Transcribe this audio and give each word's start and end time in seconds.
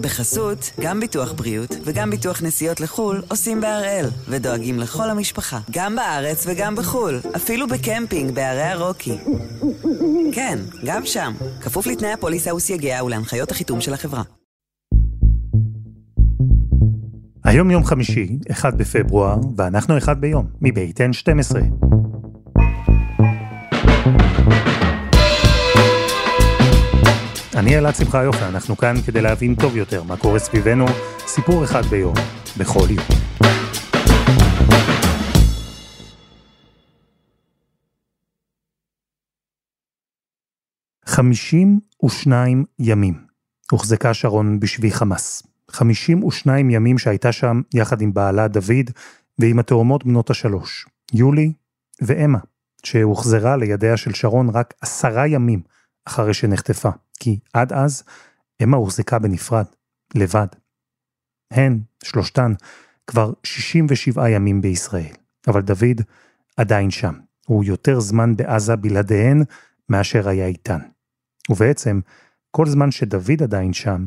בחסות, 0.00 0.70
גם 0.80 1.00
ביטוח 1.00 1.32
בריאות 1.32 1.76
וגם 1.84 2.10
ביטוח 2.10 2.42
נסיעות 2.42 2.80
לחו"ל 2.80 3.22
עושים 3.28 3.60
בהראל, 3.60 4.06
ודואגים 4.28 4.78
לכל 4.78 5.10
המשפחה, 5.10 5.58
גם 5.70 5.96
בארץ 5.96 6.46
וגם 6.46 6.76
בחו"ל, 6.76 7.20
אפילו 7.36 7.66
בקמפינג 7.68 8.34
בערי 8.34 8.62
הרוקי. 8.62 9.18
כן, 10.32 10.58
גם 10.84 11.06
שם, 11.06 11.32
כפוף 11.60 11.86
לתנאי 11.86 12.12
הפוליסה 12.12 12.54
וסייגיה 12.54 13.04
ולהנחיות 13.04 13.50
החיתום 13.50 13.80
של 13.80 13.94
החברה. 13.94 14.22
היום 17.44 17.70
יום 17.70 17.84
חמישי, 17.84 18.38
1 18.50 18.74
בפברואר, 18.74 19.36
ואנחנו 19.56 19.98
אחד 19.98 20.20
ביום, 20.20 20.46
מבית 20.60 21.00
N12. 21.00 21.56
אני 27.60 27.78
אלעד 27.78 27.94
שמחה 27.94 28.22
יופי, 28.22 28.44
אנחנו 28.44 28.76
כאן 28.76 28.94
כדי 29.06 29.20
להבין 29.20 29.54
טוב 29.54 29.76
יותר 29.76 30.02
מה 30.02 30.16
קורה 30.16 30.38
סביבנו, 30.38 30.86
סיפור 31.18 31.64
אחד 31.64 31.82
ביום, 31.82 32.14
בכל 32.58 32.86
יום. 32.90 33.04
חמישים 41.06 41.80
ושניים 42.04 42.64
ימים 42.78 43.14
הוחזקה 43.70 44.14
שרון 44.14 44.60
בשבי 44.60 44.90
חמאס. 44.90 45.42
52 45.70 46.70
ימים 46.70 46.98
שהייתה 46.98 47.32
שם 47.32 47.60
יחד 47.74 48.00
עם 48.00 48.14
בעלה 48.14 48.48
דוד 48.48 48.90
ועם 49.38 49.58
התאומות 49.58 50.04
בנות 50.04 50.30
השלוש, 50.30 50.86
יולי 51.14 51.52
ואמה, 52.02 52.38
שהוחזרה 52.84 53.56
לידיה 53.56 53.96
של 53.96 54.14
שרון 54.14 54.48
רק 54.48 54.74
עשרה 54.80 55.26
ימים 55.26 55.60
אחרי 56.04 56.34
שנחטפה, 56.34 56.90
כי 57.20 57.38
עד 57.54 57.72
אז 57.72 58.02
אמה 58.62 58.76
הוחזקה 58.76 59.18
בנפרד, 59.18 59.66
לבד. 60.14 60.46
הן, 61.50 61.80
שלושתן, 62.04 62.52
כבר 63.06 63.32
67 63.44 64.28
ימים 64.28 64.60
בישראל, 64.60 65.14
אבל 65.48 65.60
דוד 65.60 66.00
עדיין 66.56 66.90
שם. 66.90 67.14
הוא 67.46 67.64
יותר 67.64 68.00
זמן 68.00 68.36
בעזה 68.36 68.76
בלעדיהן 68.76 69.42
מאשר 69.88 70.28
היה 70.28 70.46
איתן. 70.46 70.78
ובעצם, 71.50 72.00
כל 72.50 72.66
זמן 72.66 72.90
שדוד 72.90 73.42
עדיין 73.42 73.72
שם, 73.72 74.06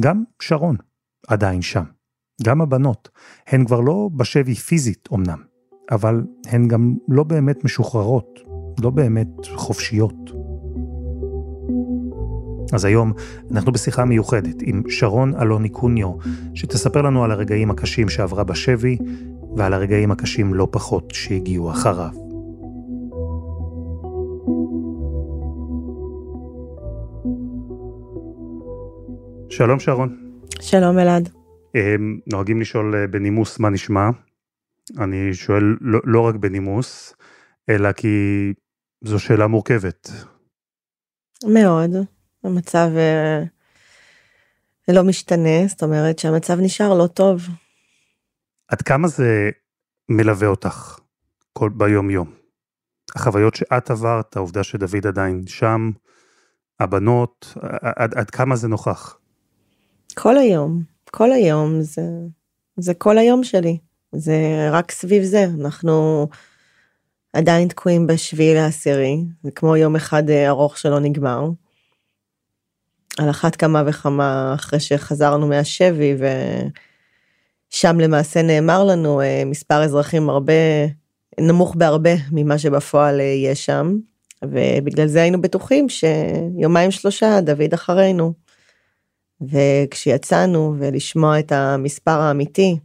גם 0.00 0.24
שרון 0.42 0.76
עדיין 1.28 1.62
שם. 1.62 1.84
גם 2.42 2.60
הבנות, 2.60 3.08
הן 3.46 3.64
כבר 3.64 3.80
לא 3.80 4.10
בשבי 4.16 4.54
פיזית 4.54 5.08
אמנם, 5.14 5.42
אבל 5.90 6.24
הן 6.46 6.68
גם 6.68 6.94
לא 7.08 7.24
באמת 7.24 7.64
משוחררות, 7.64 8.40
לא 8.82 8.90
באמת 8.90 9.28
חופשיות. 9.56 10.43
אז 12.72 12.84
היום 12.84 13.12
אנחנו 13.50 13.72
בשיחה 13.72 14.04
מיוחדת 14.04 14.62
עם 14.62 14.82
שרון 14.88 15.34
אלוני 15.40 15.68
קוניו, 15.68 16.12
שתספר 16.54 17.02
לנו 17.02 17.24
על 17.24 17.30
הרגעים 17.30 17.70
הקשים 17.70 18.08
שעברה 18.08 18.44
בשבי, 18.44 18.98
ועל 19.56 19.72
הרגעים 19.72 20.10
הקשים 20.10 20.54
לא 20.54 20.68
פחות 20.70 21.10
שהגיעו 21.10 21.70
אחריו. 21.70 22.10
שלום 29.50 29.80
שרון. 29.80 30.16
שלום 30.60 30.98
אלעד. 30.98 31.28
אמ, 31.74 32.18
נוהגים 32.32 32.60
לשאול 32.60 32.94
אה, 32.94 33.06
בנימוס 33.06 33.58
מה 33.58 33.70
נשמע. 33.70 34.10
אני 34.98 35.34
שואל 35.34 35.76
לא, 35.80 36.00
לא 36.04 36.20
רק 36.20 36.34
בנימוס, 36.34 37.14
אלא 37.68 37.92
כי 37.92 38.08
זו 39.04 39.18
שאלה 39.18 39.46
מורכבת. 39.46 40.10
מאוד. 41.46 41.90
המצב 42.44 42.88
אה, 42.96 43.42
לא 44.88 45.02
משתנה, 45.02 45.66
זאת 45.66 45.82
אומרת 45.82 46.18
שהמצב 46.18 46.60
נשאר 46.60 46.94
לא 46.94 47.06
טוב. 47.06 47.42
עד 48.68 48.82
כמה 48.82 49.08
זה 49.08 49.50
מלווה 50.08 50.48
אותך 50.48 50.98
כל 51.52 51.70
ביום 51.74 52.10
יום? 52.10 52.30
החוויות 53.14 53.54
שאת 53.54 53.90
עברת, 53.90 54.36
העובדה 54.36 54.62
שדוד 54.62 55.06
עדיין 55.06 55.46
שם, 55.46 55.90
הבנות, 56.80 57.54
עד, 57.82 58.14
עד 58.14 58.30
כמה 58.30 58.56
זה 58.56 58.68
נוכח? 58.68 59.18
כל 60.14 60.38
היום, 60.38 60.82
כל 61.10 61.32
היום, 61.32 61.82
זה, 61.82 62.02
זה 62.76 62.94
כל 62.94 63.18
היום 63.18 63.44
שלי, 63.44 63.78
זה 64.12 64.68
רק 64.70 64.90
סביב 64.90 65.22
זה, 65.22 65.44
אנחנו 65.60 66.28
עדיין 67.32 67.68
תקועים 67.68 68.06
בשביעי 68.06 68.54
לעשירי, 68.54 69.24
זה 69.42 69.50
כמו 69.50 69.76
יום 69.76 69.96
אחד 69.96 70.30
אה, 70.30 70.48
ארוך 70.48 70.78
שלא 70.78 71.00
נגמר. 71.00 71.48
על 73.18 73.30
אחת 73.30 73.56
כמה 73.56 73.82
וכמה 73.86 74.52
אחרי 74.54 74.80
שחזרנו 74.80 75.46
מהשבי 75.46 76.16
ושם 77.70 78.00
למעשה 78.00 78.42
נאמר 78.42 78.84
לנו 78.84 79.20
אה, 79.20 79.42
מספר 79.46 79.84
אזרחים 79.84 80.30
הרבה 80.30 80.52
נמוך 81.40 81.74
בהרבה 81.74 82.14
ממה 82.32 82.58
שבפועל 82.58 83.20
אה, 83.20 83.24
יש 83.24 83.66
שם 83.66 83.96
ובגלל 84.44 85.06
זה 85.06 85.22
היינו 85.22 85.40
בטוחים 85.40 85.88
שיומיים 85.88 86.90
שלושה 86.90 87.40
דוד 87.40 87.74
אחרינו. 87.74 88.44
וכשיצאנו 89.40 90.74
ולשמוע 90.78 91.38
את 91.38 91.52
המספר 91.52 92.20
האמיתי 92.20 92.78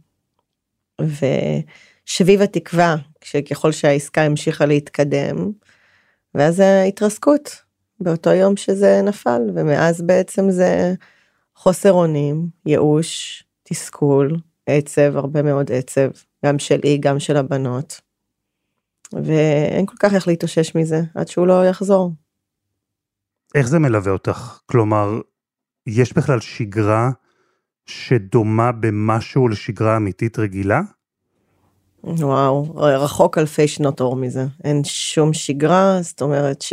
ושביב 1.00 2.42
התקווה 2.42 2.96
ככל 3.50 3.72
שהעסקה 3.72 4.22
המשיכה 4.22 4.66
להתקדם 4.66 5.52
ואז 6.34 6.60
ההתרסקות 6.60 7.62
באותו 8.00 8.30
יום 8.30 8.56
שזה 8.56 9.00
נפל, 9.02 9.42
ומאז 9.54 10.02
בעצם 10.02 10.50
זה 10.50 10.94
חוסר 11.56 11.92
אונים, 11.92 12.48
ייאוש, 12.66 13.44
תסכול, 13.62 14.36
עצב, 14.66 15.16
הרבה 15.16 15.42
מאוד 15.42 15.72
עצב, 15.72 16.10
גם 16.46 16.58
שלי, 16.58 16.98
גם 16.98 17.18
של 17.18 17.36
הבנות. 17.36 18.00
ואין 19.12 19.86
כל 19.86 19.96
כך 19.98 20.14
איך 20.14 20.28
להתאושש 20.28 20.74
מזה 20.74 21.02
עד 21.14 21.28
שהוא 21.28 21.46
לא 21.46 21.66
יחזור. 21.66 22.12
איך 23.54 23.68
זה 23.68 23.78
מלווה 23.78 24.12
אותך? 24.12 24.60
כלומר, 24.66 25.20
יש 25.86 26.12
בכלל 26.12 26.40
שגרה 26.40 27.10
שדומה 27.86 28.72
במשהו 28.72 29.48
לשגרה 29.48 29.96
אמיתית 29.96 30.38
רגילה? 30.38 30.80
וואו, 32.04 32.74
רחוק 32.76 33.38
אלפי 33.38 33.68
שנות 33.68 34.00
אור 34.00 34.16
מזה. 34.16 34.46
אין 34.64 34.84
שום 34.84 35.32
שגרה, 35.32 35.98
זאת 36.02 36.22
אומרת 36.22 36.62
ש... 36.62 36.72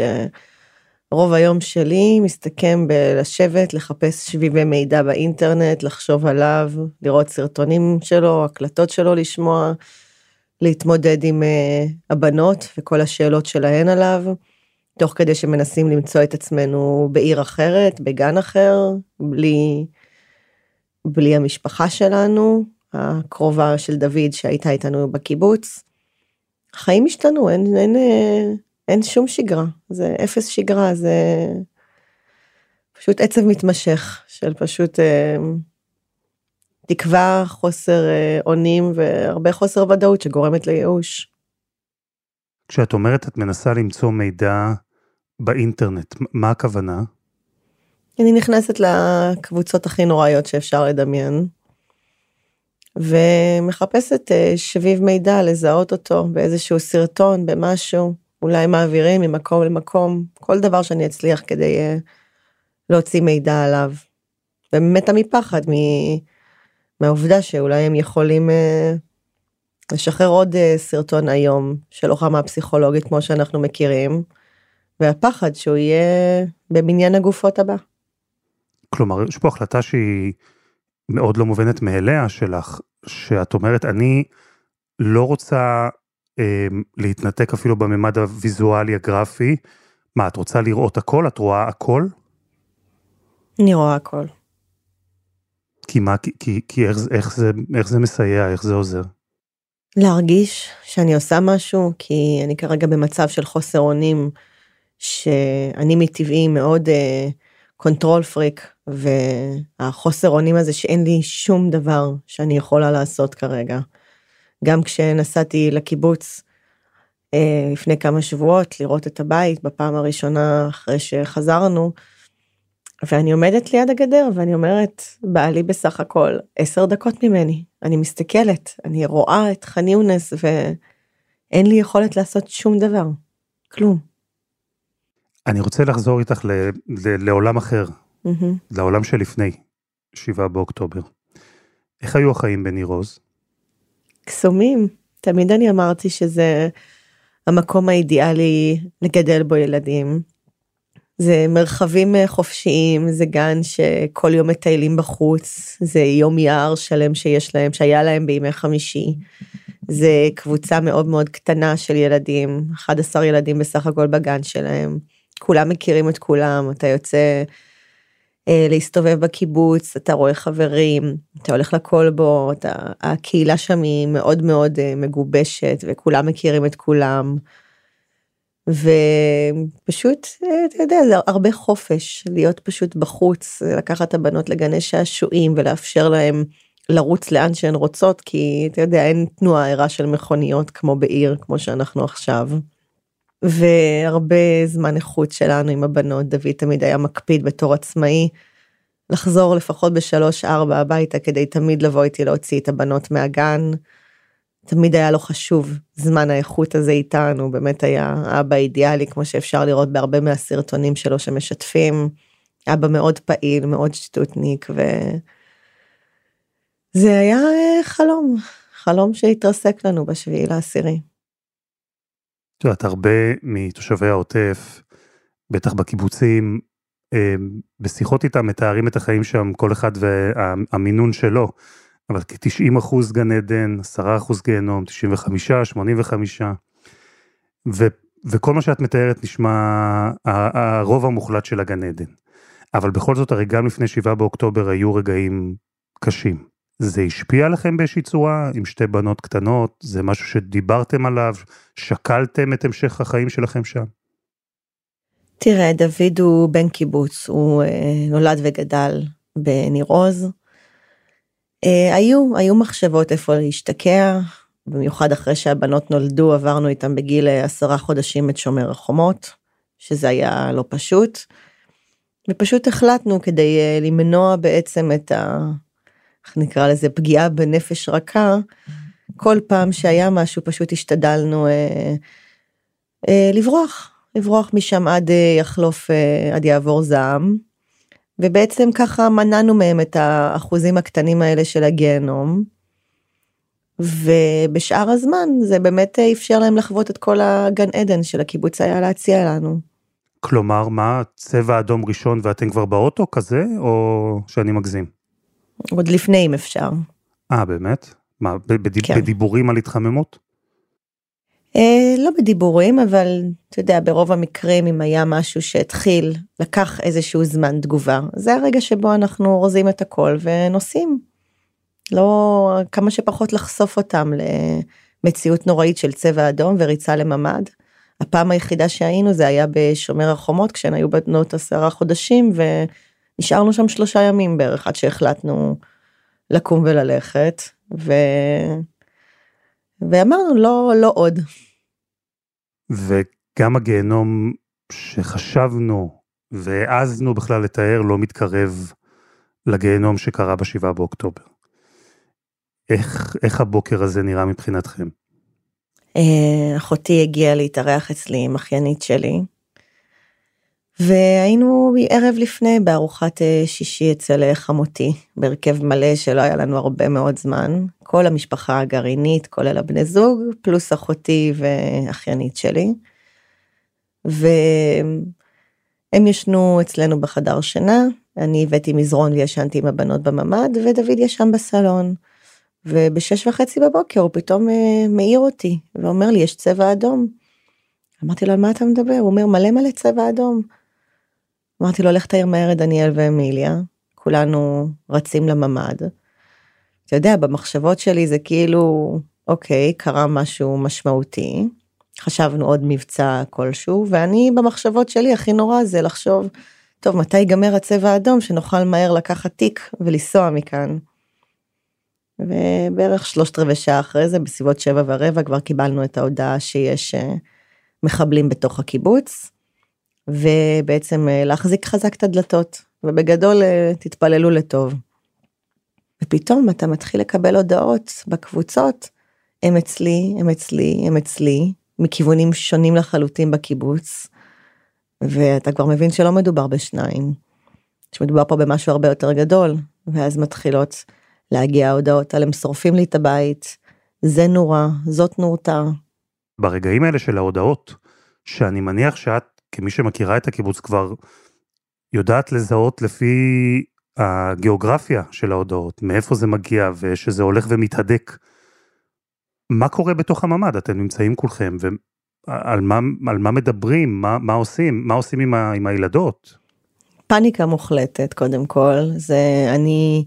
רוב 1.11 1.33
היום 1.33 1.61
שלי 1.61 2.19
מסתכם 2.19 2.87
בלשבת, 2.87 3.73
לחפש 3.73 4.31
שביבי 4.31 4.63
מידע 4.63 5.03
באינטרנט, 5.03 5.83
לחשוב 5.83 6.25
עליו, 6.25 6.71
לראות 7.01 7.29
סרטונים 7.29 7.97
שלו, 8.01 8.45
הקלטות 8.45 8.89
שלו 8.89 9.15
לשמוע, 9.15 9.73
להתמודד 10.61 11.23
עם 11.23 11.43
uh, 11.43 11.91
הבנות 12.09 12.67
וכל 12.77 13.01
השאלות 13.01 13.45
שלהן 13.45 13.89
עליו, 13.89 14.23
תוך 14.99 15.13
כדי 15.15 15.35
שמנסים 15.35 15.89
למצוא 15.91 16.23
את 16.23 16.33
עצמנו 16.33 17.09
בעיר 17.11 17.41
אחרת, 17.41 18.01
בגן 18.01 18.37
אחר, 18.37 18.91
בלי, 19.19 19.85
בלי 21.05 21.35
המשפחה 21.35 21.89
שלנו, 21.89 22.65
הקרובה 22.93 23.77
של 23.77 23.95
דוד 23.95 24.31
שהייתה 24.31 24.69
איתנו 24.71 25.11
בקיבוץ. 25.11 25.83
החיים 26.73 27.05
השתנו, 27.05 27.49
אין, 27.49 27.77
אין, 27.77 27.95
אין, 27.95 28.57
אין 28.87 29.03
שום 29.03 29.27
שגרה, 29.27 29.65
זה 29.89 30.15
אפס 30.23 30.47
שגרה, 30.47 30.95
זה 30.95 31.13
פשוט 32.99 33.21
עצב 33.21 33.41
מתמשך 33.41 34.23
של 34.27 34.53
פשוט 34.53 34.99
אה, 34.99 35.35
תקווה, 36.87 37.43
חוסר 37.47 38.07
אה, 38.09 38.39
אונים 38.45 38.91
והרבה 38.95 39.51
חוסר 39.51 39.85
ודאות 39.89 40.21
שגורמת 40.21 40.67
לייאוש. 40.67 41.31
כשאת 42.67 42.93
אומרת 42.93 43.27
את 43.27 43.37
מנסה 43.37 43.73
למצוא 43.73 44.11
מידע 44.11 44.73
באינטרנט, 45.39 46.15
מה 46.33 46.51
הכוונה? 46.51 47.01
אני 48.19 48.31
נכנסת 48.31 48.79
לקבוצות 48.79 49.85
הכי 49.85 50.05
נוראיות 50.05 50.45
שאפשר 50.45 50.85
לדמיין, 50.85 51.47
ומחפשת 52.95 54.31
אה, 54.31 54.53
שביב 54.55 55.03
מידע, 55.03 55.43
לזהות 55.43 55.91
אותו 55.91 56.27
באיזשהו 56.27 56.79
סרטון, 56.79 57.45
במשהו. 57.45 58.26
אולי 58.41 58.67
מעבירים 58.67 59.21
ממקום 59.21 59.63
למקום, 59.63 60.23
כל 60.33 60.59
דבר 60.59 60.81
שאני 60.81 61.05
אצליח 61.05 61.41
כדי 61.47 61.77
uh, 61.77 62.01
להוציא 62.89 63.21
מידע 63.21 63.63
עליו. 63.63 63.91
ומתה 64.73 65.13
מפחד 65.13 65.61
מ... 65.69 65.73
מהעובדה 67.01 67.41
שאולי 67.41 67.81
הם 67.81 67.95
יכולים 67.95 68.49
uh, 68.49 69.93
לשחרר 69.93 70.27
עוד 70.27 70.55
uh, 70.55 70.77
סרטון 70.77 71.29
היום 71.29 71.75
של 71.91 72.07
לוחמה 72.07 72.43
פסיכולוגית 72.43 73.03
כמו 73.03 73.21
שאנחנו 73.21 73.59
מכירים, 73.59 74.23
והפחד 74.99 75.55
שהוא 75.55 75.77
יהיה 75.77 76.45
במניין 76.71 77.15
הגופות 77.15 77.59
הבא. 77.59 77.75
כלומר, 78.89 79.23
יש 79.29 79.37
פה 79.37 79.47
החלטה 79.47 79.81
שהיא 79.81 80.33
מאוד 81.09 81.37
לא 81.37 81.45
מובנת 81.45 81.81
מאליה 81.81 82.29
שלך, 82.29 82.79
שאת 83.05 83.53
אומרת, 83.53 83.85
אני 83.85 84.23
לא 84.99 85.23
רוצה 85.23 85.89
להתנתק 86.97 87.53
אפילו 87.53 87.75
בממד 87.75 88.17
הוויזואלי 88.17 88.95
הגרפי. 88.95 89.55
מה, 90.15 90.27
את 90.27 90.35
רוצה 90.35 90.61
לראות 90.61 90.97
הכל? 90.97 91.27
את 91.27 91.37
רואה 91.37 91.67
הכל? 91.67 92.07
אני 93.61 93.73
רואה 93.73 93.95
הכל. 93.95 94.25
כי 95.87 95.99
מה, 95.99 96.17
כי, 96.17 96.31
כי, 96.39 96.61
כי 96.67 96.87
איך, 96.87 96.97
איך, 97.11 97.35
זה, 97.35 97.51
איך 97.75 97.87
זה 97.87 97.99
מסייע, 97.99 98.51
איך 98.51 98.63
זה 98.63 98.73
עוזר? 98.73 99.01
להרגיש 99.97 100.69
שאני 100.83 101.15
עושה 101.15 101.39
משהו, 101.39 101.93
כי 101.99 102.41
אני 102.43 102.57
כרגע 102.57 102.87
במצב 102.87 103.27
של 103.27 103.45
חוסר 103.45 103.79
אונים, 103.79 104.29
שאני 104.97 105.95
מטבעי 105.95 106.47
מאוד 106.47 106.89
control 107.77 108.21
uh, 108.21 108.25
freak, 108.25 108.67
והחוסר 108.87 110.29
אונים 110.29 110.55
הזה 110.55 110.73
שאין 110.73 111.03
לי 111.03 111.21
שום 111.21 111.69
דבר 111.69 112.13
שאני 112.27 112.57
יכולה 112.57 112.91
לעשות 112.91 113.35
כרגע. 113.35 113.79
גם 114.65 114.83
כשנסעתי 114.83 115.71
לקיבוץ 115.71 116.41
uh, 117.35 117.39
לפני 117.73 117.97
כמה 117.97 118.21
שבועות 118.21 118.79
לראות 118.79 119.07
את 119.07 119.19
הבית 119.19 119.63
בפעם 119.63 119.95
הראשונה 119.95 120.67
אחרי 120.69 120.99
שחזרנו, 120.99 121.93
ואני 123.11 123.31
עומדת 123.31 123.73
ליד 123.73 123.89
הגדר 123.89 124.29
ואני 124.33 124.53
אומרת, 124.53 125.01
בעלי 125.23 125.63
בסך 125.63 125.99
הכל 125.99 126.37
עשר 126.59 126.85
דקות 126.85 127.23
ממני, 127.23 127.63
אני 127.83 127.97
מסתכלת, 127.97 128.79
אני 128.85 129.05
רואה 129.05 129.51
את 129.51 129.65
ח'אן 129.65 129.87
יונס 129.87 130.33
ואין 130.33 131.65
לי 131.65 131.75
יכולת 131.75 132.15
לעשות 132.15 132.47
שום 132.47 132.79
דבר, 132.79 133.07
כלום. 133.71 133.99
אני 135.47 135.59
רוצה 135.59 135.83
לחזור 135.83 136.19
איתך 136.19 136.45
ל, 136.45 136.51
ל, 136.87 137.25
לעולם 137.25 137.57
אחר, 137.57 137.85
mm-hmm. 137.85 138.45
לעולם 138.71 139.03
שלפני 139.03 139.51
7 140.15 140.47
באוקטובר. 140.47 141.01
איך 142.01 142.15
היו 142.15 142.31
החיים 142.31 142.63
בניר 142.63 142.85
עוז? 142.85 143.19
קסומים, 144.27 144.87
תמיד 145.21 145.51
אני 145.51 145.69
אמרתי 145.69 146.09
שזה 146.09 146.69
המקום 147.47 147.89
האידיאלי 147.89 148.79
לגדל 149.01 149.43
בו 149.43 149.55
ילדים. 149.55 150.21
זה 151.17 151.45
מרחבים 151.49 152.15
אה, 152.15 152.27
חופשיים, 152.27 153.11
זה 153.11 153.25
גן 153.25 153.63
שכל 153.63 154.33
יום 154.33 154.47
מטיילים 154.47 154.95
בחוץ, 154.95 155.77
זה 155.81 155.99
יום 155.99 156.39
יער 156.39 156.75
שלם 156.75 157.15
שיש 157.15 157.55
להם, 157.55 157.73
שהיה 157.73 158.03
להם 158.03 158.25
בימי 158.25 158.51
חמישי. 158.51 159.15
זה 159.87 160.29
קבוצה 160.35 160.79
מאוד 160.79 161.07
מאוד 161.07 161.29
קטנה 161.29 161.77
של 161.77 161.95
ילדים, 161.95 162.67
11 162.75 163.25
ילדים 163.25 163.59
בסך 163.59 163.87
הכל 163.87 164.07
בגן 164.07 164.43
שלהם. 164.43 164.99
כולם 165.39 165.69
מכירים 165.69 166.09
את 166.09 166.17
כולם, 166.17 166.71
אתה 166.71 166.87
יוצא 166.87 167.43
להסתובב 168.69 169.19
בקיבוץ, 169.19 169.95
אתה 169.95 170.13
רואה 170.13 170.33
חברים, 170.33 171.17
אתה 171.41 171.51
הולך 171.51 171.73
בו, 172.09 172.51
אתה, 172.51 172.71
הקהילה 173.01 173.57
שם 173.57 173.81
היא 173.81 174.07
מאוד 174.07 174.43
מאוד 174.43 174.79
אה, 174.79 174.93
מגובשת 174.95 175.83
וכולם 175.87 176.25
מכירים 176.25 176.65
את 176.65 176.75
כולם. 176.75 177.37
ופשוט, 178.69 180.27
אתה 180.37 180.83
יודע, 180.83 180.97
זה 181.07 181.15
הרבה 181.27 181.51
חופש 181.51 182.23
להיות 182.29 182.59
פשוט 182.59 182.95
בחוץ, 182.95 183.61
לקחת 183.77 184.09
את 184.09 184.13
הבנות 184.13 184.49
לגני 184.49 184.81
שעשועים 184.81 185.53
ולאפשר 185.57 186.09
להם 186.09 186.43
לרוץ 186.89 187.31
לאן 187.31 187.53
שהן 187.53 187.75
רוצות, 187.75 188.21
כי 188.21 188.69
אתה 188.71 188.81
יודע, 188.81 189.05
אין 189.05 189.25
תנועה 189.35 189.71
ערה 189.71 189.89
של 189.89 190.05
מכוניות 190.05 190.71
כמו 190.71 190.95
בעיר, 190.95 191.37
כמו 191.41 191.59
שאנחנו 191.59 192.03
עכשיו. 192.03 192.49
והרבה 193.41 194.65
זמן 194.65 194.95
איכות 194.95 195.31
שלנו 195.31 195.71
עם 195.71 195.83
הבנות, 195.83 196.25
דוד 196.25 196.51
תמיד 196.51 196.83
היה 196.83 196.97
מקפיד 196.97 197.43
בתור 197.43 197.73
עצמאי, 197.73 198.29
לחזור 199.09 199.55
לפחות 199.55 199.93
בשלוש 199.93 200.45
ארבע 200.45 200.77
הביתה 200.77 201.19
כדי 201.19 201.45
תמיד 201.45 201.81
לבוא 201.81 202.03
איתי 202.03 202.25
להוציא 202.25 202.59
את 202.59 202.67
הבנות 202.67 203.11
מהגן. 203.11 203.71
תמיד 204.65 204.95
היה 204.95 205.11
לו 205.11 205.19
חשוב 205.19 205.69
זמן 205.95 206.29
האיכות 206.29 206.75
הזה 206.75 206.91
איתנו, 206.91 207.51
באמת 207.51 207.83
היה 207.83 208.39
אבא 208.39 208.55
אידיאלי, 208.55 209.07
כמו 209.07 209.25
שאפשר 209.25 209.65
לראות 209.65 209.91
בהרבה 209.91 210.19
מהסרטונים 210.19 210.95
שלו 210.95 211.19
שמשתפים. 211.19 212.09
אבא 212.67 212.87
מאוד 212.87 213.19
פעיל, 213.19 213.65
מאוד 213.65 213.93
שטותניק, 213.93 214.67
וזה 214.69 215.19
היה 217.19 217.37
אה, 217.37 217.83
חלום, 217.83 218.37
חלום 218.83 219.13
שהתרסק 219.13 219.85
לנו 219.85 220.05
בשביעי 220.05 220.47
לעשירי. 220.47 220.99
את 222.57 222.63
יודעת, 222.63 222.83
הרבה 222.83 223.09
מתושבי 223.43 224.07
העוטף, 224.07 224.81
בטח 225.51 225.73
בקיבוצים, 225.73 226.59
בשיחות 227.79 228.23
איתם 228.23 228.47
מתארים 228.47 228.87
את 228.87 228.95
החיים 228.95 229.23
שם, 229.23 229.53
כל 229.53 229.71
אחד 229.71 229.91
והמינון 229.99 231.13
שלו. 231.13 231.47
אבל 232.09 232.21
כ-90 232.27 232.79
אחוז 232.79 233.11
גן 233.11 233.31
עדן, 233.31 233.77
10 233.79 234.17
אחוז 234.17 234.41
גיהנום, 234.41 234.85
95, 234.85 235.51
85. 235.51 236.41
ו, 237.73 237.87
וכל 238.25 238.53
מה 238.53 238.61
שאת 238.61 238.81
מתארת 238.81 239.23
נשמע 239.23 240.11
הרוב 240.25 241.05
המוחלט 241.05 241.45
של 241.45 241.59
הגן 241.59 241.83
עדן. 241.83 242.05
אבל 242.73 242.91
בכל 242.91 243.15
זאת, 243.15 243.31
הרי 243.31 243.45
גם 243.45 243.65
לפני 243.65 243.87
7 243.87 244.13
באוקטובר 244.13 244.69
היו 244.69 244.93
רגעים 244.93 245.55
קשים. 245.99 246.56
זה 246.79 247.01
השפיע 247.01 247.45
עליכם 247.45 247.77
באיזושהי 247.77 248.01
צורה, 248.01 248.51
עם 248.55 248.65
שתי 248.65 248.87
בנות 248.87 249.21
קטנות? 249.21 249.71
זה 249.83 250.03
משהו 250.03 250.25
שדיברתם 250.25 251.05
עליו? 251.05 251.33
שקלתם 251.75 252.53
את 252.53 252.65
המשך 252.65 253.01
החיים 253.01 253.29
שלכם 253.29 253.63
שם? 253.63 253.83
תראה, 255.37 255.73
דוד 255.73 256.19
הוא 256.19 256.49
בן 256.49 256.69
קיבוץ, 256.69 257.29
הוא 257.29 257.63
אה, 257.63 258.07
נולד 258.09 258.39
וגדל 258.43 259.03
בניר 259.37 259.85
עוז. 259.87 260.27
אה, 261.65 261.95
היו, 261.95 262.37
היו 262.37 262.55
מחשבות 262.55 263.11
איפה 263.11 263.35
להשתקע, 263.35 264.19
במיוחד 264.67 265.11
אחרי 265.11 265.35
שהבנות 265.35 265.91
נולדו, 265.91 266.33
עברנו 266.33 266.67
איתם 266.67 266.95
בגיל 266.95 267.27
אה, 267.27 267.43
עשרה 267.43 267.77
חודשים 267.77 268.29
את 268.29 268.37
שומר 268.37 268.71
החומות, 268.71 269.33
שזה 269.77 270.09
היה 270.09 270.51
לא 270.51 270.63
פשוט. 270.69 271.19
ופשוט 272.29 272.67
החלטנו 272.67 273.21
כדי 273.21 273.81
למנוע 273.81 274.35
בעצם 274.35 274.91
את 274.95 275.11
ה... 275.11 275.51
איך 276.27 276.37
נקרא 276.37 276.67
לזה? 276.67 276.89
פגיעה 276.89 277.29
בנפש 277.29 277.89
רכה. 277.89 278.37
כל 279.17 279.37
פעם 279.47 279.71
שהיה 279.71 280.09
משהו 280.09 280.43
פשוט 280.43 280.73
השתדלנו 280.73 281.47
אה, 281.47 281.95
אה, 283.09 283.31
לברוח, 283.33 283.91
לברוח 284.15 284.49
משם 284.53 284.87
עד 284.87 285.11
אה, 285.11 285.35
יחלוף, 285.39 285.91
אה, 285.91 286.35
עד 286.35 286.45
יעבור 286.45 286.81
זעם. 286.81 287.37
ובעצם 288.19 288.69
ככה 288.75 289.09
מנענו 289.09 289.53
מהם 289.53 289.81
את 289.81 289.95
האחוזים 289.95 290.77
הקטנים 290.77 291.21
האלה 291.21 291.45
של 291.45 291.63
הגיהנום. 291.63 292.43
ובשאר 293.79 294.89
הזמן 294.89 295.29
זה 295.41 295.59
באמת 295.59 295.99
אפשר 296.11 296.39
להם 296.39 296.57
לחוות 296.57 296.89
את 296.91 296.97
כל 296.97 297.19
הגן 297.21 297.69
עדן 297.73 298.03
של 298.03 298.21
הקיבוץ 298.21 298.61
היה 298.61 298.81
להציע 298.81 299.25
לנו. 299.25 299.59
כלומר, 300.19 300.67
מה, 300.67 301.01
צבע 301.15 301.59
אדום 301.59 301.85
ראשון 301.85 302.19
ואתם 302.23 302.49
כבר 302.49 302.65
באוטו 302.65 303.11
כזה, 303.11 303.43
או 303.57 304.19
שאני 304.27 304.51
מגזים? 304.51 304.96
עוד 305.71 305.87
לפני 305.87 306.25
אם 306.25 306.33
אפשר. 306.33 306.69
אה, 307.31 307.45
באמת? 307.45 307.93
מה, 308.19 308.37
בדיב, 308.47 308.83
כן. 308.85 309.01
בדיבורים 309.01 309.49
על 309.49 309.57
התחממות? 309.57 310.19
אה, 311.55 311.95
לא 311.97 312.09
בדיבורים, 312.17 312.79
אבל 312.79 313.21
אתה 313.49 313.59
יודע, 313.59 313.79
ברוב 313.83 314.11
המקרים 314.11 314.67
אם 314.67 314.81
היה 314.81 315.05
משהו 315.05 315.41
שהתחיל, 315.41 316.13
לקח 316.39 316.79
איזשהו 316.79 317.23
זמן 317.23 317.61
תגובה, 317.61 318.01
זה 318.15 318.35
הרגע 318.35 318.61
שבו 318.61 318.95
אנחנו 318.95 319.25
אורזים 319.25 319.69
את 319.69 319.81
הכל 319.81 320.17
ונוסעים. 320.21 320.99
לא, 321.91 322.59
כמה 322.71 322.91
שפחות 322.91 323.33
לחשוף 323.33 323.77
אותם 323.77 324.11
למציאות 325.03 325.47
נוראית 325.47 325.77
של 325.77 325.91
צבע 325.91 326.29
אדום 326.29 326.55
וריצה 326.59 326.95
לממ"ד. 326.95 327.43
הפעם 328.01 328.31
היחידה 328.31 328.69
שהיינו 328.69 329.13
זה 329.13 329.27
היה 329.27 329.45
בשומר 329.51 330.11
החומות 330.11 330.51
כשהן 330.51 330.73
היו 330.73 330.89
בנות 330.89 331.33
עשרה 331.33 331.69
חודשים 331.69 332.31
ונשארנו 333.19 333.53
שם 333.53 333.67
שלושה 333.67 334.01
ימים 334.01 334.37
בערך 334.37 334.67
עד 334.67 334.75
שהחלטנו 334.75 335.57
לקום 336.29 336.63
וללכת 336.63 337.41
ו... 337.77 337.93
ואמרנו 339.91 340.35
לא 340.35 340.73
לא 340.81 340.91
עוד. 340.95 341.19
וגם 342.69 343.55
הגיהנום 343.55 344.33
שחשבנו 344.71 346.01
והעזנו 346.31 347.13
בכלל 347.13 347.43
לתאר 347.43 347.81
לא 347.81 347.97
מתקרב 347.97 348.71
לגיהנום 349.45 349.97
שקרה 349.97 350.35
בשבעה 350.35 350.73
באוקטובר. 350.73 351.23
איך, 352.69 353.15
איך 353.23 353.41
הבוקר 353.41 353.83
הזה 353.83 354.03
נראה 354.03 354.25
מבחינתכם? 354.25 354.87
אה, 355.97 356.57
אחותי 356.57 357.01
הגיעה 357.01 357.35
להתארח 357.35 357.91
אצלי 357.91 358.17
עם 358.17 358.35
אחיינית 358.35 358.81
שלי, 358.81 359.21
והיינו 360.79 361.73
ערב 361.89 362.15
לפני 362.17 362.59
בארוחת 362.59 363.21
אה, 363.21 363.43
שישי 363.45 363.91
אצל 363.91 364.23
אה, 364.23 364.35
חמותי, 364.35 364.93
בהרכב 365.17 365.63
מלא 365.63 365.95
שלא 365.95 366.21
היה 366.21 366.35
לנו 366.35 366.57
הרבה 366.57 366.89
מאוד 366.89 367.19
זמן. 367.19 367.65
כל 367.83 368.05
המשפחה 368.05 368.59
הגרעינית, 368.59 369.27
כולל 369.27 369.57
הבני 369.57 369.85
זוג, 369.85 370.19
פלוס 370.41 370.73
אחותי 370.73 371.33
ואחיינית 371.35 372.37
שלי. 372.37 372.73
והם 374.05 375.13
ישנו 376.07 376.61
אצלנו 376.61 377.01
בחדר 377.01 377.41
שינה, 377.41 377.85
אני 378.17 378.43
הבאתי 378.43 378.73
מזרון 378.73 379.13
וישנתי 379.13 379.57
עם 379.57 379.65
הבנות 379.65 380.03
בממ"ד, 380.03 380.57
ודוד 380.65 380.99
ישן 380.99 381.31
בסלון. 381.31 381.93
ובשש 382.65 383.27
וחצי 383.27 383.59
בבוקר 383.59 383.99
הוא 383.99 384.09
פתאום 384.13 384.49
אה, 384.49 384.85
מעיר 384.89 385.19
אותי, 385.19 385.59
ואומר 385.75 386.11
לי, 386.11 386.19
יש 386.19 386.35
צבע 386.35 386.71
אדום. 386.71 387.07
אמרתי 388.03 388.25
לו, 388.25 388.33
על 388.33 388.39
מה 388.39 388.51
אתה 388.51 388.65
מדבר? 388.65 388.97
הוא 388.99 389.07
אומר, 389.07 389.25
מלא 389.25 389.51
מלא 389.51 389.71
צבע 389.71 390.09
אדום. 390.09 390.41
אמרתי 391.61 391.83
לו, 391.83 391.91
לך 391.91 392.05
תעיר 392.05 392.25
מהר 392.25 392.51
את 392.51 392.57
דניאל 392.57 392.91
ואמיליה. 392.95 393.57
כולנו 393.95 394.69
רצים 394.89 395.27
לממ"ד. 395.27 395.77
אתה 396.85 396.95
יודע, 396.95 397.17
במחשבות 397.17 397.79
שלי 397.79 398.07
זה 398.07 398.19
כאילו, 398.19 398.99
אוקיי, 399.27 399.73
קרה 399.73 400.07
משהו 400.07 400.57
משמעותי, 400.57 401.47
חשבנו 401.99 402.45
עוד 402.45 402.59
מבצע 402.63 403.23
כלשהו, 403.29 403.85
ואני 403.89 404.31
במחשבות 404.35 404.89
שלי 404.89 405.13
הכי 405.13 405.33
נורא 405.33 405.63
זה 405.63 405.81
לחשוב, 405.81 406.29
טוב, 406.79 406.97
מתי 406.97 407.17
ייגמר 407.17 407.55
הצבע 407.55 407.89
האדום 407.89 408.21
שנוכל 408.21 408.63
מהר 408.63 408.91
לקחת 408.93 409.31
תיק 409.35 409.69
ולנסוע 409.79 410.29
מכאן. 410.29 410.77
ובערך 412.19 413.05
שלושת 413.05 413.39
רבעי 413.39 413.55
שעה 413.55 413.79
אחרי 413.79 414.09
זה, 414.09 414.19
בסביבות 414.19 414.59
שבע 414.59 414.83
ורבע, 414.85 415.23
כבר 415.23 415.39
קיבלנו 415.39 415.83
את 415.83 415.97
ההודעה 415.97 416.39
שיש 416.39 416.95
אה, 416.95 417.13
מחבלים 417.83 418.29
בתוך 418.29 418.59
הקיבוץ, 418.59 419.31
ובעצם 420.07 421.07
אה, 421.09 421.23
להחזיק 421.25 421.65
חזק 421.65 421.95
את 421.95 422.03
הדלתות, 422.03 422.61
ובגדול 422.83 423.43
אה, 423.43 423.71
תתפללו 423.79 424.29
לטוב. 424.29 424.73
ופתאום 426.03 426.49
אתה 426.49 426.67
מתחיל 426.67 427.01
לקבל 427.01 427.35
הודעות 427.35 428.03
בקבוצות, 428.07 428.89
הם 429.43 429.57
אצלי, 429.57 430.15
הם 430.19 430.29
אצלי, 430.29 430.83
הם 430.87 430.97
אצלי, 430.97 431.53
מכיוונים 431.79 432.33
שונים 432.33 432.75
לחלוטין 432.75 433.31
בקיבוץ, 433.31 434.07
ואתה 435.03 435.51
כבר 435.51 435.65
מבין 435.65 435.91
שלא 435.91 436.11
מדובר 436.11 436.47
בשניים, 436.47 437.13
שמדובר 437.95 438.23
פה 438.27 438.35
במשהו 438.35 438.71
הרבה 438.71 438.87
יותר 438.87 439.13
גדול, 439.13 439.55
ואז 439.87 440.17
מתחילות 440.17 440.85
להגיע 441.31 441.69
ההודעות 441.69 442.13
על 442.13 442.23
הם 442.23 442.33
שורפים 442.33 442.75
לי 442.75 442.83
את 442.83 442.95
הבית, 442.95 443.57
זה 444.01 444.27
נורא, 444.27 444.67
זאת 444.85 445.19
נורתה. 445.19 445.63
ברגעים 446.39 446.83
האלה 446.83 446.99
של 446.99 447.17
ההודעות, 447.17 447.75
שאני 448.25 448.61
מניח 448.61 448.95
שאת, 448.95 449.36
כמי 449.51 449.71
שמכירה 449.71 450.17
את 450.17 450.27
הקיבוץ 450.27 450.59
כבר, 450.59 450.93
יודעת 451.93 452.31
לזהות 452.31 452.81
לפי 452.81 453.15
הגיאוגרפיה 453.97 455.03
של 455.11 455.31
ההודעות, 455.31 455.81
מאיפה 455.81 456.15
זה 456.15 456.27
מגיע 456.27 456.71
ושזה 456.79 457.23
הולך 457.23 457.45
ומתהדק. 457.49 458.17
מה 459.49 459.69
קורה 459.69 459.93
בתוך 459.93 460.23
הממ"ד? 460.23 460.55
אתם 460.55 460.77
נמצאים 460.77 461.15
כולכם, 461.15 461.57
ועל 462.27 462.61
מה, 462.61 462.79
על 463.07 463.17
מה 463.17 463.31
מדברים? 463.31 464.01
מה, 464.01 464.17
מה 464.17 464.33
עושים? 464.33 464.87
מה 464.87 464.93
עושים 464.93 465.19
עם, 465.19 465.33
ה, 465.33 465.51
עם 465.51 465.67
הילדות? 465.67 466.37
פאניקה 467.07 467.45
מוחלטת, 467.45 468.13
קודם 468.13 468.45
כל. 468.45 468.79
זה 468.95 469.51
אני 469.55 470.05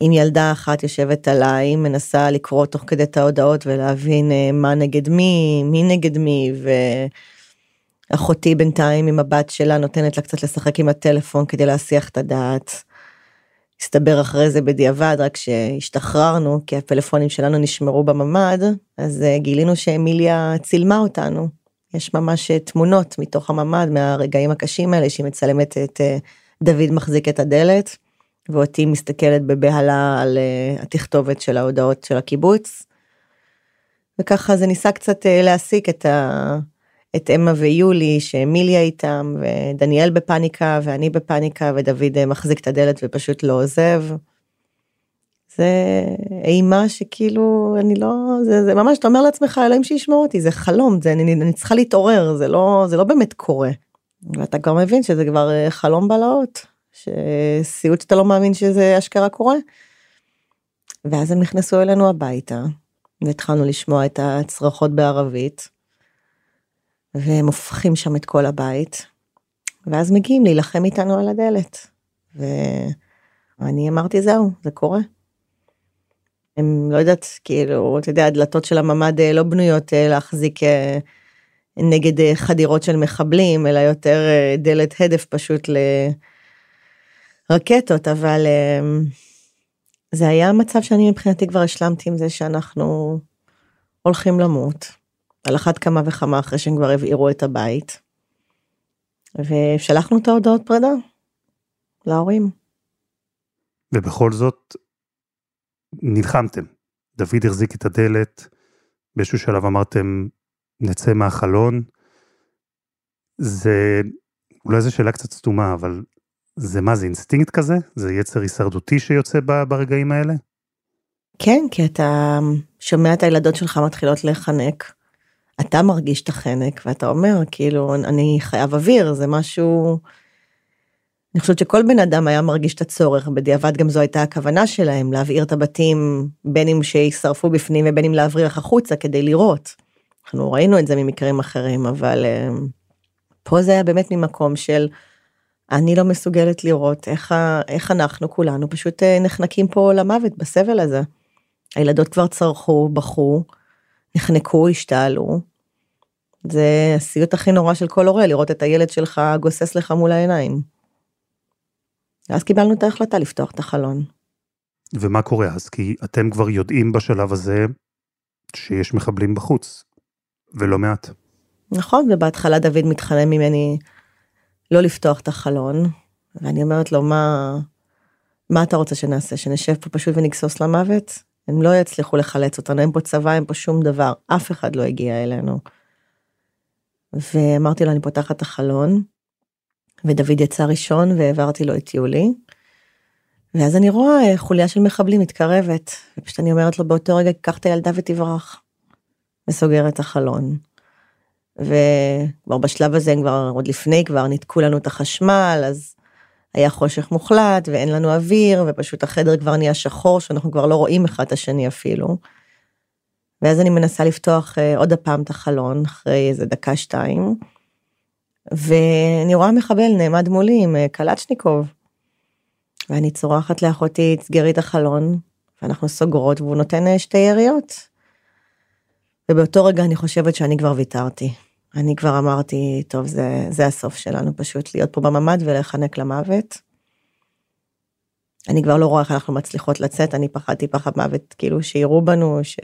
עם 0.00 0.12
ילדה 0.12 0.52
אחת 0.52 0.82
יושבת 0.82 1.28
עליי, 1.28 1.76
מנסה 1.76 2.30
לקרוא 2.30 2.66
תוך 2.66 2.84
כדי 2.86 3.02
את 3.02 3.16
ההודעות 3.16 3.66
ולהבין 3.66 4.32
אה, 4.32 4.52
מה 4.52 4.74
נגד 4.74 5.08
מי, 5.08 5.62
מי 5.64 5.82
נגד 5.82 6.18
מי, 6.18 6.52
ואחותי 8.10 8.54
בינתיים 8.54 9.06
עם 9.06 9.18
הבת 9.18 9.50
שלה 9.50 9.78
נותנת 9.78 10.16
לה 10.16 10.22
קצת 10.22 10.42
לשחק 10.42 10.80
עם 10.80 10.88
הטלפון 10.88 11.46
כדי 11.46 11.66
להסיח 11.66 12.08
את 12.08 12.18
הדעת. 12.18 12.82
הסתבר 13.80 14.20
אחרי 14.20 14.50
זה 14.50 14.62
בדיעבד, 14.62 15.16
רק 15.18 15.36
שהשתחררנו, 15.36 16.60
כי 16.66 16.76
הפלאפונים 16.76 17.28
שלנו 17.28 17.58
נשמרו 17.58 18.04
בממ"ד, 18.04 18.58
אז 18.98 19.22
אה, 19.22 19.38
גילינו 19.38 19.76
שאמיליה 19.76 20.54
צילמה 20.62 20.98
אותנו. 20.98 21.48
יש 21.94 22.14
ממש 22.14 22.50
אה, 22.50 22.58
תמונות 22.58 23.18
מתוך 23.18 23.50
הממ"ד, 23.50 23.86
מהרגעים 23.90 24.50
הקשים 24.50 24.94
האלה, 24.94 25.10
שהיא 25.10 25.26
מצלמת 25.26 25.78
את 25.78 26.00
אה, 26.00 26.18
דוד 26.62 26.90
מחזיק 26.90 27.28
את 27.28 27.38
הדלת, 27.38 27.96
ואותי 28.48 28.86
מסתכלת 28.86 29.42
בבהלה 29.42 30.18
על 30.22 30.38
התכתובת 30.82 31.40
של 31.40 31.56
ההודעות 31.56 32.04
של 32.04 32.16
הקיבוץ. 32.16 32.82
וככה 34.18 34.56
זה 34.56 34.66
ניסה 34.66 34.92
קצת 34.92 35.26
להסיק 35.42 35.88
את, 35.88 36.06
ה... 36.06 36.58
את 37.16 37.30
אמה 37.30 37.52
ויולי, 37.56 38.20
שאמיליה 38.20 38.80
איתם, 38.80 39.36
ודניאל 39.40 40.10
בפאניקה, 40.10 40.80
ואני 40.82 41.10
בפאניקה, 41.10 41.72
ודוד 41.76 42.18
אה, 42.18 42.26
מחזיק 42.26 42.60
את 42.60 42.66
הדלת 42.66 43.00
ופשוט 43.02 43.42
לא 43.42 43.62
עוזב. 43.62 44.04
זה 45.56 46.04
אימה 46.44 46.88
שכאילו, 46.88 47.76
אני 47.80 47.94
לא, 47.94 48.14
זה, 48.44 48.64
זה 48.64 48.74
ממש, 48.74 48.98
אתה 48.98 49.08
אומר 49.08 49.22
לעצמך, 49.22 49.60
אלוהים 49.66 49.84
שישמור 49.84 50.22
אותי, 50.22 50.40
זה 50.40 50.50
חלום, 50.50 51.00
זה, 51.02 51.12
אני, 51.12 51.32
אני 51.32 51.52
צריכה 51.52 51.74
להתעורר, 51.74 52.36
זה 52.36 52.48
לא, 52.48 52.84
זה 52.88 52.96
לא 52.96 53.04
באמת 53.04 53.32
קורה. 53.32 53.70
ואתה 54.36 54.58
כבר 54.58 54.74
מבין 54.74 55.02
שזה 55.02 55.24
כבר 55.24 55.50
אה, 55.50 55.70
חלום 55.70 56.08
בלהות, 56.08 56.66
שסיוט 56.92 58.00
שאתה 58.00 58.14
לא 58.14 58.24
מאמין 58.24 58.54
שזה 58.54 58.98
אשכרה 58.98 59.28
קורה. 59.28 59.56
ואז 61.04 61.30
הם 61.30 61.40
נכנסו 61.40 61.82
אלינו 61.82 62.08
הביתה, 62.08 62.62
והתחלנו 63.24 63.64
לשמוע 63.64 64.06
את 64.06 64.18
הצרחות 64.22 64.94
בערבית. 64.94 65.68
והם 67.14 67.46
הופכים 67.46 67.96
שם 67.96 68.16
את 68.16 68.24
כל 68.24 68.46
הבית, 68.46 69.06
ואז 69.86 70.10
מגיעים 70.10 70.44
להילחם 70.44 70.84
איתנו 70.84 71.18
על 71.18 71.28
הדלת. 71.28 71.86
ואני 73.58 73.88
אמרתי 73.88 74.22
זהו, 74.22 74.50
זה 74.64 74.70
קורה. 74.70 75.00
הם 76.56 76.90
לא 76.90 76.96
יודעת, 76.96 77.26
כאילו, 77.44 77.98
אתה 77.98 78.10
יודע, 78.10 78.26
הדלתות 78.26 78.64
של 78.64 78.78
הממ"ד 78.78 79.20
אה, 79.20 79.32
לא 79.32 79.42
בנויות 79.42 79.92
אה, 79.92 80.08
להחזיק 80.08 80.62
אה, 80.62 80.98
נגד 81.76 82.34
חדירות 82.34 82.82
של 82.82 82.96
מחבלים, 82.96 83.66
אלא 83.66 83.78
יותר 83.78 84.20
דלת 84.58 84.94
הדף 85.00 85.24
פשוט 85.24 85.68
לרקטות, 87.50 88.08
אבל 88.08 88.46
זה 90.14 90.28
היה 90.28 90.52
מצב 90.52 90.82
שאני 90.82 91.10
מבחינתי 91.10 91.46
כבר 91.46 91.60
השלמתי 91.60 92.10
עם 92.10 92.18
זה 92.18 92.30
שאנחנו 92.30 93.18
הולכים 94.02 94.40
למות. 94.40 94.99
על 95.44 95.56
אחת 95.56 95.78
כמה 95.78 96.02
וכמה 96.06 96.38
אחרי 96.38 96.58
שהם 96.58 96.76
כבר 96.76 96.90
הבעירו 96.90 97.30
את 97.30 97.42
הבית. 97.42 98.00
ושלחנו 99.38 100.18
את 100.18 100.28
ההודעות 100.28 100.62
פרידה 100.66 100.92
להורים. 102.06 102.50
ובכל 103.94 104.32
זאת, 104.32 104.76
נלחמתם. 106.02 106.64
דוד 107.16 107.46
החזיק 107.46 107.74
את 107.74 107.84
הדלת, 107.84 108.48
באיזשהו 109.16 109.38
שלב 109.38 109.64
אמרתם, 109.64 110.26
נצא 110.80 111.14
מהחלון. 111.14 111.82
זה, 113.38 114.00
אולי 114.64 114.80
זו 114.80 114.92
שאלה 114.92 115.12
קצת 115.12 115.32
סתומה, 115.32 115.72
אבל 115.72 116.02
זה 116.56 116.80
מה, 116.80 116.96
זה 116.96 117.06
אינסטינקט 117.06 117.50
כזה? 117.50 117.74
זה 117.94 118.12
יצר 118.12 118.40
הישרדותי 118.40 118.98
שיוצא 118.98 119.38
ברגעים 119.68 120.12
האלה? 120.12 120.34
כן, 121.38 121.64
כי 121.70 121.84
אתה 121.84 122.38
שומע 122.80 123.14
את 123.14 123.22
הילדות 123.22 123.56
שלך 123.56 123.80
מתחילות 123.86 124.24
להיחנק. 124.24 124.92
אתה 125.60 125.82
מרגיש 125.82 126.22
את 126.22 126.28
החנק 126.28 126.82
ואתה 126.86 127.08
אומר 127.08 127.42
כאילו 127.50 127.94
אני 127.94 128.38
חייב 128.40 128.74
אוויר 128.74 129.12
זה 129.12 129.26
משהו. 129.26 129.98
אני 131.34 131.40
חושבת 131.40 131.58
שכל 131.58 131.82
בן 131.82 131.98
אדם 131.98 132.28
היה 132.28 132.42
מרגיש 132.42 132.74
את 132.74 132.80
הצורך 132.80 133.28
בדיעבד 133.28 133.76
גם 133.76 133.90
זו 133.90 134.00
הייתה 134.00 134.22
הכוונה 134.22 134.66
שלהם 134.66 135.12
להבעיר 135.12 135.42
את 135.42 135.52
הבתים 135.52 136.28
בין 136.44 136.68
אם 136.68 136.82
שישרפו 136.82 137.50
בפנים 137.50 137.84
ובין 137.88 138.04
אם 138.04 138.14
להבריח 138.14 138.58
החוצה 138.58 138.96
כדי 138.96 139.22
לראות. 139.22 139.74
אנחנו 140.24 140.52
ראינו 140.52 140.78
את 140.78 140.86
זה 140.86 140.96
ממקרים 140.96 141.38
אחרים 141.38 141.86
אבל 141.86 142.24
אה, 142.24 142.48
פה 143.42 143.62
זה 143.62 143.72
היה 143.72 143.82
באמת 143.82 144.10
ממקום 144.10 144.56
של 144.56 144.88
אני 145.72 145.96
לא 145.96 146.04
מסוגלת 146.04 146.64
לראות 146.64 147.08
איך, 147.08 147.34
איך 147.68 147.90
אנחנו 147.90 148.30
כולנו 148.30 148.70
פשוט 148.70 149.02
אה, 149.02 149.18
נחנקים 149.20 149.68
פה 149.68 149.92
למוות 149.92 150.32
בסבל 150.36 150.80
הזה. 150.80 151.00
הילדות 151.76 152.08
כבר 152.08 152.26
צרחו, 152.26 152.88
בכו, 152.88 153.44
נחנקו, 154.16 154.68
השתעלו, 154.68 155.40
זה 156.44 156.94
הסיוט 156.96 157.34
הכי 157.34 157.52
נורא 157.52 157.74
של 157.74 157.88
כל 157.88 158.06
הורה, 158.06 158.26
לראות 158.26 158.50
את 158.50 158.62
הילד 158.62 158.90
שלך 158.90 159.20
גוסס 159.40 159.74
לך 159.74 159.90
מול 159.90 160.12
העיניים. 160.12 160.60
ואז 162.30 162.44
קיבלנו 162.44 162.72
את 162.72 162.82
ההחלטה 162.82 163.18
לפתוח 163.18 163.50
את 163.50 163.58
החלון. 163.58 164.04
ומה 164.94 165.22
קורה 165.22 165.46
אז? 165.46 165.68
כי 165.68 165.96
אתם 166.04 166.30
כבר 166.30 166.50
יודעים 166.50 166.92
בשלב 166.92 167.32
הזה 167.32 167.66
שיש 168.56 168.94
מחבלים 168.94 169.34
בחוץ, 169.34 169.84
ולא 170.54 170.78
מעט. 170.78 171.10
נכון, 171.72 172.08
ובהתחלה 172.12 172.58
דוד 172.58 172.84
מתחנן 172.84 173.28
ממני 173.28 173.78
לא 174.70 174.80
לפתוח 174.80 175.20
את 175.20 175.28
החלון, 175.28 175.90
ואני 176.34 176.62
אומרת 176.62 176.92
לו, 176.92 177.02
מה, 177.02 177.56
מה 178.50 178.62
אתה 178.62 178.76
רוצה 178.76 178.94
שנעשה? 178.94 179.36
שנשב 179.36 179.74
פה 179.74 179.90
פשוט 179.90 180.16
ונגסוס 180.16 180.60
למוות? 180.60 181.22
הם 181.48 181.62
לא 181.62 181.76
יצליחו 181.76 182.16
לחלץ 182.16 182.58
אותנו, 182.58 182.80
אין 182.80 182.92
פה 182.92 183.00
צבא, 183.00 183.32
אין 183.32 183.44
פה 183.44 183.54
שום 183.54 183.82
דבר, 183.82 184.12
אף 184.26 184.50
אחד 184.50 184.76
לא 184.76 184.82
הגיע 184.82 185.22
אלינו. 185.22 185.58
ואמרתי 187.12 187.84
לו, 187.84 187.90
אני 187.90 188.00
פותחת 188.00 188.36
את 188.36 188.42
החלון, 188.42 189.02
ודוד 190.04 190.40
יצא 190.40 190.64
ראשון 190.64 191.18
והעברתי 191.18 191.64
לו 191.64 191.76
את 191.76 191.94
יולי. 191.94 192.32
ואז 193.54 193.76
אני 193.76 193.90
רואה 193.90 194.32
חוליה 194.36 194.68
של 194.68 194.80
מחבלים 194.80 195.20
מתקרבת, 195.20 195.96
ופשוט 196.18 196.40
אני 196.40 196.52
אומרת 196.52 196.78
לו 196.78 196.88
באותו 196.88 197.16
רגע, 197.16 197.30
קח 197.40 197.58
את 197.58 197.66
הילדה 197.66 197.90
ותברח. 197.94 198.62
וסוגר 199.48 199.88
את 199.88 199.98
החלון. 199.98 200.58
וכבר 201.56 202.58
בשלב 202.58 202.94
הזה, 202.94 203.14
כבר 203.20 203.50
עוד 203.54 203.68
לפני, 203.68 204.04
כבר 204.04 204.26
ניתקו 204.26 204.60
לנו 204.60 204.76
את 204.76 204.86
החשמל, 204.86 205.62
אז 205.66 205.94
היה 206.54 206.70
חושך 206.70 207.10
מוחלט 207.10 207.68
ואין 207.68 207.88
לנו 207.88 208.14
אוויר, 208.14 208.64
ופשוט 208.68 209.02
החדר 209.02 209.36
כבר 209.36 209.56
נהיה 209.56 209.74
שחור, 209.74 210.20
שאנחנו 210.20 210.50
כבר 210.50 210.66
לא 210.66 210.74
רואים 210.74 211.04
אחד 211.04 211.24
את 211.24 211.32
השני 211.32 211.68
אפילו. 211.68 212.16
ואז 213.42 213.60
אני 213.60 213.70
מנסה 213.70 214.04
לפתוח 214.04 214.58
uh, 214.58 214.78
עוד 214.78 214.92
הפעם 214.92 215.22
את 215.22 215.30
החלון 215.30 215.84
אחרי 215.84 216.28
איזה 216.28 216.46
דקה 216.46 216.76
שתיים. 216.76 217.34
ואני 218.52 219.34
רואה 219.34 219.52
מחבל 219.52 219.92
נעמד 219.98 220.28
מולי 220.28 220.62
עם 220.64 220.76
uh, 220.76 220.88
קלצ'ניקוב. 220.92 221.66
ואני 222.90 223.10
צורחת 223.10 223.62
לאחותי, 223.62 224.16
סגרי 224.20 224.50
את 224.50 224.58
החלון, 224.58 225.18
ואנחנו 225.62 225.88
סוגרות, 225.88 226.40
והוא 226.40 226.56
נותן 226.56 226.86
אה, 226.86 226.98
שתי 226.98 227.18
יריות. 227.18 227.74
ובאותו 229.30 229.64
רגע 229.64 229.84
אני 229.84 229.96
חושבת 229.96 230.34
שאני 230.34 230.56
כבר 230.56 230.72
ויתרתי. 230.76 231.32
אני 231.76 231.96
כבר 231.96 232.18
אמרתי, 232.18 232.82
טוב, 232.88 233.06
זה, 233.06 233.46
זה 233.50 233.66
הסוף 233.66 233.96
שלנו, 233.96 234.36
פשוט 234.36 234.74
להיות 234.74 234.92
פה 234.92 235.00
בממ"ד 235.00 235.38
ולהיחנק 235.40 235.98
למוות. 235.98 236.58
אני 238.48 238.62
כבר 238.62 238.76
לא 238.76 238.86
רואה 238.86 239.02
איך 239.02 239.10
אנחנו 239.10 239.34
מצליחות 239.34 239.80
לצאת, 239.80 240.14
אני 240.14 240.28
פחדתי 240.28 240.66
פחד 240.68 240.92
מוות, 240.96 241.34
כאילו 241.38 241.62
שיראו 241.62 242.02
בנו, 242.02 242.40
ש... 242.42 242.56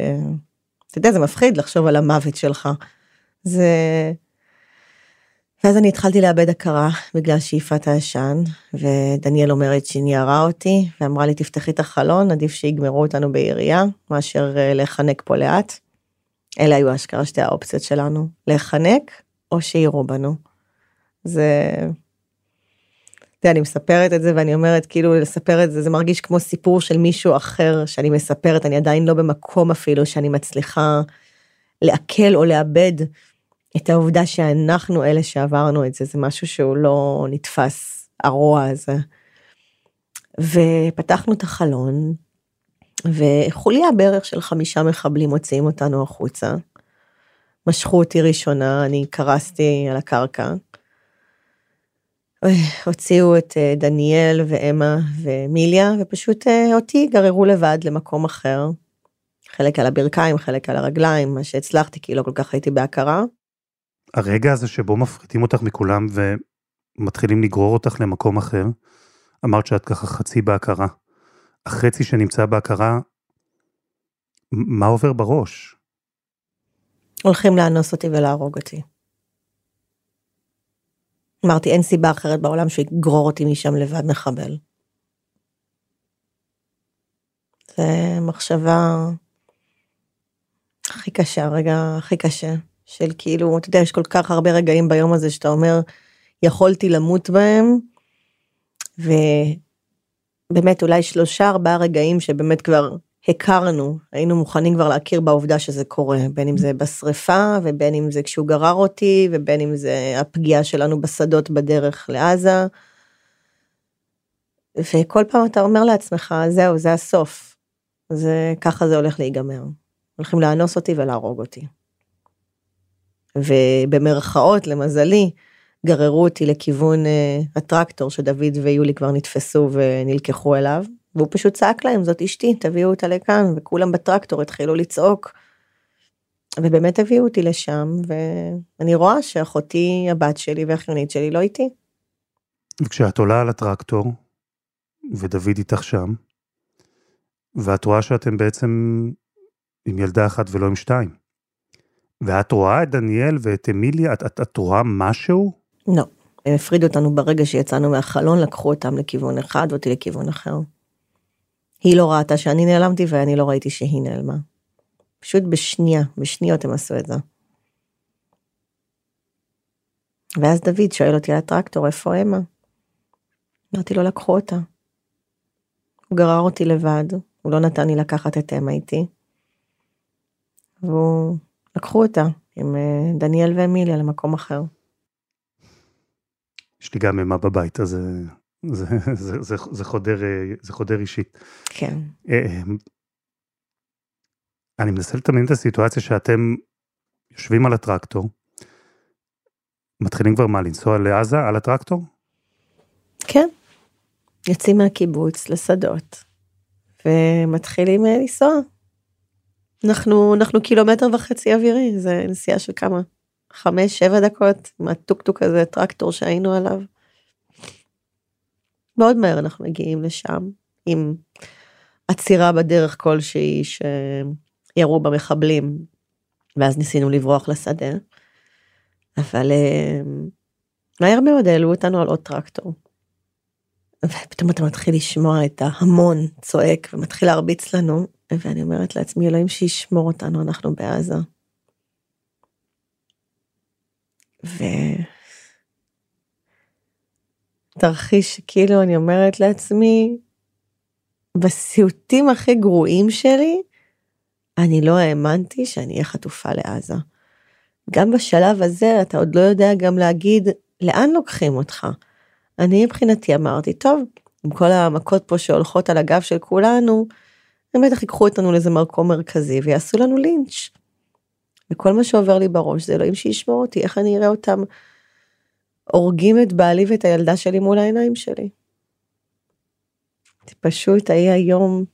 אתה 0.90 0.98
יודע, 0.98 1.12
זה 1.12 1.18
מפחיד 1.18 1.56
לחשוב 1.56 1.86
על 1.86 1.96
המוות 1.96 2.36
שלך. 2.36 2.68
זה... 3.42 3.66
ואז 5.64 5.76
אני 5.76 5.88
התחלתי 5.88 6.20
לאבד 6.20 6.48
הכרה 6.48 6.88
בגלל 7.14 7.38
שאיפת 7.38 7.88
העשן, 7.88 8.42
ודניאל 8.74 9.50
אומרת 9.50 9.86
שהיא 9.86 10.02
ניירה 10.02 10.42
אותי, 10.42 10.88
ואמרה 11.00 11.26
לי, 11.26 11.34
תפתחי 11.34 11.70
את 11.70 11.80
החלון, 11.80 12.30
עדיף 12.30 12.52
שיגמרו 12.52 13.02
אותנו 13.02 13.32
בירייה, 13.32 13.84
מאשר 14.10 14.54
אה, 14.56 14.74
להיחנק 14.74 15.22
פה 15.24 15.36
לאט. 15.36 15.72
אלה 16.60 16.76
היו 16.76 16.94
אשכרה 16.94 17.24
שתי 17.24 17.40
האופציות 17.40 17.82
שלנו, 17.82 18.28
להיחנק 18.46 19.10
או 19.52 19.60
שיראו 19.60 20.04
בנו. 20.04 20.34
זה... 21.24 21.62
אתה 23.38 23.46
יודע, 23.46 23.52
אני 23.52 23.60
מספרת 23.60 24.12
את 24.12 24.22
זה 24.22 24.32
ואני 24.36 24.54
אומרת, 24.54 24.86
כאילו 24.86 25.14
לספר 25.14 25.64
את 25.64 25.72
זה, 25.72 25.82
זה 25.82 25.90
מרגיש 25.90 26.20
כמו 26.20 26.40
סיפור 26.40 26.80
של 26.80 26.98
מישהו 26.98 27.36
אחר 27.36 27.86
שאני 27.86 28.10
מספרת, 28.10 28.66
אני 28.66 28.76
עדיין 28.76 29.04
לא 29.04 29.14
במקום 29.14 29.70
אפילו 29.70 30.06
שאני 30.06 30.28
מצליחה 30.28 31.00
לעכל 31.82 32.34
או 32.34 32.44
לאבד 32.44 32.92
את 33.76 33.90
העובדה 33.90 34.26
שאנחנו 34.26 35.04
אלה 35.04 35.22
שעברנו 35.22 35.86
את 35.86 35.94
זה, 35.94 36.04
זה 36.04 36.18
משהו 36.18 36.46
שהוא 36.46 36.76
לא 36.76 37.26
נתפס, 37.30 38.08
הרוע 38.24 38.64
הזה. 38.64 38.96
ופתחנו 40.40 41.32
את 41.32 41.42
החלון, 41.42 42.14
וחוליה 43.04 43.92
בערך 43.96 44.24
של 44.24 44.40
חמישה 44.40 44.82
מחבלים 44.82 45.30
מוציאים 45.30 45.64
אותנו 45.64 46.02
החוצה. 46.02 46.54
משכו 47.66 47.98
אותי 47.98 48.22
ראשונה, 48.22 48.86
אני 48.86 49.06
קרסתי 49.10 49.86
על 49.90 49.96
הקרקע. 49.96 50.54
הוציאו 52.86 53.38
את 53.38 53.54
אה, 53.56 53.74
דניאל 53.76 54.40
ואמה 54.48 54.98
ומיליה, 55.22 55.92
ופשוט 56.00 56.46
אה, 56.46 56.74
אותי 56.74 57.06
גררו 57.06 57.44
לבד 57.44 57.78
למקום 57.84 58.24
אחר. 58.24 58.70
חלק 59.48 59.78
על 59.78 59.86
הברכיים, 59.86 60.38
חלק 60.38 60.68
על 60.68 60.76
הרגליים, 60.76 61.34
מה 61.34 61.44
שהצלחתי, 61.44 62.00
כי 62.00 62.14
לא 62.14 62.22
כל 62.22 62.32
כך 62.34 62.52
הייתי 62.54 62.70
בהכרה. 62.70 63.24
הרגע 64.14 64.52
הזה 64.52 64.68
שבו 64.68 64.96
מפריטים 64.96 65.42
אותך 65.42 65.62
מכולם 65.62 66.06
ומתחילים 66.98 67.42
לגרור 67.42 67.72
אותך 67.72 68.00
למקום 68.00 68.36
אחר, 68.36 68.64
אמרת 69.44 69.66
שאת 69.66 69.84
ככה 69.84 70.06
חצי 70.06 70.42
בהכרה. 70.42 70.86
החצי 71.66 72.04
שנמצא 72.04 72.46
בהכרה, 72.46 73.00
מה 74.52 74.86
עובר 74.86 75.12
בראש? 75.12 75.76
הולכים 77.24 77.56
לאנוס 77.56 77.92
אותי 77.92 78.08
ולהרוג 78.08 78.56
אותי. 78.56 78.82
אמרתי, 81.46 81.70
אין 81.70 81.82
סיבה 81.82 82.10
אחרת 82.10 82.40
בעולם 82.40 82.68
שיגרור 82.68 83.26
אותי 83.26 83.44
משם 83.44 83.76
לבד 83.76 84.02
מחבל. 84.06 84.56
זה 87.76 88.20
מחשבה 88.20 89.08
הכי 90.90 91.10
קשה, 91.10 91.44
הרגע 91.44 91.96
הכי 91.98 92.16
קשה, 92.16 92.54
של 92.84 93.10
כאילו, 93.18 93.58
אתה 93.58 93.68
יודע, 93.68 93.78
יש 93.78 93.92
כל 93.92 94.02
כך 94.02 94.30
הרבה 94.30 94.52
רגעים 94.52 94.88
ביום 94.88 95.12
הזה 95.12 95.30
שאתה 95.30 95.48
אומר, 95.48 95.80
יכולתי 96.42 96.88
למות 96.88 97.30
בהם, 97.30 97.78
ובאמת 98.98 100.82
אולי 100.82 101.02
שלושה 101.02 101.48
ארבעה 101.48 101.76
רגעים 101.76 102.20
שבאמת 102.20 102.62
כבר 102.62 102.96
הכרנו, 103.28 103.98
היינו 104.12 104.36
מוכנים 104.36 104.74
כבר 104.74 104.88
להכיר 104.88 105.20
בעובדה 105.20 105.58
שזה 105.58 105.84
קורה, 105.84 106.18
בין 106.34 106.48
אם 106.48 106.56
זה 106.56 106.72
בשריפה, 106.72 107.58
ובין 107.62 107.94
אם 107.94 108.10
זה 108.10 108.22
כשהוא 108.22 108.46
גרר 108.46 108.72
אותי, 108.72 109.28
ובין 109.32 109.60
אם 109.60 109.76
זה 109.76 110.14
הפגיעה 110.20 110.64
שלנו 110.64 111.00
בשדות 111.00 111.50
בדרך 111.50 112.06
לעזה. 112.12 112.66
וכל 114.78 115.24
פעם 115.28 115.46
אתה 115.46 115.60
אומר 115.60 115.84
לעצמך, 115.84 116.34
זהו, 116.48 116.78
זה 116.78 116.92
הסוף. 116.92 117.56
זה, 118.12 118.54
ככה 118.60 118.88
זה 118.88 118.96
הולך 118.96 119.20
להיגמר. 119.20 119.62
הולכים 120.16 120.40
לאנוס 120.40 120.76
אותי 120.76 120.94
ולהרוג 120.96 121.40
אותי. 121.40 121.66
ובמרכאות, 123.38 124.66
למזלי, 124.66 125.30
גררו 125.86 126.24
אותי 126.24 126.46
לכיוון 126.46 127.04
uh, 127.04 127.08
הטרקטור 127.56 128.10
שדוד 128.10 128.56
ויולי 128.62 128.94
כבר 128.94 129.12
נתפסו 129.12 129.68
ונלקחו 129.72 130.56
אליו, 130.56 130.84
והוא 131.16 131.28
פשוט 131.30 131.54
צעק 131.54 131.84
להם, 131.84 132.04
זאת 132.04 132.22
אשתי, 132.22 132.54
תביאו 132.54 132.90
אותה 132.90 133.08
לכאן, 133.08 133.44
וכולם 133.56 133.92
בטרקטור 133.92 134.42
התחילו 134.42 134.74
לצעוק. 134.74 135.32
ובאמת 136.60 136.98
הביאו 136.98 137.24
אותי 137.24 137.42
לשם, 137.42 137.88
ואני 138.06 138.94
רואה 138.94 139.22
שאחותי, 139.22 140.06
הבת 140.10 140.36
שלי 140.36 140.64
והאחיינית 140.64 141.10
שלי 141.10 141.30
לא 141.30 141.40
איתי. 141.40 141.68
וכשאת 142.82 143.18
עולה 143.18 143.40
על 143.40 143.48
הטרקטור, 143.48 144.12
ודוד 145.14 145.58
איתך 145.58 145.84
שם, 145.84 146.12
ואת 147.54 147.84
רואה 147.84 148.02
שאתם 148.02 148.36
בעצם 148.36 149.02
עם 149.86 149.98
ילדה 149.98 150.26
אחת 150.26 150.46
ולא 150.50 150.66
עם 150.66 150.76
שתיים. 150.76 151.10
ואת 152.20 152.52
רואה 152.52 152.82
את 152.82 152.90
דניאל 152.90 153.36
ואת 153.40 153.68
אמיליה, 153.70 154.12
את, 154.12 154.22
את, 154.26 154.40
את 154.40 154.56
רואה 154.56 154.82
משהו? 154.84 155.52
לא, 155.88 156.04
הם 156.46 156.54
הפרידו 156.54 156.86
אותנו 156.86 157.14
ברגע 157.14 157.46
שיצאנו 157.46 157.90
מהחלון, 157.90 158.40
לקחו 158.40 158.68
אותם 158.68 158.98
לכיוון 158.98 159.38
אחד 159.38 159.66
ואותי 159.70 159.90
לכיוון 159.90 160.28
אחר. 160.28 160.58
היא 161.80 161.96
לא 161.96 162.12
ראתה 162.12 162.36
שאני 162.36 162.66
נעלמתי 162.66 163.04
ואני 163.08 163.36
לא 163.36 163.48
ראיתי 163.48 163.70
שהיא 163.70 164.02
נעלמה. 164.02 164.36
פשוט 165.20 165.42
בשנייה, 165.42 166.02
בשניות 166.18 166.64
הם 166.64 166.70
עשו 166.70 166.98
את 166.98 167.06
זה. 167.06 167.14
ואז 170.40 170.60
דוד 170.60 170.92
שואל 170.92 171.14
אותי 171.14 171.32
על 171.32 171.38
הטרקטור, 171.38 171.86
איפה 171.86 172.22
אמה? 172.22 172.38
אמרתי 173.74 173.94
לו, 173.94 174.02
לקחו 174.02 174.34
אותה. 174.34 174.56
הוא 176.08 176.18
גרר 176.18 176.40
אותי 176.40 176.64
לבד, 176.64 177.04
הוא 177.42 177.52
לא 177.52 177.60
נתן 177.60 177.86
לי 177.86 177.96
לקחת 177.96 178.38
את 178.38 178.52
אמה 178.52 178.72
איתי. 178.72 179.06
והוא, 180.82 181.36
לקחו 181.76 182.02
אותה 182.02 182.24
עם 182.56 182.76
אה, 182.76 183.12
דניאל 183.18 183.52
ואמיליה 183.56 183.96
למקום 183.96 184.34
אחר. 184.34 184.62
יש 186.80 186.94
לי 186.94 187.00
גם 187.00 187.18
אמה 187.18 187.38
בבית, 187.38 187.80
אז 187.80 187.98
זה, 188.72 188.84
זה, 189.14 189.42
זה, 189.42 189.56
זה, 189.70 189.84
חודר, 189.84 190.16
זה 190.62 190.72
חודר 190.72 191.00
אישית. 191.00 191.38
כן. 191.64 191.98
אה, 192.28 192.62
אני 194.78 194.90
מנסה 194.90 195.16
לתמין 195.18 195.44
את 195.44 195.50
הסיטואציה 195.50 196.02
שאתם 196.02 196.54
יושבים 197.30 197.66
על 197.66 197.72
הטרקטור, 197.72 198.30
מתחילים 200.00 200.34
כבר 200.34 200.46
מה, 200.46 200.62
לנסוע 200.62 200.98
לעזה 200.98 201.38
על 201.38 201.56
הטרקטור? 201.56 202.04
כן. 203.18 203.48
יוצאים 204.48 204.78
מהקיבוץ 204.78 205.48
לשדות, 205.48 206.24
ומתחילים 207.04 208.06
אה, 208.06 208.18
לנסוע. 208.18 208.52
אנחנו, 209.84 210.34
אנחנו 210.34 210.62
קילומטר 210.62 211.06
וחצי 211.14 211.54
אווירי, 211.54 211.98
זה 211.98 212.24
נסיעה 212.28 212.58
של 212.58 212.72
כמה? 212.76 213.00
חמש, 213.52 213.98
שבע 213.98 214.20
דקות, 214.20 214.72
מהטוקטוק 214.80 215.42
הזה, 215.42 215.64
טרקטור 215.64 216.12
שהיינו 216.12 216.54
עליו. 216.54 216.80
מאוד 218.98 219.16
מהר 219.16 219.38
אנחנו 219.38 219.64
מגיעים 219.64 220.02
לשם, 220.02 220.48
עם 220.86 221.14
עצירה 222.08 222.52
בדרך 222.52 222.96
כלשהי 223.00 223.62
שירו 223.64 225.00
במחבלים, 225.00 225.78
ואז 226.56 226.78
ניסינו 226.78 227.10
לברוח 227.10 227.48
לשדה. 227.48 227.90
אבל 229.18 229.52
אה, 229.52 230.00
מהר 231.00 231.20
מאוד 231.20 231.48
העלו 231.48 231.70
אותנו 231.70 232.00
על 232.00 232.08
עוד 232.08 232.18
טרקטור. 232.18 232.72
ופתאום 234.04 234.50
אתה 234.50 234.64
מתחיל 234.64 234.94
לשמוע 234.94 235.44
את 235.46 235.62
ההמון 235.62 236.16
צועק 236.42 236.88
ומתחיל 236.92 237.28
להרביץ 237.28 237.74
לנו, 237.74 238.06
ואני 238.32 238.62
אומרת 238.62 238.96
לעצמי, 238.96 239.28
אלוהים 239.28 239.48
שישמור 239.48 240.06
אותנו, 240.06 240.42
אנחנו 240.42 240.74
בעזה. 240.74 241.14
ו... 244.46 244.64
תרחיש, 247.78 248.40
כאילו 248.46 248.82
אני 248.82 248.96
אומרת 248.96 249.40
לעצמי, 249.40 250.18
בסיוטים 251.36 252.28
הכי 252.28 252.54
גרועים 252.54 253.10
שלי, 253.10 253.62
אני 254.58 254.80
לא 254.80 254.96
האמנתי 254.96 255.66
שאני 255.66 255.92
אהיה 255.92 256.04
חטופה 256.04 256.48
לעזה. 256.54 256.94
גם 257.90 258.10
בשלב 258.10 258.62
הזה 258.62 259.02
אתה 259.02 259.18
עוד 259.18 259.34
לא 259.34 259.40
יודע 259.40 259.74
גם 259.74 259.98
להגיד 259.98 260.48
לאן 260.80 261.10
לוקחים 261.10 261.56
אותך. 261.56 261.86
אני 262.58 262.84
מבחינתי 262.86 263.34
אמרתי, 263.34 263.72
טוב, 263.72 264.02
עם 264.44 264.50
כל 264.50 264.72
המכות 264.72 265.22
פה 265.26 265.38
שהולכות 265.38 265.90
על 265.90 265.96
הגב 265.96 266.20
של 266.20 266.38
כולנו, 266.38 267.06
הם 267.74 267.80
בטח 267.86 268.02
ייקחו 268.02 268.28
אותנו 268.28 268.52
לאיזה 268.52 268.70
מקום 268.70 269.08
מרכזי 269.08 269.60
ויעשו 269.60 269.98
לנו 269.98 270.16
לינץ'. 270.16 270.70
וכל 271.70 271.92
מה 271.92 272.04
שעובר 272.04 272.38
לי 272.38 272.48
בראש 272.48 272.86
זה 272.86 272.94
אלוהים 272.94 273.14
שישמור 273.14 273.60
אותי, 273.62 273.82
איך 273.82 273.98
אני 273.98 274.16
אראה 274.16 274.28
אותם 274.28 274.62
הורגים 275.92 276.42
את 276.42 276.52
בעלי 276.52 276.84
ואת 276.88 277.04
הילדה 277.04 277.36
שלי 277.36 277.58
מול 277.58 277.78
העיניים 277.78 278.14
שלי. 278.16 278.48
זה 280.48 280.54
פשוט 280.60 281.10
היה 281.10 281.36
יום 281.36 281.84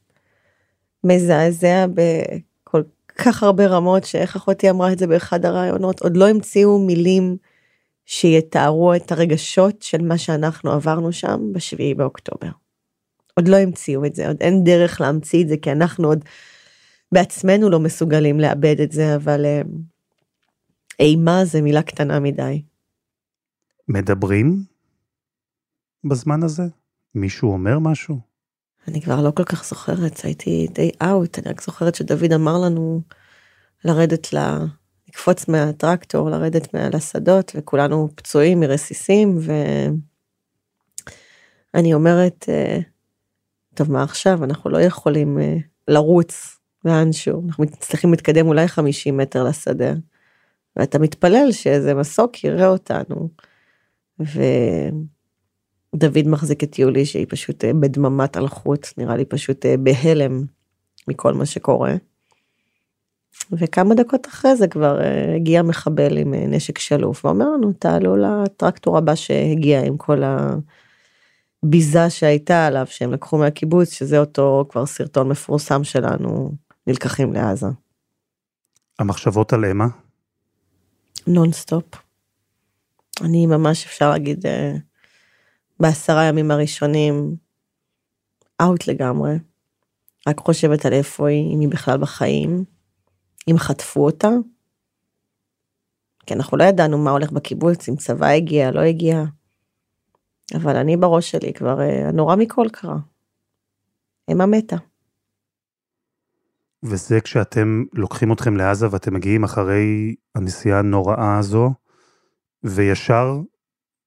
מזעזע 1.05 1.87
בכל 1.95 2.83
כך 3.19 3.43
הרבה 3.43 3.67
רמות, 3.67 4.05
שאיך 4.05 4.37
אחותי 4.37 4.71
אמרה 4.71 4.93
את 4.93 4.99
זה 4.99 5.07
באחד 5.07 5.45
הראיונות, 5.45 6.01
עוד 6.01 6.17
לא 6.17 6.29
המציאו 6.29 6.79
מילים 6.79 7.37
שיתארו 8.07 8.95
את 8.95 9.13
הרגשות 9.13 9.83
של 9.83 10.03
מה 10.03 10.19
שאנחנו 10.19 10.73
עברנו 10.73 11.13
שם 11.13 11.53
בשביעי 11.53 11.95
באוקטובר. 11.95 12.51
עוד 13.35 13.49
לא 13.49 13.57
המציאו 13.57 14.05
את 14.05 14.15
זה, 14.15 14.29
עוד 14.29 14.37
אין 14.41 14.65
דרך 14.65 15.01
להמציא 15.01 15.43
את 15.43 15.49
זה, 15.49 15.57
כי 15.57 15.73
אנחנו 15.73 16.09
עוד 16.09 16.25
בעצמנו 17.13 17.71
לא 17.71 17.81
מסוגלים 17.81 18.41
לאבד 18.41 18.81
את 18.81 18.93
זה, 18.93 19.17
אבל 19.17 19.45
אה, 19.45 19.63
אימה 21.01 21.45
זה 21.45 21.63
מילה 21.63 21.83
קטנה 21.83 22.21
מדי. 22.21 22.63
מדברים 23.89 24.65
בזמן 26.05 26.43
הזה? 26.43 26.63
מישהו 27.15 27.53
אומר 27.53 27.79
משהו? 27.79 28.21
אני 28.89 29.03
כבר 29.03 29.23
לא 29.23 29.31
כל 29.31 29.45
כך 29.45 29.65
זוכרת, 29.65 30.21
הייתי 30.25 30.67
די 30.73 30.91
אאוט, 31.03 31.39
אני 31.39 31.49
רק 31.49 31.63
זוכרת 31.63 31.95
שדוד 31.95 32.33
אמר 32.33 32.59
לנו 32.59 33.03
לרדת 33.85 34.33
ל... 34.33 34.39
לקפוץ 35.09 35.49
מהטרקטור, 35.49 36.31
לרדת 36.31 36.75
מעל 36.75 36.91
השדות, 36.95 37.53
וכולנו 37.55 38.09
פצועים 38.15 38.61
מרסיסים, 38.61 39.39
ואני 41.75 41.95
אומרת, 41.95 42.47
אה, 42.49 42.79
טוב, 43.75 43.93
מה 43.93 44.03
עכשיו? 44.03 44.45
אנחנו 44.45 44.71
לא 44.71 44.81
יכולים 44.81 45.39
אה, 45.39 45.57
לרוץ 45.89 46.59
לאנשהו, 46.85 47.43
אנחנו 47.47 47.65
צריכים 47.81 48.11
להתקדם 48.11 48.47
אולי 48.47 48.69
50 48.69 49.17
מטר 49.17 49.45
לשדה, 49.45 49.93
ואתה 50.77 50.99
מתפלל 50.99 51.53
שאיזה 51.53 51.95
מסוק 51.95 52.45
יראה 52.45 52.67
אותנו. 52.67 53.29
ודוד 54.21 54.99
מחזיק 56.29 56.65
את 56.65 56.79
יולי 56.79 57.07
שהיא 57.07 57.27
פשוט 57.29 57.65
אה, 57.65 57.73
בדממת 57.73 58.37
אלחוט, 58.37 58.87
נראה 58.99 59.17
לי 59.17 59.25
פשוט 59.25 59.67
אה, 59.67 59.75
בהלם 59.77 60.45
מכל 61.09 61.35
מה 61.35 61.47
שקורה. 61.47 61.95
וכמה 63.53 63.95
דקות 63.95 64.27
אחרי 64.27 64.57
זה 64.57 64.69
כבר 64.69 64.99
הגיע 65.37 65.63
מחבל 65.63 66.19
עם 66.19 66.35
נשק 66.35 66.79
שלוף 66.79 67.25
ואומר 67.25 67.45
לנו 67.45 67.73
תעלו 67.73 68.17
לטרקטור 68.17 68.99
הבא 68.99 69.15
שהגיע 69.15 69.83
עם 69.83 69.97
כל 69.97 70.23
הביזה 71.63 72.11
שהייתה 72.11 72.67
עליו 72.67 72.87
שהם 72.87 73.13
לקחו 73.13 73.39
מהקיבוץ 73.39 73.93
שזה 73.93 74.19
אותו 74.19 74.67
כבר 74.69 74.87
סרטון 74.87 75.29
מפורסם 75.29 75.85
שלנו 75.85 76.53
נלקחים 76.87 77.33
לעזה. 77.33 77.67
המחשבות 78.99 79.53
על 79.53 79.65
אמה? 79.65 79.87
נונסטופ. 81.27 82.02
אני 83.23 83.47
ממש 83.47 83.87
אפשר 83.87 84.11
להגיד 84.11 84.47
אה, 84.47 84.73
בעשרה 85.81 86.25
ימים 86.25 86.51
הראשונים 86.51 87.37
out 88.63 88.87
לגמרי. 88.87 89.33
רק 90.29 90.39
חושבת 90.39 90.87
על 90.87 90.93
איפה 90.93 91.29
היא, 91.29 91.55
אם 91.55 91.61
היא 91.61 91.69
בכלל 91.69 91.99
בחיים, 91.99 92.65
אם 93.51 93.59
חטפו 93.59 94.05
אותה. 94.05 94.29
כי 96.27 96.35
אנחנו 96.35 96.57
לא 96.57 96.65
ידענו 96.65 96.99
מה 96.99 97.11
הולך 97.11 97.33
בקיבוץ, 97.33 97.89
אם 97.89 97.97
צבא 97.97 98.27
הגיע, 98.27 98.71
לא 98.71 98.81
הגיע. 98.81 99.25
אבל 100.55 100.77
אני 100.77 100.97
בראש 100.97 101.31
שלי 101.31 101.53
כבר, 101.53 101.81
אה, 101.81 102.09
הנורא 102.09 102.37
מכל 102.37 102.67
קרה. 102.73 102.99
אמה 104.33 104.47
מתה. 104.47 104.77
וזה 106.83 107.21
כשאתם 107.21 107.85
לוקחים 107.93 108.33
אתכם 108.33 108.57
לעזה 108.57 108.87
ואתם 108.91 109.15
מגיעים 109.15 109.45
אחרי 109.45 110.15
הנסיעה 110.35 110.79
הנוראה 110.79 111.39
הזו, 111.39 111.71
וישר 112.65 113.41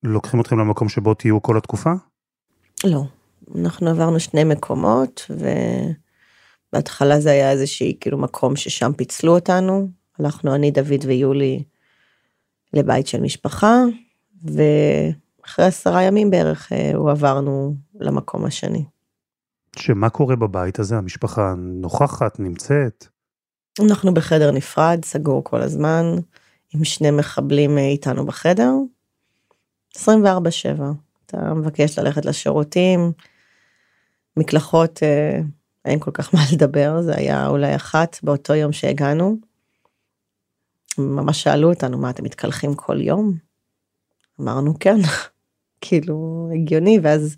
לוקחים 0.04 0.42
אתכם 0.42 0.60
למקום 0.60 0.90
שבו 0.90 1.14
תהיו 1.14 1.42
כל 1.42 1.58
התקופה? 1.58 1.94
לא, 2.84 3.04
אנחנו 3.56 3.90
עברנו 3.90 4.20
שני 4.20 4.44
מקומות, 4.44 5.32
ובהתחלה 6.72 7.20
זה 7.20 7.32
היה 7.32 7.52
איזושהי 7.52 7.98
כאילו 8.00 8.18
מקום 8.18 8.56
ששם 8.56 8.92
פיצלו 8.98 9.36
אותנו, 9.36 9.90
הלכנו 10.20 10.56
אני, 10.56 10.72
דוד 10.72 11.06
ויולי 11.06 11.64
לבית 12.74 13.08
של 13.08 13.22
משפחה, 13.22 13.82
ואחרי 14.44 15.66
עשרה 15.66 16.04
ימים 16.04 16.30
בערך 16.30 16.72
אה, 16.74 16.92
הועברנו 16.96 17.76
למקום 18.00 18.46
השני. 18.46 18.86
שמה 19.76 20.10
קורה 20.10 20.36
בבית 20.36 20.80
הזה? 20.80 20.98
המשפחה 20.98 21.54
נוכחת, 21.58 22.40
נמצאת? 22.40 23.08
אנחנו 23.82 24.14
בחדר 24.14 24.52
נפרד, 24.52 25.06
סגור 25.06 25.44
כל 25.44 25.62
הזמן, 25.62 26.06
עם 26.76 26.84
שני 26.84 27.12
מחבלים 27.12 27.78
אה, 27.78 27.88
איתנו 27.88 28.26
בחדר. 28.26 28.72
24-7. 29.98 30.00
אתה 31.26 31.54
מבקש 31.54 32.00
ללכת 32.00 32.26
לשירותים, 32.26 33.12
מקלחות, 34.38 35.04
אה, 35.04 35.40
אין 35.86 36.00
כל 36.00 36.12
כך 36.14 36.34
מה 36.34 36.40
לדבר, 36.54 37.02
זה 37.02 37.16
היה 37.16 37.48
אולי 37.48 37.76
אחת 37.76 38.18
באותו 38.24 38.56
יום 38.56 38.72
שהגענו. 38.72 39.38
ממש 40.98 41.44
שאלו 41.44 41.70
אותנו, 41.70 41.98
מה, 41.98 42.10
אתם 42.10 42.24
מתקלחים 42.24 42.76
כל 42.76 43.02
יום? 43.02 43.34
אמרנו 44.42 44.80
כן, 44.80 44.98
כאילו, 45.82 46.50
הגיוני, 46.54 47.00
ואז 47.04 47.36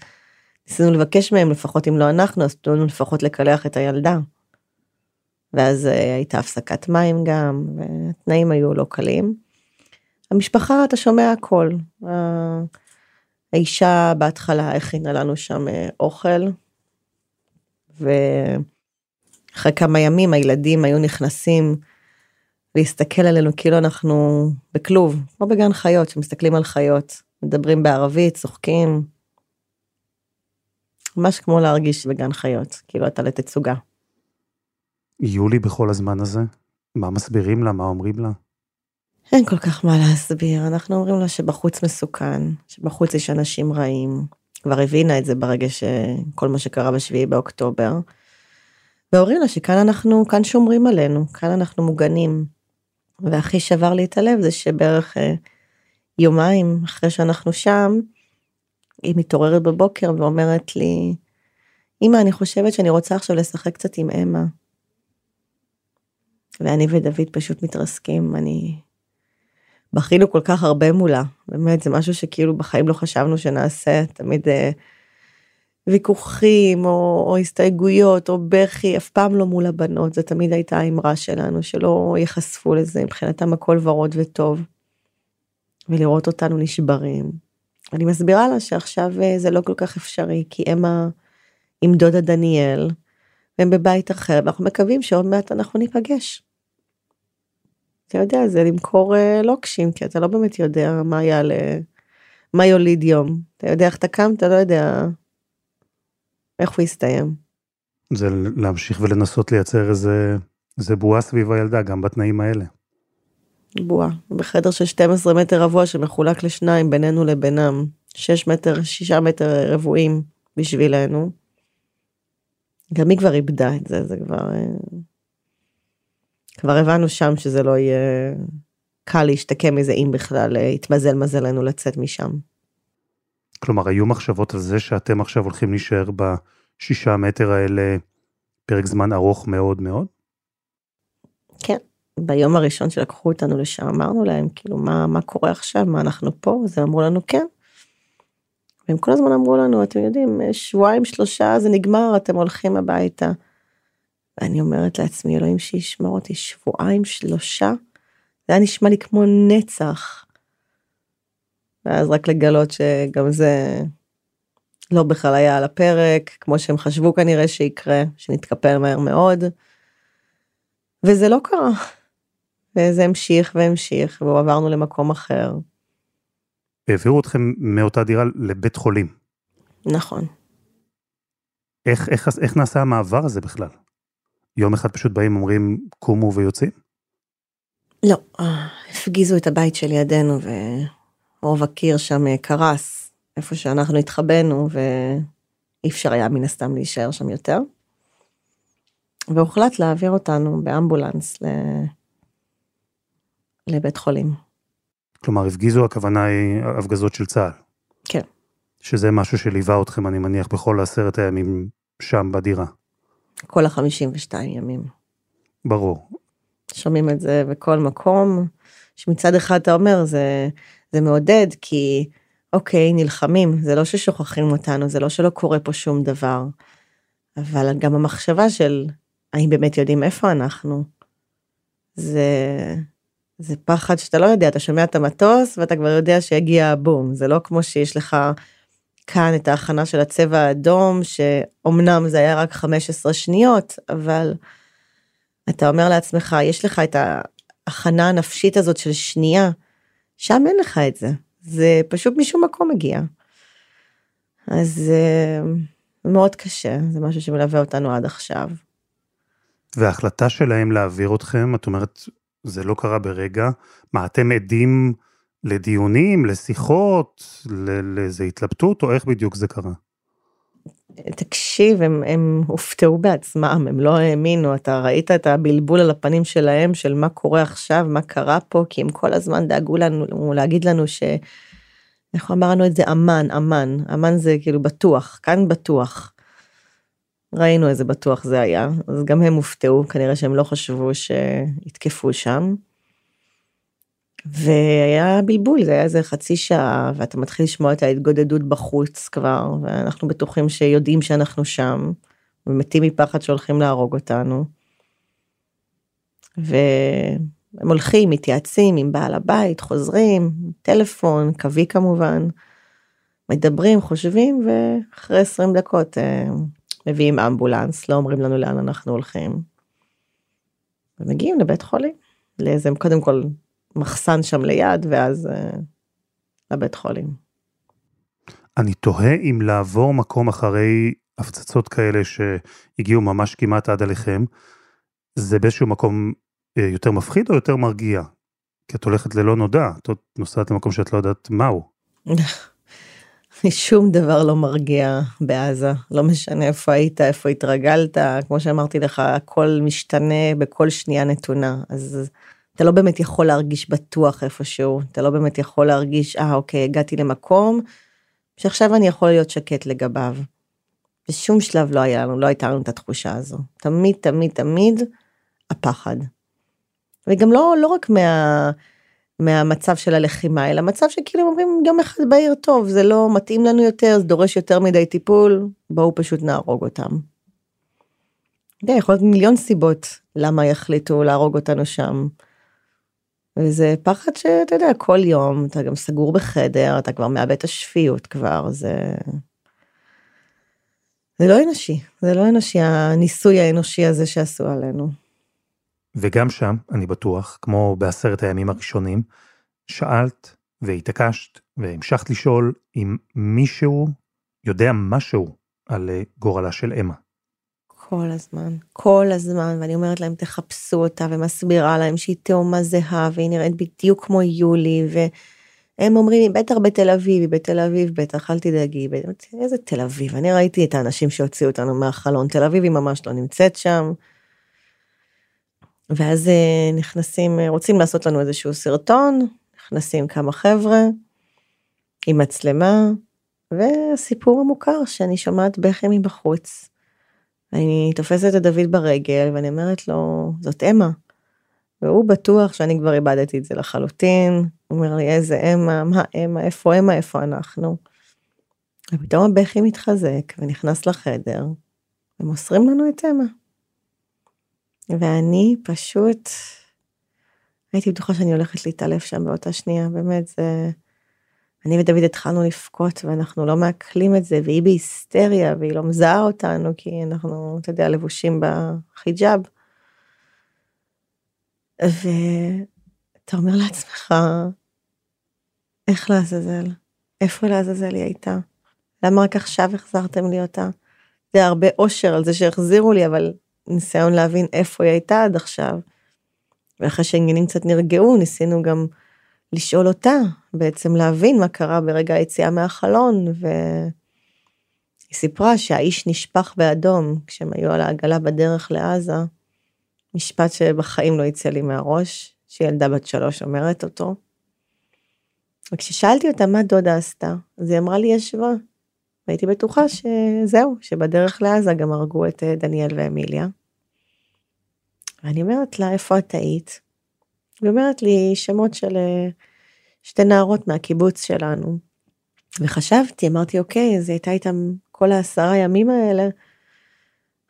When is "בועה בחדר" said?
113.79-114.71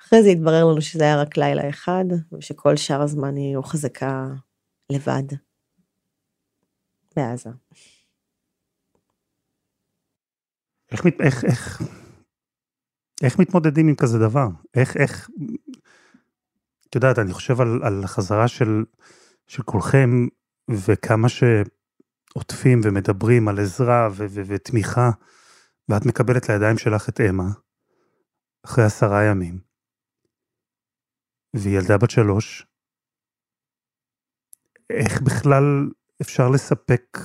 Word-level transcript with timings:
אחרי 0.01 0.23
זה 0.23 0.29
התברר 0.29 0.65
לנו 0.65 0.81
שזה 0.81 1.03
היה 1.03 1.21
רק 1.21 1.37
לילה 1.37 1.69
אחד, 1.69 2.05
ושכל 2.33 2.75
שאר 2.75 3.01
הזמן 3.01 3.35
היא 3.35 3.55
הוחזקה 3.55 4.25
לבד. 4.89 5.23
בעזה. 7.15 7.49
איך, 10.91 11.05
איך, 11.19 11.45
איך, 11.45 11.81
איך 13.23 13.39
מתמודדים 13.39 13.87
עם 13.87 13.95
כזה 13.95 14.19
דבר? 14.19 14.47
איך, 14.75 14.97
איך, 14.97 15.29
את 16.89 16.95
יודעת, 16.95 17.19
אני 17.19 17.33
חושב 17.33 17.61
על, 17.61 17.79
על 17.83 18.03
החזרה 18.03 18.47
של, 18.47 18.83
של 19.47 19.63
כולכם, 19.63 20.09
וכמה 20.71 21.27
שעוטפים 21.29 22.81
ומדברים 22.83 23.47
על 23.47 23.59
עזרה 23.59 24.07
ו, 24.11 24.25
ו, 24.29 24.41
ותמיכה, 24.45 25.09
ואת 25.89 26.05
מקבלת 26.05 26.49
לידיים 26.49 26.77
שלך 26.77 27.09
את 27.09 27.21
אמה, 27.21 27.47
אחרי 28.65 28.83
עשרה 28.83 29.23
ימים, 29.23 29.59
והיא 31.55 31.77
ילדה 31.77 31.97
בת 31.97 32.09
שלוש, 32.09 32.67
איך 34.89 35.21
בכלל 35.21 35.89
אפשר 36.21 36.49
לספק 36.49 37.17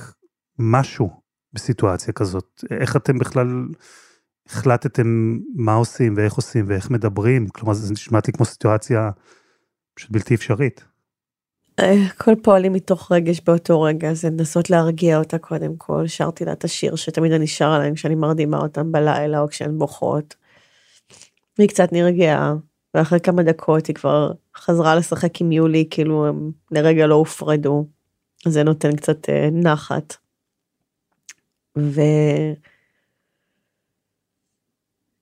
משהו 0.59 1.21
בסיטואציה 1.53 2.13
כזאת? 2.13 2.63
איך 2.71 2.95
אתם 2.95 3.17
בכלל 3.17 3.47
החלטתם 4.45 5.37
מה 5.55 5.73
עושים 5.73 6.13
ואיך 6.17 6.33
עושים 6.33 6.65
ואיך 6.67 6.91
מדברים? 6.91 7.49
כלומר, 7.49 7.73
זה 7.73 7.93
נשמע 7.93 8.19
לי 8.27 8.33
כמו 8.33 8.45
סיטואציה 8.45 9.11
פשוט 9.93 10.11
בלתי 10.11 10.35
אפשרית. 10.35 10.92
הכל 11.77 12.31
אה, 12.31 12.35
פועלים 12.43 12.73
מתוך 12.73 13.11
רגש 13.11 13.41
באותו 13.41 13.81
רגע, 13.81 14.13
זה 14.13 14.29
לנסות 14.29 14.69
להרגיע 14.69 15.17
אותה 15.17 15.37
קודם 15.37 15.75
כל. 15.77 16.07
שרתי 16.07 16.45
לה 16.45 16.51
את 16.51 16.63
השיר 16.63 16.95
שתמיד 16.95 17.31
אני 17.31 17.47
שרה 17.47 17.79
להם 17.79 17.93
כשאני 17.93 18.15
מרדימה 18.15 18.57
אותם 18.57 18.91
בלילה 18.91 19.39
או 19.39 19.47
כשהן 19.47 19.77
בוכות. 19.77 20.35
והיא 21.57 21.69
קצת 21.69 21.91
נרגעה, 21.91 22.55
ואחרי 22.93 23.19
כמה 23.19 23.43
דקות 23.43 23.87
היא 23.87 23.95
כבר 23.95 24.31
חזרה 24.55 24.95
לשחק 24.95 25.41
עם 25.41 25.51
יולי, 25.51 25.87
כאילו 25.89 26.27
הם 26.27 26.51
לרגע 26.71 27.07
לא 27.07 27.15
הופרדו. 27.15 27.85
זה 28.47 28.63
נותן 28.63 28.95
קצת 28.95 29.29
אה, 29.29 29.49
נחת. 29.51 30.15
ו... 31.77 32.01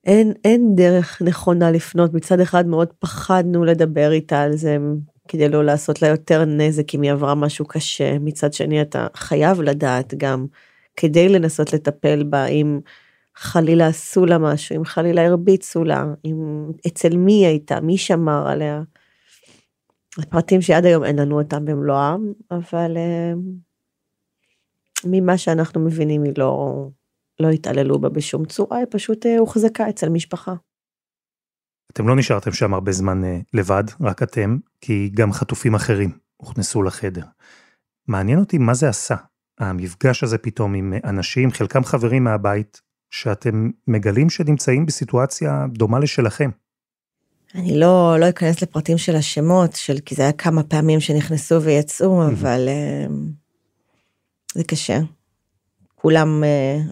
אין, 0.04 0.34
אין 0.44 0.76
דרך 0.76 1.22
נכונה 1.22 1.72
לפנות, 1.72 2.14
מצד 2.14 2.40
אחד 2.40 2.68
מאוד 2.68 2.88
פחדנו 3.00 3.66
לדבר 3.66 4.12
איתה 4.12 4.42
על 4.42 4.56
זה 4.56 4.78
כדי 5.32 5.50
לא 5.50 5.66
לעשות 5.66 6.02
לה 6.02 6.08
יותר 6.08 6.46
נזק 6.46 6.96
אם 6.96 7.02
היא 7.02 7.12
עברה 7.12 7.36
משהו 7.36 7.66
קשה, 7.66 8.20
מצד 8.20 8.54
שני 8.54 8.82
אתה 8.82 9.08
חייב 9.16 9.62
לדעת 9.62 10.14
גם 10.18 10.46
כדי 10.98 11.30
לנסות 11.30 11.74
לטפל 11.74 12.24
בה 12.24 12.46
אם 12.46 12.80
חלילה 13.36 13.88
עשו 13.88 14.26
לה 14.26 14.38
משהו, 14.38 14.76
אם 14.76 14.86
חלילה 14.86 15.26
הרביצו 15.26 15.84
לה, 15.84 16.06
אם 16.26 16.66
אצל 16.88 17.18
מי 17.18 17.34
היא 17.34 17.46
הייתה, 17.46 17.82
מי 17.82 17.98
שמר 17.98 18.48
עליה. 18.48 18.82
הפרטים 20.18 20.62
שעד 20.62 20.86
היום 20.86 21.04
אין 21.04 21.20
לנו 21.20 21.42
אותם 21.42 21.66
במלואם, 21.66 22.34
אבל 22.52 22.98
uh, 22.98 23.40
ממה 25.06 25.38
שאנחנו 25.38 25.82
מבינים 25.82 26.24
היא 26.24 26.34
לא, 26.38 26.86
לא 27.40 27.50
התעללו 27.50 28.00
בה 28.00 28.10
בשום 28.10 28.46
צורה, 28.46 28.78
היא 28.78 28.88
פשוט 28.90 29.26
אה, 29.26 29.38
הוחזקה 29.38 29.90
אצל 29.90 30.10
משפחה. 30.10 30.54
אתם 31.94 32.08
לא 32.08 32.16
נשארתם 32.16 32.52
שם 32.52 32.74
הרבה 32.74 32.92
זמן 32.92 33.24
אה, 33.24 33.40
לבד, 33.54 33.84
רק 34.02 34.24
אתם, 34.24 34.58
כי 34.82 35.10
גם 35.14 35.34
חטופים 35.34 35.76
אחרים 35.76 36.12
הוכנסו 36.38 36.84
לחדר. 36.84 37.24
מעניין 38.08 38.40
אותי 38.40 38.58
מה 38.58 38.74
זה 38.74 38.90
עשה, 38.90 39.16
המפגש 39.60 40.24
הזה 40.24 40.38
פתאום 40.38 40.74
עם 40.74 40.94
אנשים, 41.04 41.52
חלקם 41.52 41.84
חברים 41.84 42.24
מהבית, 42.24 42.82
שאתם 43.10 43.70
מגלים 43.88 44.30
שנמצאים 44.30 44.86
בסיטואציה 44.86 45.66
דומה 45.74 46.00
לשלכם. 46.00 46.50
אני 47.56 47.80
לא, 47.80 48.20
לא 48.20 48.30
אכנס 48.30 48.62
לפרטים 48.62 48.98
של 48.98 49.16
השמות, 49.16 49.76
של, 49.76 50.00
כי 50.06 50.16
זה 50.16 50.22
היה 50.22 50.32
כמה 50.32 50.64
פעמים 50.64 51.00
שנכנסו 51.00 51.62
ויצאו, 51.62 52.28
אבל 52.28 52.68
uh, 52.68 53.12
זה 54.54 54.64
קשה. 54.64 55.00
כולם 55.96 56.44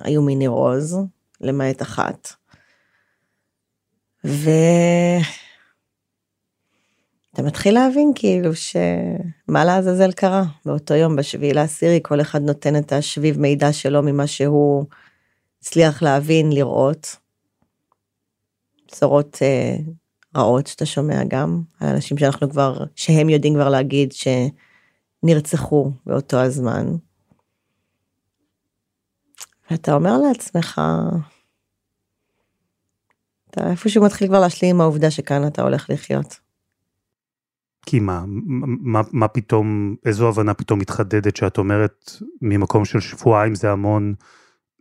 היו 0.02 0.22
מניר 0.22 0.50
עוז, 0.50 0.98
למעט 1.42 1.82
אחת. 1.82 2.39
ואתה 4.24 5.24
מתחיל 7.44 7.74
להבין 7.74 8.12
כאילו 8.16 8.56
שמה 8.56 9.66
לעזאזל 9.66 10.12
קרה 10.12 10.44
באותו 10.66 10.94
יום 10.94 11.16
בשביעי 11.16 11.54
לעשירי 11.54 12.00
כל 12.04 12.22
אחד 12.22 12.42
נותן 12.42 12.76
את 12.76 12.92
השביב 12.92 13.40
מידע 13.40 13.74
שלו 13.74 14.04
ממה 14.04 14.28
שהוא 14.28 14.86
הצליח 15.62 16.04
להבין 16.04 16.52
לראות. 16.52 17.16
בשורות 18.92 19.36
uh, 19.36 19.90
רעות 20.38 20.68
שאתה 20.68 20.86
שומע 20.86 21.24
גם 21.28 21.62
על 21.80 21.88
אנשים 21.88 22.18
שאנחנו 22.18 22.50
כבר 22.50 22.84
שהם 22.96 23.30
יודעים 23.30 23.54
כבר 23.54 23.70
להגיד 23.70 24.14
שנרצחו 25.24 25.92
באותו 26.06 26.38
הזמן. 26.38 26.86
ואתה 29.72 29.94
אומר 29.94 30.18
לעצמך, 30.18 30.82
אתה 33.52 33.72
איפשהו 33.72 34.04
מתחיל 34.04 34.28
כבר 34.28 34.40
להשלים 34.40 34.76
עם 34.76 34.82
העובדה 34.82 35.12
שכאן 35.12 35.48
אתה 35.48 35.62
הולך 35.62 35.90
לחיות. 35.90 36.40
כי 37.86 38.00
מה, 38.00 38.24
מה, 38.28 39.02
מה 39.12 39.28
פתאום, 39.28 39.96
איזו 40.06 40.30
הבנה 40.30 40.54
פתאום 40.54 40.80
מתחדדת 40.80 41.36
שאת 41.36 41.58
אומרת 41.58 42.12
ממקום 42.42 42.86
של 42.86 43.00
שבועיים 43.00 43.56
זה 43.56 43.72
המון 43.72 44.14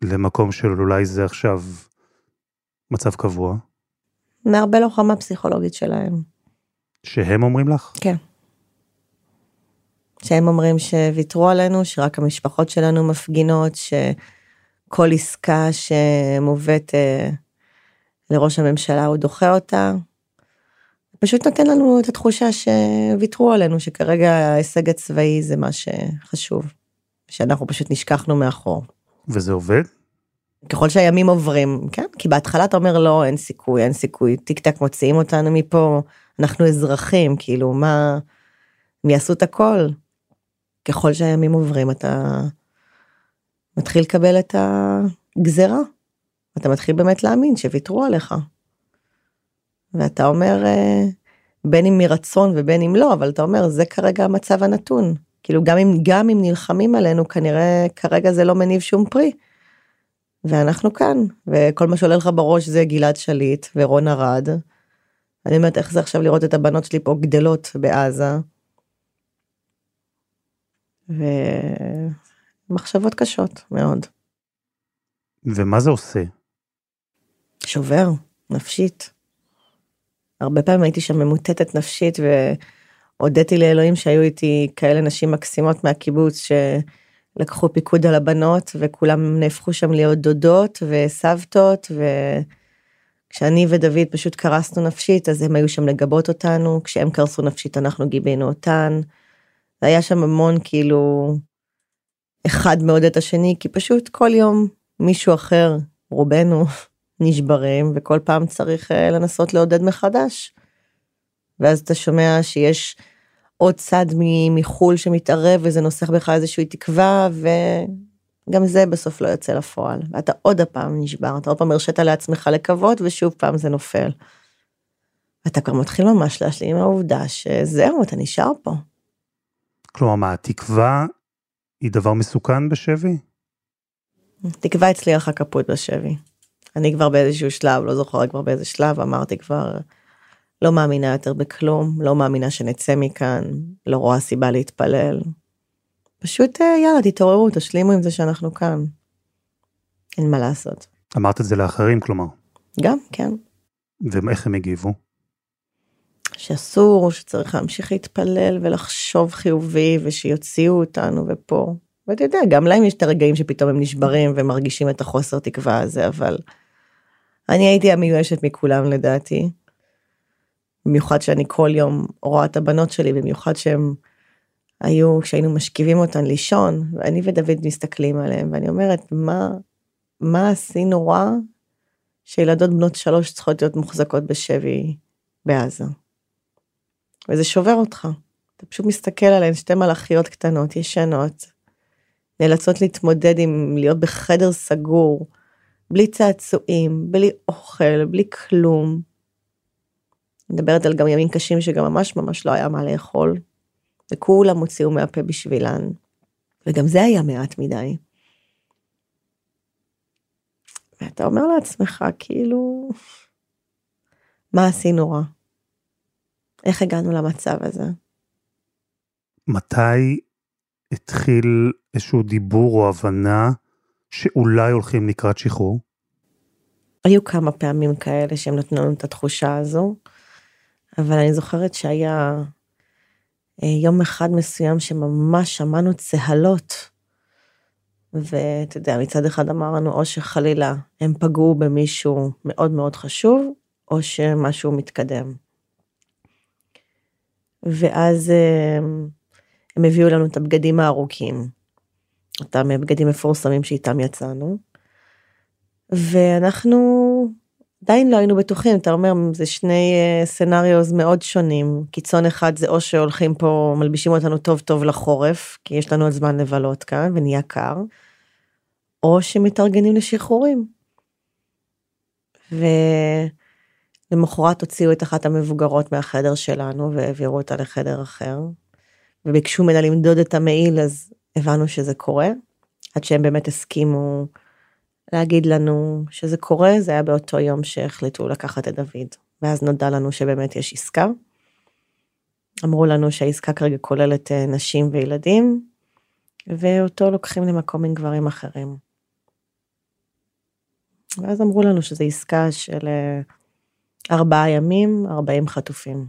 למקום 0.03 0.53
של 0.53 0.69
אולי 0.81 1.05
זה 1.05 1.25
עכשיו 1.25 1.62
מצב 2.91 3.14
קבוע? 3.14 3.57
מהרבה 4.45 4.81
לוחמה 4.81 5.16
פסיכולוגית 5.16 5.75
שלהם. 5.75 6.23
שהם 7.07 7.43
אומרים 7.43 7.69
לך? 7.69 7.93
כן. 8.01 8.16
שהם 10.23 10.49
אומרים 10.49 10.79
שוויתרו 10.79 11.49
עלינו, 11.49 11.85
שרק 11.85 12.19
המשפחות 12.19 12.69
שלנו 12.69 13.09
מפגינות, 13.09 13.75
ש... 13.75 13.93
כל 14.89 15.12
עסקה 15.12 15.69
שמובאת 15.73 16.95
אה, 16.95 17.31
לראש 18.31 18.59
הממשלה 18.59 19.07
הוא 19.07 19.16
דוחה 19.16 19.55
אותה. 19.55 19.95
פשוט 21.18 21.47
נותן 21.47 21.66
לנו 21.66 22.01
את 22.01 22.09
התחושה 22.09 22.47
שוויתרו 22.53 23.53
עלינו, 23.53 23.81
שכרגע 23.81 24.31
ההישג 24.31 24.89
הצבאי 24.89 25.43
זה 25.43 25.57
מה 25.57 25.68
שחשוב, 25.72 26.72
שאנחנו 27.29 27.66
פשוט 27.66 27.91
נשכחנו 27.91 28.37
מאחור. 28.37 28.83
וזה 29.29 29.53
עובד? 29.53 29.83
ככל 30.68 30.89
שהימים 30.89 31.29
עוברים, 31.29 31.89
כן? 31.93 32.07
כי 32.18 32.29
בהתחלה 32.29 32.64
אתה 32.64 32.76
אומר 32.76 32.99
לא, 32.99 33.24
אין 33.24 33.37
סיכוי, 33.37 33.83
אין 33.83 33.93
סיכוי, 33.93 34.37
טיק 34.37 34.59
טק 34.59 34.81
מוציאים 34.81 35.16
אותנו 35.16 35.51
מפה, 35.51 36.03
אנחנו 36.39 36.66
אזרחים, 36.66 37.37
כאילו, 37.39 37.72
מה, 37.72 38.18
הם 39.05 39.11
יעשו 39.11 39.33
את 39.33 39.43
הכל. 39.43 39.89
ככל 40.85 41.12
שהימים 41.12 41.53
עוברים, 41.53 41.91
אתה 41.91 42.41
מתחיל 43.76 44.03
לקבל 44.03 44.39
את 44.39 44.55
הגזרה. 44.59 45.79
אתה 46.59 46.69
מתחיל 46.69 46.97
באמת 46.97 47.23
להאמין 47.23 47.57
שוויתרו 47.57 48.05
עליך. 48.05 48.35
ואתה 49.95 50.27
אומר, 50.27 50.65
אה, 50.67 51.05
בין 51.65 51.87
אם 51.87 51.99
מרצון 51.99 52.53
ובין 52.57 52.83
אם 52.83 52.97
לא, 52.97 53.13
אבל 53.13 53.29
אתה 53.29 53.43
אומר, 53.43 53.69
זה 53.69 53.85
כרגע 53.85 54.25
המצב 54.25 54.63
הנתון. 54.63 55.15
כאילו, 55.43 55.65
גם 55.65 55.79
אם, 55.79 55.99
גם 56.03 56.31
אם 56.31 56.39
נלחמים 56.43 56.95
עלינו, 56.95 57.29
כנראה 57.29 57.87
כרגע 57.97 58.33
זה 58.33 58.45
לא 58.45 58.55
מניב 58.55 58.81
שום 58.81 59.05
פרי. 59.11 59.33
ואנחנו 60.45 60.93
כאן, 60.93 61.17
וכל 61.47 61.87
מה 61.87 61.97
שעולה 61.97 62.17
לך 62.17 62.31
בראש 62.35 62.69
זה 62.69 62.85
גלעד 62.85 63.17
שליט 63.17 63.67
ורון 63.77 64.09
ארד. 64.09 64.49
אני 65.47 65.57
אומרת, 65.57 65.79
איך 65.79 65.93
זה 65.93 66.01
עכשיו 66.01 66.23
לראות 66.23 66.45
את 66.45 66.55
הבנות 66.55 66.85
שלי 66.85 67.01
פה 67.01 67.17
גדלות 67.21 67.71
בעזה. 67.75 68.31
ומחשבות 72.69 73.15
קשות 73.15 73.65
מאוד. 73.71 74.07
ומה 75.45 75.81
זה 75.81 75.91
עושה? 75.91 76.38
שובר, 77.69 78.11
נפשית. 78.51 79.11
הרבה 80.41 80.62
פעמים 80.62 80.83
הייתי 80.83 81.01
שם 81.01 81.19
ממוטטת 81.19 81.75
נפשית 81.75 82.19
והודיתי 83.21 83.59
לאלוהים 83.59 83.97
שהיו 83.97 84.23
איתי 84.23 84.69
כאלה 84.77 85.01
נשים 85.01 85.31
מקסימות 85.31 85.85
מהקיבוץ 85.85 86.49
שלקחו 87.37 87.73
פיקוד 87.73 88.07
על 88.07 88.14
הבנות 88.14 88.71
וכולם 88.79 89.41
נהפכו 89.41 89.73
שם 89.73 89.93
להיות 89.93 90.19
דודות 90.19 90.83
וסבתות 90.89 91.91
וכשאני 93.31 93.66
ודוד 93.69 94.09
פשוט 94.11 94.35
קרסנו 94.35 94.87
נפשית 94.87 95.29
אז 95.29 95.43
הם 95.43 95.57
היו 95.57 95.69
שם 95.69 95.89
לגבות 95.89 96.29
אותנו 96.29 96.81
כשהם 96.85 97.11
קרסו 97.11 97.43
נפשית 97.43 97.77
אנחנו 97.77 98.09
גיבינו 98.09 98.49
אותן. 98.49 99.01
היה 99.83 100.03
שם 100.03 100.23
המון 100.23 100.57
כאילו 100.64 101.35
אחד 102.47 102.83
מעודד 102.83 103.05
את 103.05 103.16
השני 103.16 103.57
כי 103.61 103.69
פשוט 103.69 104.09
כל 104.09 104.31
יום 104.35 104.69
מישהו 105.01 105.35
אחר 105.35 105.77
רובנו 106.11 106.64
נשברים 107.21 107.93
וכל 107.95 108.19
פעם 108.25 108.47
צריך 108.47 108.93
אה, 108.93 109.11
לנסות 109.11 109.55
לעודד 109.55 109.83
מחדש. 109.83 110.55
ואז 111.61 111.81
אתה 111.81 111.95
שומע 111.95 112.39
שיש 112.43 112.97
עוד 113.57 113.75
צד 113.75 114.07
מחו"ל 114.51 114.97
שמתערב 114.97 115.61
וזה 115.62 115.81
נוסח 115.81 116.11
בך 116.11 116.29
איזושהי 116.29 116.64
תקווה 116.64 117.29
וגם 117.33 118.66
זה 118.66 118.87
בסוף 118.87 119.21
לא 119.21 119.29
יוצא 119.29 119.53
לפועל. 119.53 120.01
ואתה 120.11 120.33
עוד 120.43 120.61
הפעם 120.61 121.03
נשבר, 121.03 121.39
אתה 121.39 121.51
עוד 121.51 121.59
פעם 121.59 121.73
הרשית 121.73 121.99
לעצמך 121.99 122.51
לקוות 122.53 123.01
ושוב 123.01 123.35
פעם 123.37 123.59
זה 123.59 123.69
נופל. 123.69 124.11
אתה 125.47 125.61
כבר 125.61 125.75
מתחיל 125.75 126.05
ממש 126.05 126.43
להשלים 126.43 126.77
עם 126.77 126.83
העובדה 126.83 127.29
שזהו, 127.29 128.03
אתה 128.03 128.16
נשאר 128.16 128.53
פה. 128.62 128.73
כלומר, 129.93 130.14
מה, 130.14 130.33
התקווה 130.33 131.07
היא 131.81 131.91
דבר 131.91 132.12
מסוכן 132.12 132.69
בשבי? 132.69 133.19
תקווה 134.61 134.91
הצליח 134.91 135.29
הקפוט 135.29 135.71
בשבי. 135.71 136.16
אני 136.77 136.93
כבר 136.95 137.09
באיזשהו 137.09 137.51
שלב, 137.51 137.85
לא 137.85 137.95
זוכרת 137.95 138.31
כבר 138.31 138.43
באיזה 138.43 138.64
שלב, 138.64 139.01
אמרתי 139.01 139.39
כבר, 139.39 139.79
לא 140.62 140.73
מאמינה 140.73 141.12
יותר 141.12 141.35
בכלום, 141.35 142.03
לא 142.03 142.16
מאמינה 142.16 142.51
שנצא 142.51 142.95
מכאן, 142.97 143.45
לא 143.87 143.97
רואה 143.97 144.21
סיבה 144.21 144.51
להתפלל. 144.51 145.21
פשוט 146.19 146.61
אה, 146.61 146.79
יאללה, 146.85 147.03
תתעוררו, 147.03 147.49
תשלימו 147.51 147.93
עם 147.93 148.03
זה 148.03 148.11
שאנחנו 148.11 148.55
כאן. 148.55 148.85
אין 150.19 150.31
מה 150.31 150.39
לעשות. 150.39 150.87
אמרת 151.16 151.41
את 151.41 151.47
זה 151.47 151.57
לאחרים, 151.57 152.01
כלומר. 152.01 152.27
גם, 152.81 152.99
כן. 153.12 153.31
ואיך 154.12 154.47
הם 154.47 154.55
הגיבו? 154.55 154.93
שאסור, 156.37 157.11
שצריך 157.11 157.55
להמשיך 157.55 157.93
להתפלל 157.93 158.59
ולחשוב 158.62 159.33
חיובי, 159.33 159.99
ושיוציאו 160.03 160.81
אותנו 160.81 161.25
ופה. 161.29 161.75
ואתה 162.09 162.25
יודע, 162.25 162.39
גם 162.49 162.67
להם 162.67 162.85
יש 162.85 162.95
את 162.95 163.03
הרגעים 163.03 163.37
שפתאום 163.37 163.71
הם 163.71 163.81
נשברים 163.81 164.33
ומרגישים 164.37 164.89
את 164.89 165.01
החוסר 165.01 165.39
תקווה 165.39 165.81
הזה, 165.81 166.09
אבל 166.09 166.39
אני 167.49 167.67
הייתי 167.67 167.93
המיואשת 167.93 168.43
מכולם 168.43 168.85
לדעתי. 168.85 169.51
במיוחד 170.87 171.23
שאני 171.23 171.45
כל 171.49 171.71
יום 171.75 172.07
רואה 172.23 172.45
את 172.45 172.57
הבנות 172.57 172.91
שלי, 172.91 173.13
במיוחד 173.13 173.57
שהם 173.57 173.95
היו, 174.81 175.21
כשהיינו 175.23 175.51
משכיבים 175.51 175.99
אותן 175.99 176.25
לישון, 176.25 176.91
ואני 176.93 177.21
ודוד 177.25 177.59
מסתכלים 177.65 178.19
עליהם, 178.19 178.53
ואני 178.53 178.69
אומרת, 178.69 179.13
מה, 179.13 179.51
מה 180.21 180.51
עשינו 180.51 181.09
רע 181.09 181.31
שילדות 182.25 182.71
בנות 182.71 182.95
שלוש 182.95 183.33
צריכות 183.33 183.63
להיות 183.63 183.77
מוחזקות 183.77 184.25
בשבי 184.27 184.97
בעזה? 185.47 185.85
וזה 187.29 187.45
שובר 187.45 187.75
אותך. 187.75 188.09
אתה 188.57 188.67
פשוט 188.67 188.87
מסתכל 188.87 189.27
עליהן, 189.27 189.55
שתי 189.55 189.75
מלאכיות 189.75 190.29
קטנות, 190.29 190.77
ישנות, 190.77 191.58
נאלצות 192.41 192.80
להתמודד 192.80 193.39
עם 193.39 193.76
להיות 193.76 194.01
בחדר 194.01 194.53
סגור, 194.53 195.26
בלי 195.91 196.07
צעצועים, 196.07 197.12
בלי 197.12 197.30
אוכל, 197.49 198.05
בלי 198.05 198.30
כלום. 198.30 199.01
מדברת 200.51 200.86
על 200.86 200.95
גם 200.95 201.09
ימים 201.09 201.28
קשים 201.28 201.61
שגם 201.61 201.84
ממש 201.84 202.16
ממש 202.16 202.47
לא 202.47 202.51
היה 202.51 202.68
מה 202.68 202.84
לאכול, 202.84 203.34
וכולם 204.12 204.59
הוציאו 204.59 204.91
מהפה 204.91 205.22
בשבילן, 205.22 205.89
וגם 206.66 206.86
זה 206.86 207.03
היה 207.03 207.22
מעט 207.22 207.59
מדי. 207.59 207.97
ואתה 211.01 211.24
אומר 211.24 211.47
לעצמך, 211.47 212.05
כאילו, 212.18 212.91
מה 214.53 214.66
עשינו 214.66 215.11
רע? 215.11 215.22
איך 216.64 216.82
הגענו 216.82 217.12
למצב 217.12 217.57
הזה? 217.61 217.84
מתי 219.47 220.20
התחיל 220.93 221.72
איזשהו 221.99 222.22
דיבור 222.22 222.80
או 222.80 222.88
הבנה 222.88 223.51
שאולי 224.11 224.72
הולכים 224.72 225.09
לקראת 225.09 225.38
שחרור? 225.38 225.80
היו 227.05 227.24
כמה 227.24 227.53
פעמים 227.53 227.96
כאלה 227.96 228.36
שהם 228.36 228.57
נתנו 228.57 228.82
לנו 228.82 228.92
את 228.92 229.05
התחושה 229.05 229.57
הזו, 229.57 229.96
אבל 230.99 231.18
אני 231.18 231.34
זוכרת 231.34 231.74
שהיה 231.74 232.42
אה, 233.62 233.68
יום 233.82 234.01
אחד 234.01 234.30
מסוים 234.30 234.80
שממש 234.80 235.57
שמענו 235.57 235.94
צהלות. 235.94 236.90
ואתה 238.12 238.78
יודע, 238.78 238.99
מצד 238.99 239.24
אחד 239.24 239.49
אמרנו, 239.49 239.92
או 239.92 240.05
שחלילה 240.05 240.74
הם 241.01 241.14
פגעו 241.20 241.55
במישהו 241.55 242.30
מאוד 242.44 242.70
מאוד 242.70 242.96
חשוב, 242.96 243.53
או 243.90 244.03
שמשהו 244.03 244.72
מתקדם. 244.72 245.32
ואז 247.62 248.30
אה, 248.30 248.78
הם 249.76 249.84
הביאו 249.84 250.09
לנו 250.09 250.26
את 250.26 250.36
הבגדים 250.36 250.80
הארוכים, 250.80 251.58
אותם 252.41 252.68
בגדים 252.80 253.09
מפורסמים 253.09 253.62
שאיתם 253.62 254.01
יצאנו. 254.01 254.59
ואנחנו 255.91 256.78
עדיין 257.84 258.11
לא 258.11 258.16
היינו 258.16 258.36
בטוחים, 258.36 258.76
אתה 258.76 258.93
אומר, 258.93 259.12
זה 259.32 259.47
שני 259.47 259.95
סצנריוז 260.24 260.93
מאוד 260.93 261.22
שונים. 261.22 261.84
קיצון 261.91 262.26
אחד 262.26 262.59
זה 262.59 262.68
או 262.68 262.80
שהולכים 262.80 263.34
פה, 263.34 263.74
מלבישים 263.78 264.12
אותנו 264.12 264.39
טוב 264.39 264.61
טוב 264.61 264.84
לחורף, 264.84 265.59
כי 265.64 265.74
יש 265.74 265.93
לנו 265.93 266.05
עוד 266.05 266.12
זמן 266.12 266.41
לבלות 266.41 266.84
כאן 266.84 267.12
ונהיה 267.14 267.43
קר, 267.43 267.76
או 269.03 269.22
שמתארגנים 269.22 269.97
לשחרורים. 269.97 270.66
ולמחרת 274.12 274.61
הוציאו 274.61 274.93
את 274.93 275.03
אחת 275.03 275.26
המבוגרות 275.26 275.93
מהחדר 275.93 276.34
שלנו 276.34 276.93
והעבירו 276.93 277.36
אותה 277.36 277.57
לחדר 277.57 278.03
אחר. 278.03 278.39
וביקשו 279.24 279.64
ממנה 279.64 279.80
למדוד 279.80 280.18
את 280.18 280.34
המעיל, 280.34 280.80
אז 280.80 281.12
הבנו 281.37 281.68
שזה 281.68 281.95
קורה. 281.95 282.29
עד 282.95 283.05
שהם 283.05 283.22
באמת 283.22 283.49
הסכימו 283.49 284.26
להגיד 285.12 285.47
לנו 285.47 286.05
שזה 286.11 286.37
קורה, 286.37 286.81
זה 286.81 286.93
היה 286.93 287.03
באותו 287.03 287.41
יום 287.41 287.64
שהחליטו 287.64 288.29
לקחת 288.29 288.68
את 288.68 288.74
דוד. 288.74 289.09
ואז 289.43 289.62
נודע 289.62 289.91
לנו 289.91 290.12
שבאמת 290.12 290.57
יש 290.57 290.72
עסקה. 290.72 291.07
אמרו 292.64 292.87
לנו 292.87 293.12
שהעסקה 293.12 293.53
כרגע 293.53 293.76
כוללת 293.81 294.33
אה, 294.33 294.47
נשים 294.47 294.89
וילדים, 294.93 295.66
ואותו 296.47 297.11
לוקחים 297.11 297.43
למקום 297.43 297.85
עם 297.85 297.95
גברים 297.95 298.26
אחרים. 298.26 298.76
ואז 301.18 301.41
אמרו 301.41 301.62
לנו 301.62 301.83
שזו 301.83 302.05
עסקה 302.05 302.53
של 302.53 302.89
אה, 302.89 303.20
ארבעה 304.11 304.51
ימים, 304.51 305.07
ארבעים 305.11 305.49
חטופים. 305.49 306.07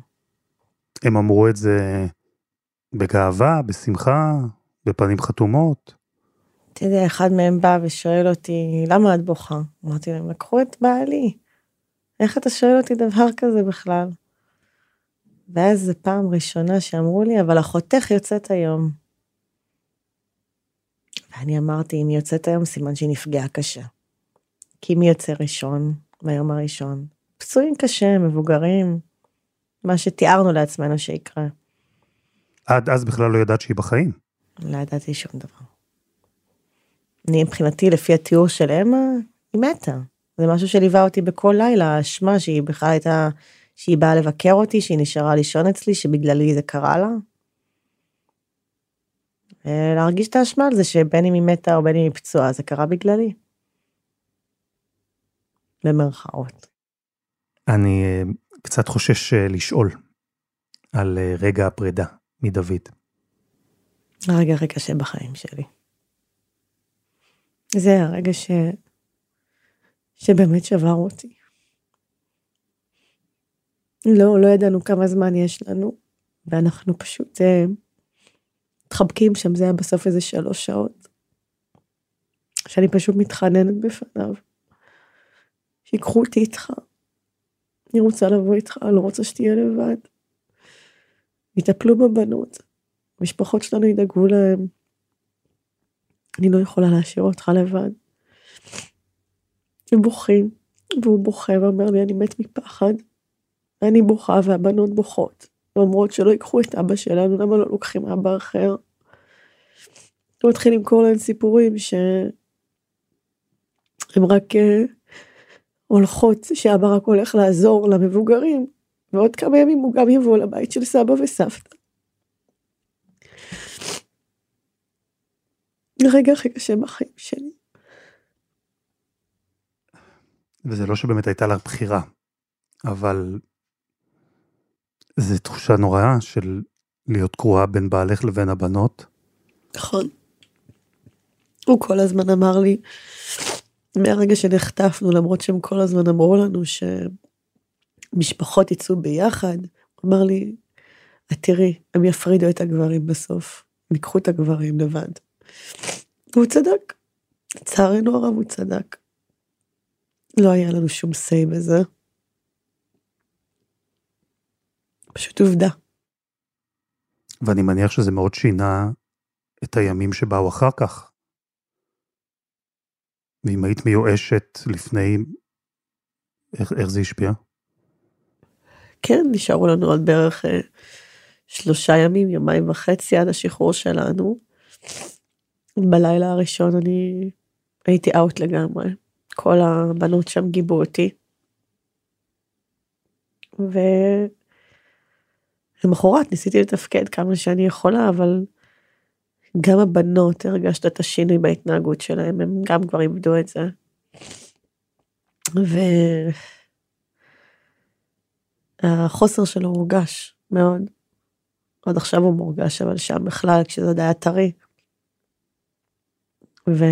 הם 1.04 1.18
אמרו 1.18 1.48
את 1.48 1.56
זה 1.56 2.06
בגאווה, 2.94 3.62
בשמחה, 3.66 4.34
בפנים 4.86 5.20
חתומות? 5.20 5.94
אתה 6.74 6.86
יודע, 6.86 7.06
אחד 7.06 7.32
מהם 7.32 7.62
בא 7.62 7.80
ושואל 7.84 8.28
אותי, 8.28 8.86
למה 8.88 9.16
את 9.16 9.26
בוכה? 9.26 9.62
אמרתי 9.86 10.12
להם, 10.12 10.30
לקחו 10.30 10.62
את 10.62 10.78
בעלי. 10.82 11.38
איך 12.20 12.38
אתה 12.38 12.50
שואל 12.50 12.78
אותי 12.78 12.96
דבר 12.96 13.26
כזה 13.38 13.64
בכלל? 13.64 14.10
ואז 15.54 15.80
זו 15.80 15.94
פעם 16.02 16.34
ראשונה 16.34 16.80
שאמרו 16.80 17.24
לי, 17.24 17.42
אבל 17.42 17.60
אחותך 17.60 18.12
יוצאת 18.12 18.52
היום. 18.52 18.92
ואני 21.32 21.58
אמרתי, 21.58 22.02
אם 22.02 22.08
היא 22.08 22.18
יוצאת 22.18 22.48
היום, 22.48 22.66
סימן 22.66 22.96
שהיא 22.96 23.10
נפגעה 23.10 23.48
קשה. 23.48 23.84
כי 24.82 24.96
מי 24.96 25.10
יוצא 25.10 25.34
ראשון 25.40 25.94
ביום 26.24 26.52
הראשון? 26.52 27.06
פצועים 27.38 27.76
קשה, 27.76 28.18
מבוגרים, 28.18 29.00
מה 29.84 29.98
שתיארנו 29.98 30.52
לעצמנו 30.52 30.98
שיקרה. 30.98 31.48
עד 32.66 32.90
אז 32.90 33.06
בכלל 33.06 33.32
לא 33.32 33.38
ידעת 33.38 33.62
שהיא 33.62 33.76
בחיים. 33.76 34.29
לא 34.64 34.78
ידעתי 34.78 35.14
שום 35.14 35.32
דבר. 35.36 35.66
אני 37.30 37.44
מבחינתי, 37.44 37.90
לפי 37.90 38.14
התיאור 38.14 38.48
של 38.48 38.72
אמה, 38.72 38.98
היא 39.54 39.62
מתה. 39.62 40.00
זה 40.38 40.48
משהו 40.48 40.68
שליווה 40.68 41.04
אותי 41.04 41.22
בכל 41.22 41.56
לילה, 41.58 41.86
האשמה 41.86 42.40
שהיא 42.40 42.64
בכלל 42.64 42.90
הייתה, 42.90 43.30
שהיא 43.76 43.98
באה 43.98 44.16
לבקר 44.16 44.54
אותי, 44.54 44.82
שהיא 44.82 44.98
נשארה 45.02 45.36
לישון 45.36 45.68
אצלי, 45.68 45.96
שבגללי 45.96 46.54
זה 46.54 46.62
קרה 46.62 46.98
לה. 46.98 47.10
אה, 49.66 49.94
להרגיש 49.96 50.28
את 50.28 50.36
האשמה 50.36 50.68
על 50.68 50.76
זה 50.76 50.84
שבין 50.84 51.26
אם 51.26 51.34
היא 51.34 51.42
מתה 51.42 51.76
או 51.76 51.84
בין 51.84 51.96
אם 51.96 52.02
היא 52.02 52.12
פצועה, 52.12 52.52
זה 52.52 52.64
קרה 52.64 52.86
בגללי. 52.86 53.34
במרכאות. 55.84 56.68
אני 57.68 58.04
אה, 58.04 58.24
קצת 58.62 58.88
חושש 58.88 59.34
אה, 59.34 59.48
לשאול 59.48 59.92
על 60.92 61.18
רגע 61.40 61.68
הפרידה 61.68 62.06
מדוד. 62.42 62.99
הרגע 64.28 64.54
הכי 64.54 64.68
קשה 64.68 64.96
בחיים 64.96 65.36
שלי. 65.36 65.64
זה 67.76 68.02
הרגע 68.02 68.34
ש... 68.34 68.52
שבאמת 70.16 70.64
שבר 70.64 70.94
אותי. 70.94 71.34
לא, 74.06 74.42
לא 74.42 74.48
ידענו 74.48 74.84
כמה 74.84 75.08
זמן 75.08 75.36
יש 75.36 75.68
לנו, 75.68 75.98
ואנחנו 76.46 76.98
פשוט 76.98 77.42
אה, 77.42 77.66
מתחבקים 78.86 79.36
שם, 79.36 79.56
זה 79.56 79.64
היה 79.64 79.74
בסוף 79.74 80.08
איזה 80.08 80.22
שלוש 80.22 80.66
שעות. 80.66 81.08
שאני 82.68 82.88
פשוט 82.88 83.16
מתחננת 83.16 83.76
בפניו. 83.80 84.34
שיקחו 85.84 86.20
אותי 86.20 86.40
איתך. 86.40 86.72
אני 87.94 88.00
רוצה 88.00 88.30
לבוא 88.30 88.56
איתך, 88.56 88.78
אני 88.82 88.96
לא 88.96 89.00
רוצה 89.00 89.24
שתהיה 89.24 89.56
לבד. 89.56 89.98
יטפלו 91.58 91.98
בבנות, 91.98 92.58
המשפחות 93.20 93.64
שלנו 93.64 93.86
ידאגו 93.86 94.28
להם. 94.28 94.68
אני 96.40 96.50
לא 96.50 96.58
יכולה 96.58 96.88
להשאיר 96.90 97.26
אותך 97.26 97.52
לבד. 97.56 97.90
הם 99.92 100.02
בוכים, 100.02 100.50
והוא 101.02 101.20
בוכה 101.20 101.54
ואומר 101.62 101.86
לי, 101.86 102.04
אני 102.04 102.14
מת 102.14 102.40
מפחד. 102.40 102.94
אני 103.82 104.02
בוכה 104.02 104.40
והבנות 104.44 104.96
בוכות, 104.96 105.48
ואומרות 105.76 106.12
שלא 106.12 106.32
ייקחו 106.32 106.60
את 106.60 106.76
אבא 106.76 106.96
שלנו, 106.96 107.38
למה 107.38 107.58
לא 107.58 107.66
לוקחים 107.66 108.06
אבא 108.06 108.36
אחר? 108.36 108.76
הוא 110.44 110.50
מתחיל 110.50 110.74
למכור 110.74 111.04
להם 111.04 111.18
סיפורים 111.18 111.78
שהם 111.78 112.30
רק 114.30 114.44
uh, 114.56 114.58
הולכות, 115.88 116.48
שאבא 116.54 116.96
רק 116.96 117.04
הולך 117.04 117.36
לעזור 117.36 117.90
למבוגרים, 117.90 118.68
ועוד 119.14 119.36
כמה 119.36 119.58
ימים 119.58 119.80
הוא 119.80 119.94
גם 119.94 120.10
יבוא 120.10 120.38
לבית 120.38 120.72
של 120.72 120.86
סבא 120.86 121.14
וסבתא. 121.14 121.79
הרגע 126.06 126.34
הכי 126.34 126.50
קשה 126.50 126.76
בחיים 126.76 127.12
שלי. 127.18 127.52
וזה 130.66 130.86
לא 130.86 130.96
שבאמת 130.96 131.28
הייתה 131.28 131.48
לך 131.48 131.64
בחירה, 131.64 132.02
אבל 132.86 133.40
זו 135.18 135.38
תחושה 135.38 135.78
נוראה 135.78 136.22
של 136.22 136.62
להיות 137.08 137.36
קרועה 137.36 137.66
בין 137.66 137.90
בעלך 137.90 138.26
לבין 138.26 138.50
הבנות. 138.50 139.06
נכון. 139.76 140.10
הוא 141.68 141.80
כל 141.80 142.00
הזמן 142.00 142.30
אמר 142.30 142.60
לי, 142.60 142.78
מהרגע 143.98 144.36
שנחטפנו, 144.36 145.12
למרות 145.12 145.42
שהם 145.42 145.60
כל 145.60 145.80
הזמן 145.80 146.08
אמרו 146.10 146.38
לנו 146.38 146.62
שמשפחות 148.16 148.72
יצאו 148.72 148.96
ביחד, 148.96 149.58
הוא 149.96 150.10
אמר 150.10 150.24
לי, 150.24 150.56
את 151.32 151.38
תראי, 151.42 151.80
הם 151.94 152.06
יפרידו 152.06 152.50
את 152.50 152.62
הגברים 152.62 153.06
בסוף, 153.06 153.64
הם 153.92 153.96
ייקחו 153.96 154.18
את 154.18 154.28
הגברים 154.28 154.80
לבד. 154.80 155.10
והוא 156.34 156.46
צדק. 156.46 156.94
לצערנו 157.56 158.16
הרב 158.16 158.36
הוא 158.36 158.44
צדק. 158.44 158.98
לא 160.40 160.50
היה 160.50 160.72
לנו 160.72 160.90
שום 160.90 161.14
סיי 161.14 161.46
בזה. 161.46 161.78
פשוט 165.14 165.42
עובדה. 165.42 165.68
ואני 167.42 167.62
מניח 167.62 167.92
שזה 167.92 168.12
מאוד 168.12 168.34
שינה 168.34 168.90
את 169.64 169.78
הימים 169.78 170.14
שבאו 170.14 170.50
אחר 170.50 170.70
כך. 170.78 171.12
ואם 173.44 173.64
היית 173.66 173.86
מיואשת 173.86 174.60
לפני, 174.68 175.18
איך, 176.60 176.74
איך 176.74 176.90
זה 176.90 177.00
השפיע? 177.00 177.32
כן, 179.02 179.24
נשארו 179.32 179.68
לנו 179.68 179.86
עוד 179.86 180.06
בערך 180.06 180.46
אה, 180.46 180.60
שלושה 181.48 181.98
ימים, 181.98 182.30
יומיים 182.30 182.70
וחצי 182.70 183.18
עד 183.18 183.28
השחרור 183.28 183.74
שלנו. 183.74 184.40
בלילה 185.86 186.32
הראשון 186.32 186.76
אני 186.76 187.30
הייתי 187.86 188.12
אאוט 188.18 188.40
לגמרי. 188.40 188.90
כל 189.36 189.58
הבנות 189.60 190.28
שם 190.28 190.50
גיבו 190.50 190.80
אותי. 190.80 191.10
ולמחרת 195.84 196.32
ניסיתי 196.32 196.62
לתפקד 196.62 197.10
כמה 197.10 197.36
שאני 197.36 197.66
יכולה, 197.66 198.10
אבל 198.10 198.46
גם 199.62 199.80
הבנות 199.80 200.46
הרגשת 200.46 200.86
את 200.86 201.00
השינוי 201.00 201.38
בהתנהגות 201.38 202.02
שלהם, 202.02 202.42
הם 202.42 202.62
גם 202.66 202.88
כבר 202.88 203.02
איבדו 203.02 203.40
את 203.40 203.48
זה. 203.48 203.60
והחוסר 208.84 209.46
שלו 209.46 209.70
הורגש 209.70 210.36
מאוד. 210.52 210.82
עד 211.86 211.98
עכשיו 211.98 212.22
הוא 212.22 212.34
מורגש, 212.34 212.82
אבל 212.82 212.98
שם 212.98 213.26
בכלל, 213.26 213.62
כשזה 213.66 213.88
עוד 213.88 214.00
היה 214.00 214.14
טרי. 214.14 214.52
ו... 216.74 216.86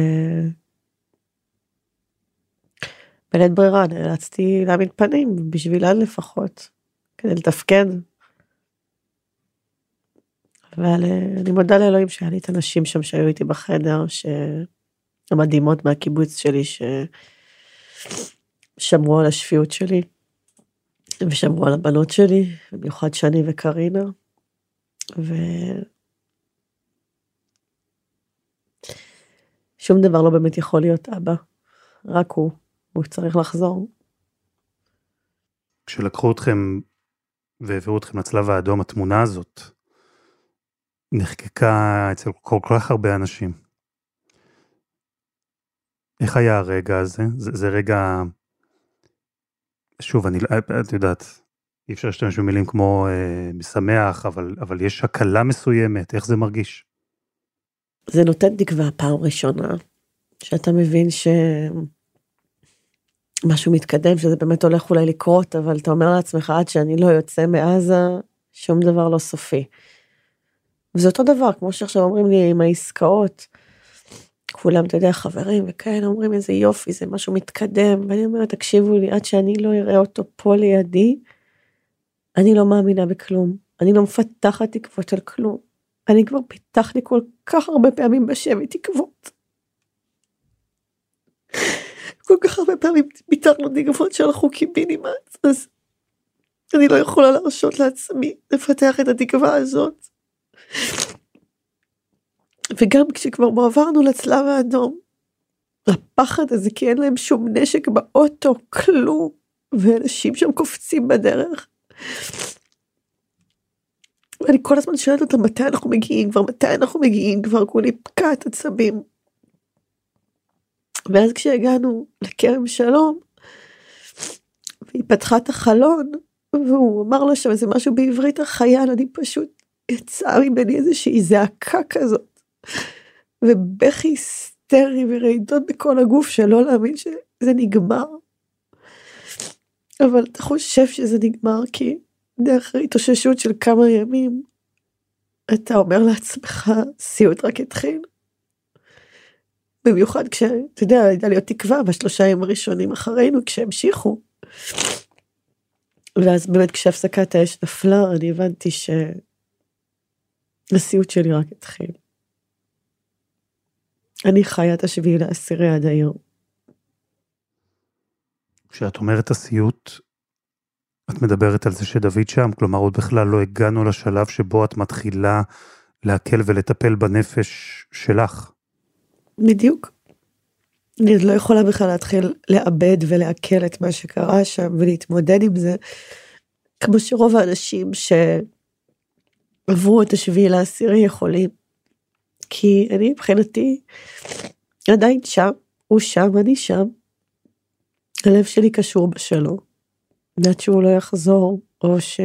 בלית 3.33 3.51
ברירה 3.51 3.87
נאלצתי 3.87 4.63
להעמיד 4.65 4.89
פנים 4.95 5.51
בשבילן 5.51 5.97
לפחות, 5.99 6.69
כדי 7.17 7.35
לתפקד. 7.35 7.85
אבל 10.77 11.03
אה, 11.03 11.41
אני 11.41 11.51
מודה 11.51 11.77
לאלוהים 11.77 12.09
שהיה 12.09 12.31
לי 12.31 12.37
את 12.37 12.49
הנשים 12.49 12.85
שם 12.85 13.03
שהיו 13.03 13.27
איתי 13.27 13.43
בחדר, 13.43 14.05
המדהימות 15.31 15.85
מהקיבוץ 15.85 16.37
שלי, 16.37 16.61
ששמרו 18.77 19.19
על 19.19 19.25
השפיות 19.25 19.71
שלי, 19.71 20.01
ושמרו 21.21 21.65
על 21.65 21.73
הבנות 21.73 22.09
שלי, 22.09 22.55
במיוחד 22.71 23.13
שני 23.13 23.43
וקרינה. 23.45 24.03
ו... 25.17 25.33
שום 29.77 30.01
דבר 30.01 30.21
לא 30.21 30.29
באמת 30.29 30.57
יכול 30.57 30.81
להיות 30.81 31.09
אבא, 31.09 31.33
רק 32.05 32.31
הוא. 32.31 32.51
הוא 32.93 33.03
צריך 33.03 33.35
לחזור. 33.35 33.87
כשלקחו 35.85 36.31
אתכם 36.31 36.79
והעבירו 37.61 37.97
אתכם 37.97 38.19
לצלב 38.19 38.49
האדום, 38.49 38.81
התמונה 38.81 39.21
הזאת 39.21 39.61
נחקקה 41.11 42.09
אצל 42.11 42.29
כל 42.41 42.59
כך 42.69 42.91
הרבה 42.91 43.15
אנשים. 43.15 43.53
איך 46.21 46.37
היה 46.37 46.57
הרגע 46.57 46.99
הזה? 46.99 47.23
זה, 47.35 47.51
זה 47.53 47.69
רגע... 47.69 48.21
שוב, 50.01 50.27
אני, 50.27 50.37
את 50.79 50.93
יודעת, 50.93 51.41
אי 51.89 51.93
אפשר 51.93 52.07
להשתמש 52.07 52.39
במילים 52.39 52.65
כמו 52.65 53.07
אה, 53.07 53.51
משמח, 53.53 54.25
אבל, 54.25 54.55
אבל 54.61 54.81
יש 54.81 55.03
הקלה 55.03 55.43
מסוימת, 55.43 56.13
איך 56.13 56.25
זה 56.25 56.35
מרגיש? 56.35 56.86
זה 58.09 58.23
נותן 58.23 58.55
תקווה 58.55 58.91
פעם 58.91 59.15
ראשונה, 59.15 59.69
שאתה 60.43 60.71
מבין 60.71 61.09
ש... 61.09 61.27
משהו 63.45 63.71
מתקדם, 63.71 64.17
שזה 64.17 64.35
באמת 64.35 64.63
הולך 64.63 64.89
אולי 64.89 65.05
לקרות, 65.05 65.55
אבל 65.55 65.77
אתה 65.77 65.91
אומר 65.91 66.11
לעצמך, 66.11 66.49
עד 66.49 66.67
שאני 66.67 66.97
לא 66.97 67.07
יוצא 67.07 67.47
מעזה, 67.47 68.01
שום 68.51 68.79
דבר 68.79 69.09
לא 69.09 69.17
סופי. 69.17 69.65
וזה 70.95 71.07
אותו 71.07 71.23
דבר, 71.23 71.53
כמו 71.59 71.71
שעכשיו 71.71 72.03
אומרים 72.03 72.25
לי 72.25 72.49
עם 72.49 72.61
העסקאות, 72.61 73.47
כולם, 74.51 74.85
אתה 74.85 74.97
יודע, 74.97 75.11
חברים 75.11 75.65
וכאלה, 75.67 76.07
אומרים 76.07 76.33
איזה 76.33 76.53
יופי, 76.53 76.91
זה 76.91 77.05
משהו 77.05 77.33
מתקדם, 77.33 78.01
ואני 78.09 78.25
אומרת, 78.25 78.49
תקשיבו 78.49 78.97
לי, 78.97 79.11
עד 79.11 79.25
שאני 79.25 79.53
לא 79.53 79.73
אראה 79.73 79.97
אותו 79.97 80.23
פה 80.35 80.55
לידי, 80.55 81.19
אני 82.37 82.55
לא 82.55 82.65
מאמינה 82.65 83.05
בכלום. 83.05 83.57
אני 83.81 83.93
לא 83.93 84.03
מפתחת 84.03 84.71
תקוות 84.71 85.13
על 85.13 85.19
כלום. 85.19 85.66
אני 86.09 86.25
כבר 86.25 86.39
פיתחתי 86.47 86.99
כל 87.03 87.21
כך 87.45 87.69
הרבה 87.69 87.91
פעמים 87.91 88.25
בשבי 88.25 88.67
תקוות. 88.67 89.31
כל 92.27 92.35
כך 92.41 92.59
הרבה 92.59 92.77
פעמים 92.77 93.09
ביטחנו 93.29 93.69
תקוות 93.75 94.11
שאנחנו 94.11 94.49
קיבינימט, 94.49 95.37
אז 95.43 95.67
אני 96.73 96.87
לא 96.87 96.95
יכולה 96.95 97.31
להרשות 97.31 97.79
לעצמי 97.79 98.35
לפתח 98.51 98.99
את 98.99 99.07
התקווה 99.07 99.55
הזאת. 99.55 100.07
וגם 102.81 103.05
כשכבר 103.13 103.47
עברנו 103.65 104.01
לצלב 104.01 104.45
האדום, 104.45 104.99
הפחד 105.87 106.45
הזה 106.51 106.69
כי 106.75 106.89
אין 106.89 106.97
להם 106.97 107.17
שום 107.17 107.47
נשק 107.53 107.87
באוטו, 107.87 108.55
כלום, 108.69 109.29
ואנשים 109.73 110.35
שם 110.35 110.51
קופצים 110.51 111.07
בדרך. 111.07 111.67
ואני 114.41 114.57
כל 114.61 114.77
הזמן 114.77 114.97
שואלת 114.97 115.21
אותם 115.21 115.41
מתי 115.41 115.63
אנחנו 115.63 115.89
מגיעים 115.89 116.31
כבר, 116.31 116.41
מתי 116.41 116.75
אנחנו 116.75 116.99
מגיעים 116.99 117.41
כבר, 117.41 117.65
כולי 117.65 117.91
פקעת 117.91 118.45
עצבים. 118.45 119.01
ואז 121.09 121.33
כשהגענו 121.33 122.07
לכרם 122.21 122.67
שלום, 122.67 123.19
והיא 124.81 125.03
פתחה 125.07 125.37
את 125.37 125.49
החלון, 125.49 126.11
והוא 126.53 127.05
אמר 127.05 127.23
לה 127.23 127.35
שם 127.35 127.51
איזה 127.51 127.67
משהו 127.67 127.95
בעברית 127.95 128.39
החייל, 128.39 128.91
אני 128.91 129.05
פשוט 129.05 129.63
יצאה 129.91 130.39
ממני 130.39 130.75
איזושהי 130.75 131.21
זעקה 131.21 131.83
כזאת, 131.89 132.39
ובכי 133.43 134.07
היסטרי 134.07 135.05
ורעידות 135.09 135.63
בכל 135.67 135.99
הגוף 135.99 136.27
שלא 136.27 136.63
להאמין 136.63 136.97
שזה 136.97 137.53
נגמר. 137.55 138.05
אבל 140.01 140.23
אתה 140.23 140.43
חושב 140.43 140.87
שזה 140.87 141.17
נגמר 141.23 141.61
כי 141.73 141.97
דרך 142.39 142.75
התאוששות 142.83 143.39
של 143.39 143.51
כמה 143.59 143.89
ימים, 143.89 144.43
אתה 145.53 145.75
אומר 145.75 145.99
לעצמך, 145.99 146.71
סיוט 146.99 147.45
רק 147.45 147.59
התחיל. 147.59 148.01
במיוחד 149.85 150.27
כשאתה 150.27 150.83
יודע, 150.83 151.03
הייתה 151.03 151.29
לי 151.29 151.35
עוד 151.35 151.43
תקווה 151.43 151.83
בשלושה 151.83 152.27
ימים 152.27 152.43
הראשונים 152.43 152.91
אחרינו, 152.91 153.39
כשהמשיכו. 153.45 154.21
ואז 156.15 156.47
באמת 156.47 156.71
כשהפסקת 156.71 157.35
האש 157.35 157.57
נפלה, 157.63 158.03
אני 158.15 158.31
הבנתי 158.31 158.69
שהסיוט 160.71 161.09
שלי 161.09 161.33
רק 161.33 161.45
התחיל. 161.51 161.91
אני 164.25 164.43
חיה 164.43 164.73
את 164.73 164.83
השביעי 164.83 165.17
לעשירי 165.17 165.69
עד 165.69 165.85
היום. 165.85 166.17
כשאת 168.69 168.97
אומרת 168.97 169.31
הסיוט, 169.31 169.91
את 171.11 171.21
מדברת 171.21 171.65
על 171.65 171.71
זה 171.71 171.85
שדוד 171.85 172.29
שם, 172.29 172.51
כלומר 172.51 172.79
עוד 172.79 172.93
בכלל 172.97 173.27
לא 173.27 173.41
הגענו 173.41 173.83
לשלב 173.83 174.27
שבו 174.27 174.65
את 174.65 174.77
מתחילה 174.77 175.41
להקל 176.03 176.41
ולטפל 176.45 176.95
בנפש 176.95 177.49
שלך. 177.91 178.51
בדיוק. 179.37 179.91
אני 181.01 181.13
עוד 181.13 181.21
לא 181.21 181.31
יכולה 181.31 181.63
בכלל 181.63 181.87
להתחיל 181.87 182.33
לאבד 182.49 182.97
ולעכל 183.07 183.65
את 183.65 183.81
מה 183.81 183.91
שקרה 183.91 184.45
שם 184.45 184.75
ולהתמודד 184.79 185.43
עם 185.43 185.55
זה, 185.55 185.75
כמו 186.79 186.99
שרוב 186.99 187.35
האנשים 187.35 187.91
שעברו 189.67 190.01
את 190.01 190.13
השביעי 190.13 190.49
לעשירי 190.49 190.99
יכולים. 190.99 191.49
כי 192.49 192.87
אני 192.91 193.09
מבחינתי 193.09 193.81
עדיין 194.89 195.19
שם, 195.23 195.49
הוא 195.87 195.99
שם, 195.99 196.37
אני 196.37 196.55
שם. 196.55 196.83
הלב 198.25 198.43
שלי 198.43 198.69
קשור 198.69 199.07
בשלום. 199.07 199.66
יודעת 200.37 200.59
שהוא 200.59 200.83
לא 200.83 200.89
יחזור, 200.89 201.61
או 201.83 202.01
ש... 202.01 202.19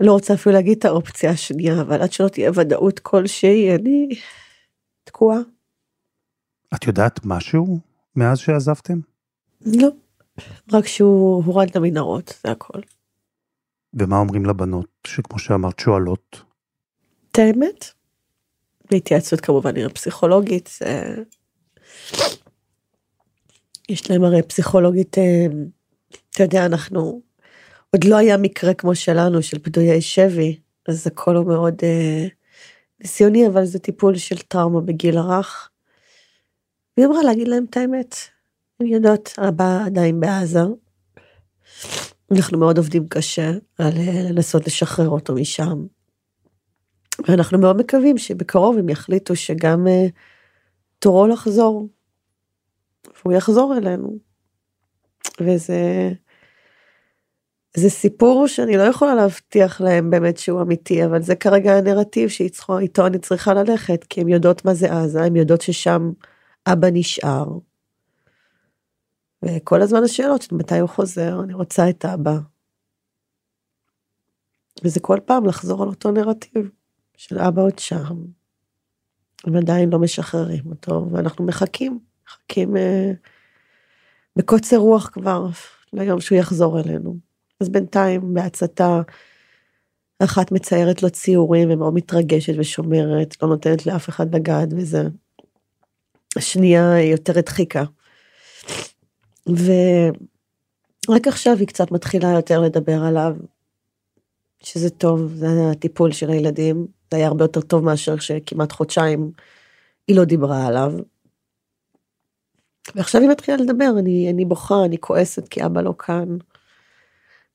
לא 0.00 0.12
רוצה 0.12 0.34
אפילו 0.34 0.54
להגיד 0.54 0.78
את 0.78 0.84
האופציה 0.84 1.30
השנייה, 1.30 1.80
אבל 1.80 2.02
עד 2.02 2.12
שלא 2.12 2.28
תהיה 2.28 2.50
ודאות 2.54 2.98
כלשהי, 2.98 3.74
אני 3.74 4.08
תקועה. 5.04 5.38
את 6.74 6.86
יודעת 6.86 7.20
משהו 7.24 7.78
מאז 8.16 8.38
שעזבתם? 8.38 8.98
לא, 9.66 9.88
רק 10.72 10.86
שהוא 10.86 11.44
הורד 11.44 11.76
למנהרות, 11.76 12.34
זה 12.42 12.50
הכל. 12.50 12.80
ומה 13.94 14.18
אומרים 14.18 14.46
לבנות, 14.46 14.86
שכמו 15.06 15.38
שאמרת, 15.38 15.78
שואלות? 15.78 16.42
את 17.32 17.38
האמת? 17.38 17.84
בהתייעצות 18.90 19.40
כמובן 19.40 19.76
עם 19.76 19.86
הפסיכולוגית, 19.86 20.70
זה... 20.78 21.14
יש 23.88 24.10
להם 24.10 24.24
הרי 24.24 24.42
פסיכולוגית, 24.42 25.18
אה, 25.18 25.46
אתה 26.30 26.42
יודע, 26.42 26.66
אנחנו, 26.66 27.22
עוד 27.90 28.04
לא 28.04 28.16
היה 28.16 28.36
מקרה 28.36 28.74
כמו 28.74 28.94
שלנו, 28.94 29.42
של 29.42 29.58
פדויי 29.58 30.00
שבי, 30.00 30.60
אז 30.88 31.06
הכל 31.06 31.36
הוא 31.36 31.46
מאוד 31.46 31.74
אה, 31.82 32.26
ניסיוני, 33.00 33.46
אבל 33.46 33.64
זה 33.64 33.78
טיפול 33.78 34.16
של 34.16 34.38
טראומה 34.38 34.80
בגיל 34.80 35.18
הרך. 35.18 35.70
והיא 36.96 37.06
אמרה 37.06 37.22
להגיד 37.22 37.48
להם 37.48 37.64
את 37.70 37.76
האמת. 37.76 38.16
הן 38.80 38.86
יודעות, 38.86 39.34
אבא 39.48 39.82
עדיין 39.86 40.20
בעזה. 40.20 40.60
אנחנו 42.32 42.58
מאוד 42.58 42.78
עובדים 42.78 43.08
קשה 43.08 43.50
על 43.78 43.92
אה, 43.96 44.22
לנסות 44.30 44.66
לשחרר 44.66 45.08
אותו 45.08 45.34
משם. 45.34 45.86
ואנחנו 47.28 47.58
מאוד 47.58 47.76
מקווים 47.76 48.18
שבקרוב 48.18 48.78
הם 48.78 48.88
יחליטו 48.88 49.36
שגם 49.36 49.86
uh, 49.86 50.10
תורו 50.98 51.26
לחזור. 51.26 51.88
והוא 53.06 53.32
יחזור 53.32 53.74
אלינו. 53.76 54.27
וזה 55.40 56.12
זה 57.76 57.90
סיפור 57.90 58.46
שאני 58.46 58.76
לא 58.76 58.82
יכולה 58.82 59.14
להבטיח 59.14 59.80
להם 59.80 60.10
באמת 60.10 60.38
שהוא 60.38 60.62
אמיתי, 60.62 61.04
אבל 61.04 61.22
זה 61.22 61.36
כרגע 61.36 61.72
הנרטיב 61.72 62.28
שאיתו 62.28 63.06
אני 63.06 63.18
צריכה 63.18 63.54
ללכת, 63.54 64.04
כי 64.04 64.20
הן 64.20 64.28
יודעות 64.28 64.64
מה 64.64 64.74
זה 64.74 64.92
עזה, 64.92 65.22
הן 65.22 65.36
יודעות 65.36 65.60
ששם 65.60 66.12
אבא 66.66 66.88
נשאר. 66.92 67.46
וכל 69.44 69.82
הזמן 69.82 70.02
השאלות 70.04 70.42
של 70.42 70.54
מתי 70.54 70.78
הוא 70.78 70.88
חוזר, 70.88 71.40
אני 71.44 71.54
רוצה 71.54 71.90
את 71.90 72.04
אבא. 72.04 72.38
וזה 74.84 75.00
כל 75.00 75.18
פעם 75.24 75.46
לחזור 75.46 75.82
על 75.82 75.88
אותו 75.88 76.10
נרטיב. 76.10 76.70
של 77.18 77.38
אבא 77.38 77.62
עוד 77.62 77.78
שם, 77.78 78.24
הם 79.44 79.56
עדיין 79.56 79.90
לא 79.90 79.98
משחררים 79.98 80.66
אותו, 80.66 81.06
ואנחנו 81.12 81.46
מחכים, 81.46 81.98
מחכים 82.26 82.76
אה, 82.76 83.12
בקוצר 84.38 84.76
רוח 84.76 85.10
כבר 85.12 85.46
ליום 85.92 86.20
שהוא 86.20 86.38
יחזור 86.38 86.80
אלינו. 86.80 87.16
אז 87.60 87.68
בינתיים 87.68 88.34
בהצתה, 88.34 89.00
אחת 90.18 90.52
מציירת 90.52 91.02
לו 91.02 91.10
ציורים 91.10 91.70
ומאוד 91.70 91.94
מתרגשת 91.94 92.52
ושומרת, 92.58 93.42
לא 93.42 93.48
נותנת 93.48 93.86
לאף 93.86 94.08
אחד 94.08 94.34
לגעת 94.34 94.68
וזה. 94.76 95.02
השנייה 96.36 97.02
יותר 97.02 97.38
הדחיקה. 97.38 97.84
ורק 99.46 101.26
עכשיו 101.26 101.56
היא 101.58 101.66
קצת 101.66 101.90
מתחילה 101.90 102.28
יותר 102.28 102.60
לדבר 102.60 103.02
עליו, 103.02 103.36
שזה 104.62 104.90
טוב, 104.90 105.32
זה 105.34 105.46
הטיפול 105.70 106.12
של 106.12 106.30
הילדים, 106.30 106.86
זה 107.10 107.16
היה 107.16 107.26
הרבה 107.26 107.44
יותר 107.44 107.60
טוב 107.60 107.84
מאשר 107.84 108.18
שכמעט 108.18 108.72
חודשיים 108.72 109.30
היא 110.08 110.16
לא 110.16 110.24
דיברה 110.24 110.66
עליו. 110.66 110.92
ועכשיו 112.94 113.20
היא 113.20 113.30
מתחילה 113.30 113.56
לדבר, 113.56 113.90
אני, 113.98 114.30
אני 114.30 114.44
בוכה, 114.44 114.84
אני 114.84 114.98
כועסת 115.00 115.48
כי 115.48 115.64
אבא 115.64 115.80
לא 115.80 115.94
כאן. 115.98 116.36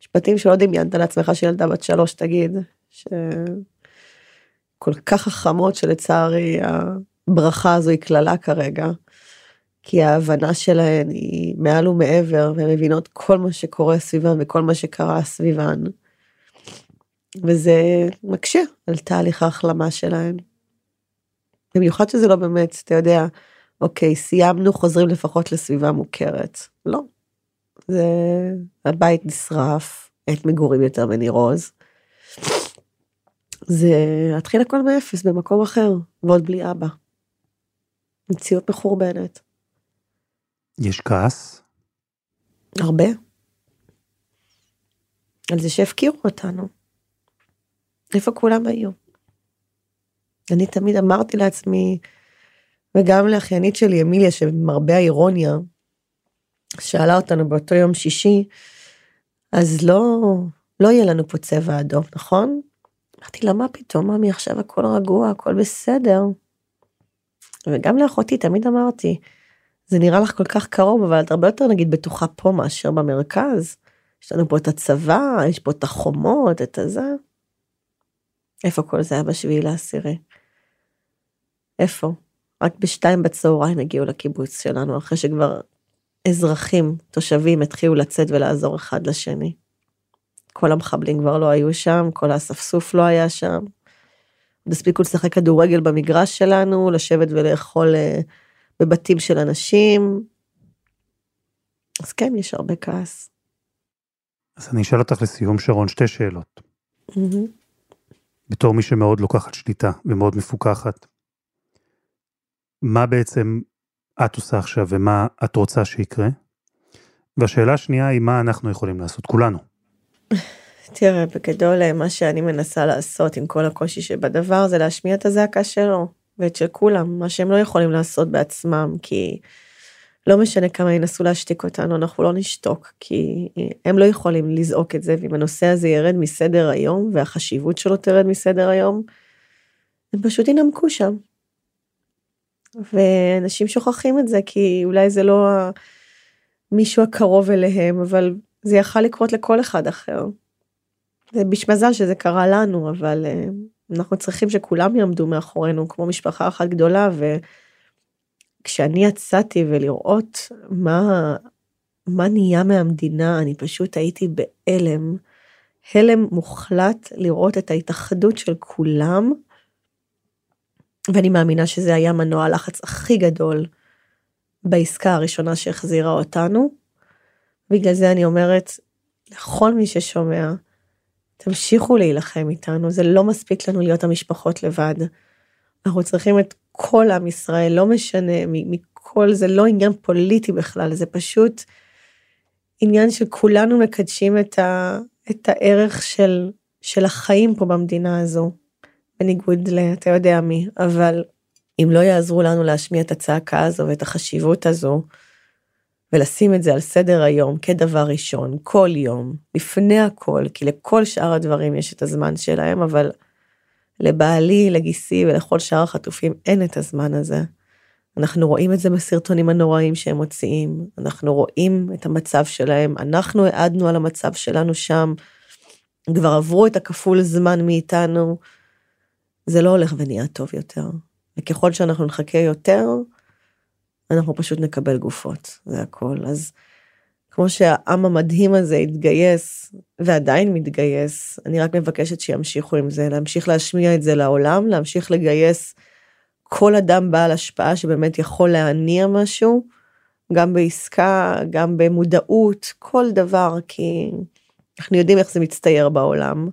משפטים 0.02 0.38
שלא 0.38 0.56
דמיינת 0.56 0.96
לעצמך 0.96 1.32
שילדה 1.34 1.68
בת 1.68 1.84
שלוש 1.84 2.14
תגיד, 2.14 2.58
שכל 2.90 3.14
כך 5.06 5.22
חכמות 5.22 5.76
שלצערי 5.76 6.60
הברכה 7.28 7.76
הזו 7.76 7.90
היא 7.90 8.00
קללה 8.00 8.38
כרגע. 8.38 8.88
כי 9.84 10.04
ההבנה 10.04 10.54
שלהן 10.54 11.10
היא 11.10 11.56
מעל 11.58 11.88
ומעבר, 11.88 12.54
והן 12.56 12.70
מבינות 12.70 13.10
כל 13.14 13.38
מה 13.38 13.52
שקורה 13.52 14.00
סביבן 14.00 14.38
וכל 14.40 14.62
מה 14.62 14.76
שקרה 14.76 15.24
סביבן. 15.24 15.84
וזה 17.44 18.08
מקשה 18.24 18.60
על 18.88 18.98
תהליך 18.98 19.44
ההחלמה 19.44 19.92
שלהם. 19.92 20.38
במיוחד 21.76 22.10
שזה 22.10 22.28
לא 22.28 22.36
באמת, 22.36 22.82
אתה 22.84 22.96
יודע, 22.96 23.26
אוקיי, 23.84 24.16
סיימנו, 24.16 24.74
חוזרים 24.74 25.08
לפחות 25.08 25.52
לסביבה 25.52 25.92
מוכרת. 25.92 26.60
לא. 26.86 27.00
זה, 27.88 28.04
הבית 28.86 29.26
נשרף, 29.26 30.12
עת 30.28 30.46
מגורים 30.46 30.82
יותר 30.82 31.08
בניר 31.08 31.32
עוז. 31.32 31.72
זה 33.66 33.90
להתחיל 34.36 34.62
הכל 34.62 34.82
מאפס 34.82 35.24
במקום 35.24 35.62
אחר, 35.62 35.92
ועוד 36.24 36.44
בלי 36.44 36.72
אבא. 36.72 36.88
מציאות 38.30 38.70
מחורבנת. 38.70 39.40
יש 40.80 41.02
כעס? 41.02 41.62
הרבה. 42.80 43.06
על 45.52 45.60
זה 45.60 45.70
שהפקירו 45.70 46.18
אותנו. 46.26 46.68
איפה 48.14 48.32
כולם 48.32 48.68
היו? 48.68 48.90
אני 50.52 50.68
תמיד 50.68 50.96
אמרתי 50.96 51.38
לעצמי, 51.38 52.00
וגם 52.98 53.28
לאחיינית 53.28 53.76
שלי, 53.76 54.02
אמיליה, 54.02 54.32
שמרבה 54.32 54.96
האירוניה, 54.96 55.52
שאלה 56.80 57.16
אותנו 57.16 57.50
באותו 57.50 57.76
יום 57.76 57.94
שישי, 57.94 58.48
אז 59.52 59.86
לא, 59.86 60.20
לא 60.80 60.88
יהיה 60.88 61.06
לנו 61.06 61.28
פה 61.28 61.38
צבע 61.38 61.80
אדום, 61.80 62.04
נכון? 62.16 62.62
אמרתי 63.20 63.46
לה, 63.46 63.54
מה 63.54 63.68
פתאום, 63.68 64.12
ממי, 64.12 64.30
עכשיו 64.30 64.60
הכל 64.60 64.86
רגוע, 64.86 65.30
הכל 65.30 65.54
בסדר. 65.54 66.22
וגם 67.68 67.98
לאחותי 67.98 68.38
תמיד 68.38 68.68
אמרתי, 68.68 69.20
זה 69.86 70.00
נראה 70.00 70.20
לך 70.20 70.38
כל 70.38 70.44
כך 70.44 70.68
קרוב, 70.68 71.04
אבל 71.04 71.22
את 71.22 71.32
הרבה 71.32 71.48
יותר 71.48 71.68
נגיד 71.68 71.92
בטוחה 71.92 72.28
פה 72.28 72.52
מאשר 72.52 72.92
במרכז. 72.92 73.78
יש 74.24 74.32
לנו 74.32 74.50
פה 74.50 74.58
את 74.58 74.68
הצבא, 74.68 75.38
יש 75.50 75.60
פה 75.60 75.72
את 75.72 75.84
החומות, 75.84 76.62
את 76.62 76.78
הזה. 76.78 77.12
איפה 78.64 78.84
כל 78.84 79.04
זה 79.04 79.16
היה 79.16 79.24
בשביעי 79.24 79.62
לעשירי? 79.62 80.18
איפה? 81.80 82.14
רק 82.64 82.74
בשתיים 82.80 83.24
בצהריים 83.24 83.80
הגיעו 83.80 84.06
לקיבוץ 84.06 84.62
שלנו, 84.62 84.98
אחרי 84.98 85.18
שכבר 85.18 85.62
אזרחים, 86.28 86.96
תושבים, 87.12 87.62
התחילו 87.62 87.96
לצאת 87.96 88.32
ולעזור 88.32 88.76
אחד 88.76 89.08
לשני. 89.08 89.54
כל 90.54 90.72
המחבלים 90.72 91.20
כבר 91.20 91.38
לא 91.38 91.50
היו 91.50 91.74
שם, 91.74 92.10
כל 92.14 92.32
האספסוף 92.32 92.94
לא 92.94 93.02
היה 93.02 93.30
שם. 93.30 93.60
עוד 94.66 94.74
הספיקו 94.74 95.02
לשחק 95.02 95.34
כדורגל 95.34 95.80
במגרש 95.80 96.38
שלנו, 96.38 96.92
לשבת 96.92 97.28
ולאכול 97.32 97.96
uh, 97.96 98.24
בבתים 98.80 99.20
של 99.20 99.38
אנשים. 99.38 100.24
אז 102.04 102.14
כן, 102.14 102.34
יש 102.36 102.54
הרבה 102.54 102.76
כעס. 102.76 103.30
אז 104.58 104.70
אני 104.74 104.82
אשאל 104.82 105.00
אותך 105.00 105.22
לסיום, 105.22 105.60
שרון, 105.60 105.88
שתי 105.88 106.08
שאלות. 106.08 106.62
Mm-hmm. 107.12 107.48
בתור 108.50 108.74
מי 108.74 108.82
שמאוד 108.82 109.20
לוקחת 109.20 109.54
שליטה 109.54 109.92
ומאוד 110.06 110.36
מפוקחת, 110.38 111.06
מה 112.84 113.06
בעצם 113.06 113.60
את 114.26 114.36
עושה 114.36 114.58
עכשיו 114.58 114.88
ומה 114.90 115.28
את 115.44 115.56
רוצה 115.56 115.86
שיקרה? 115.86 116.28
והשאלה 117.38 117.74
השנייה 117.74 118.08
היא 118.08 118.20
מה 118.20 118.40
אנחנו 118.40 118.72
יכולים 118.72 119.00
לעשות, 119.00 119.26
כולנו. 119.26 119.58
תראה, 120.94 121.26
בגדול 121.26 121.94
מה 121.94 122.10
שאני 122.10 122.42
מנסה 122.42 122.86
לעשות 122.86 123.38
עם 123.38 123.48
כל 123.48 123.66
הקושי 123.66 124.02
שבדבר 124.02 124.68
זה 124.68 124.78
להשמיע 124.78 125.16
את 125.16 125.26
הזעקה 125.26 125.64
שלו 125.64 126.08
ואת 126.38 126.56
של 126.56 126.68
כולם, 126.68 127.20
מה 127.20 127.30
שהם 127.30 127.52
לא 127.52 127.56
יכולים 127.56 127.92
לעשות 127.92 128.32
בעצמם, 128.32 128.96
כי 129.02 129.40
לא 130.28 130.38
משנה 130.38 130.70
כמה 130.70 130.94
ינסו 130.94 131.24
להשתיק 131.24 131.64
אותנו, 131.64 131.96
אנחנו 131.96 132.24
לא 132.24 132.34
נשתוק, 132.34 132.94
כי 133.00 133.50
הם 133.86 134.00
לא 134.00 134.06
יכולים 134.06 134.50
לזעוק 134.50 134.96
את 134.96 135.04
זה, 135.04 135.16
ואם 135.22 135.34
הנושא 135.34 135.66
הזה 135.66 135.88
ירד 135.88 136.16
מסדר 136.16 136.70
היום 136.70 137.10
והחשיבות 137.14 137.78
שלו 137.78 137.98
תרד 137.98 138.26
מסדר 138.26 138.70
היום, 138.70 139.04
הם 140.14 140.22
פשוט 140.22 140.48
ינמקו 140.48 140.90
שם. 140.90 141.16
ואנשים 142.94 143.68
שוכחים 143.68 144.20
את 144.20 144.28
זה, 144.28 144.40
כי 144.46 144.82
אולי 144.86 145.10
זה 145.10 145.24
לא 145.24 145.48
מישהו 146.72 147.04
הקרוב 147.04 147.52
אליהם, 147.52 148.02
אבל 148.02 148.36
זה 148.62 148.78
יכל 148.78 149.02
לקרות 149.02 149.34
לכל 149.34 149.60
אחד 149.60 149.88
אחר. 149.88 150.26
זה 151.32 151.46
בשמזל 151.46 151.94
שזה 151.94 152.16
קרה 152.16 152.48
לנו, 152.48 152.90
אבל 152.90 153.26
uh, 153.26 153.96
אנחנו 153.96 154.18
צריכים 154.18 154.50
שכולם 154.50 154.96
יעמדו 154.96 155.28
מאחורינו 155.28 155.88
כמו 155.88 156.06
משפחה 156.06 156.48
אחת 156.48 156.70
גדולה, 156.70 157.10
וכשאני 158.62 159.06
יצאתי 159.06 159.66
ולראות 159.70 160.52
מה, 160.70 161.36
מה 162.08 162.28
נהיה 162.28 162.64
מהמדינה, 162.64 163.40
אני 163.40 163.56
פשוט 163.56 163.98
הייתי 163.98 164.28
בהלם, 164.28 165.16
הלם 165.94 166.28
מוחלט 166.32 167.10
לראות 167.16 167.58
את 167.58 167.72
ההתאחדות 167.72 168.38
של 168.38 168.56
כולם, 168.60 169.34
ואני 171.10 171.30
מאמינה 171.30 171.68
שזה 171.68 171.96
היה 171.96 172.14
מנוע 172.14 172.46
הלחץ 172.46 172.84
הכי 172.84 173.18
גדול 173.18 173.66
בעסקה 174.64 175.14
הראשונה 175.14 175.56
שהחזירה 175.56 176.12
אותנו. 176.12 176.72
בגלל 177.70 177.94
זה 177.94 178.12
אני 178.12 178.26
אומרת 178.26 178.72
לכל 179.32 179.74
מי 179.74 179.88
ששומע, 179.88 180.54
תמשיכו 181.38 181.98
להילחם 181.98 182.50
איתנו, 182.50 182.92
זה 182.92 183.04
לא 183.04 183.24
מספיק 183.24 183.70
לנו 183.70 183.80
להיות 183.80 184.04
המשפחות 184.04 184.64
לבד. 184.64 184.96
אנחנו 185.86 186.04
צריכים 186.04 186.40
את 186.40 186.54
כל 186.72 187.12
עם 187.12 187.28
ישראל, 187.28 187.74
לא 187.74 187.86
משנה 187.86 188.46
מכל, 188.48 189.34
זה 189.34 189.48
לא 189.48 189.66
עניין 189.66 189.92
פוליטי 190.02 190.52
בכלל, 190.52 190.94
זה 190.94 191.06
פשוט 191.06 191.64
עניין 192.82 193.12
של 193.12 193.26
כולנו 193.30 193.80
מקדשים 193.80 194.38
את, 194.38 194.60
ה, 194.60 195.00
את 195.32 195.50
הערך 195.50 196.02
של, 196.02 196.52
של 196.82 197.06
החיים 197.06 197.56
פה 197.56 197.66
במדינה 197.66 198.20
הזו. 198.20 198.52
בניגוד 199.20 199.68
לאתה 199.68 200.10
יודע 200.10 200.42
מי, 200.42 200.68
אבל 200.78 201.24
אם 201.80 201.88
לא 201.92 202.00
יעזרו 202.00 202.42
לנו 202.42 202.64
להשמיע 202.64 203.02
את 203.02 203.12
הצעקה 203.12 203.66
הזו 203.66 203.88
ואת 203.88 204.02
החשיבות 204.02 204.66
הזו, 204.66 205.04
ולשים 206.14 206.54
את 206.54 206.64
זה 206.64 206.74
על 206.74 206.80
סדר 206.80 207.22
היום 207.22 207.58
כדבר 207.58 208.04
ראשון, 208.08 208.58
כל 208.64 208.90
יום, 208.96 209.36
לפני 209.56 210.00
הכל, 210.00 210.46
כי 210.54 210.66
לכל 210.66 211.06
שאר 211.06 211.34
הדברים 211.34 211.76
יש 211.76 211.94
את 211.94 212.02
הזמן 212.02 212.38
שלהם, 212.38 212.82
אבל 212.82 213.12
לבעלי, 214.00 214.70
לגיסי 214.70 215.26
ולכל 215.26 215.60
שאר 215.60 215.84
החטופים 215.84 216.34
אין 216.46 216.64
את 216.64 216.78
הזמן 216.78 217.14
הזה. 217.14 217.42
אנחנו 218.18 218.48
רואים 218.48 218.74
את 218.74 218.80
זה 218.80 218.90
בסרטונים 218.90 219.50
הנוראים 219.50 219.96
שהם 219.96 220.18
מוציאים, 220.18 220.88
אנחנו 220.98 221.34
רואים 221.34 221.90
את 221.94 222.06
המצב 222.06 222.46
שלהם, 222.46 222.96
אנחנו 222.98 223.46
העדנו 223.46 223.88
על 223.88 223.96
המצב 223.96 224.34
שלנו 224.34 224.74
שם, 224.74 225.14
כבר 226.16 226.30
עברו 226.30 226.66
את 226.66 226.76
הכפול 226.76 227.22
זמן 227.22 227.66
מאיתנו, 227.66 228.38
זה 229.46 229.62
לא 229.62 229.70
הולך 229.70 229.94
ונהיה 229.98 230.28
טוב 230.28 230.50
יותר. 230.54 230.90
וככל 231.38 231.72
שאנחנו 231.72 232.06
נחכה 232.06 232.38
יותר, 232.38 232.86
אנחנו 234.12 234.36
פשוט 234.36 234.60
נקבל 234.60 234.98
גופות, 234.98 235.60
זה 235.66 235.82
הכל. 235.82 236.18
אז 236.26 236.52
כמו 237.32 237.50
שהעם 237.50 238.06
המדהים 238.06 238.54
הזה 238.54 238.76
התגייס, 238.76 239.74
ועדיין 240.00 240.54
מתגייס, 240.54 241.40
אני 241.46 241.60
רק 241.60 241.76
מבקשת 241.76 242.20
שימשיכו 242.20 242.76
עם 242.76 242.90
זה, 242.90 243.10
להמשיך 243.10 243.48
להשמיע 243.48 243.96
את 243.96 244.02
זה 244.02 244.16
לעולם, 244.16 244.68
להמשיך 244.68 245.12
לגייס 245.12 245.76
כל 246.44 246.76
אדם 246.76 247.12
בעל 247.12 247.32
השפעה 247.32 247.76
שבאמת 247.76 248.20
יכול 248.20 248.50
להניע 248.50 249.08
משהו, 249.08 249.64
גם 250.34 250.54
בעסקה, 250.54 251.36
גם 251.50 251.78
במודעות, 251.78 252.74
כל 252.80 253.12
דבר, 253.12 253.58
כי 253.68 254.12
אנחנו 254.80 254.98
יודעים 254.98 255.18
איך 255.18 255.32
זה 255.32 255.40
מצטייר 255.40 255.90
בעולם. 255.90 256.50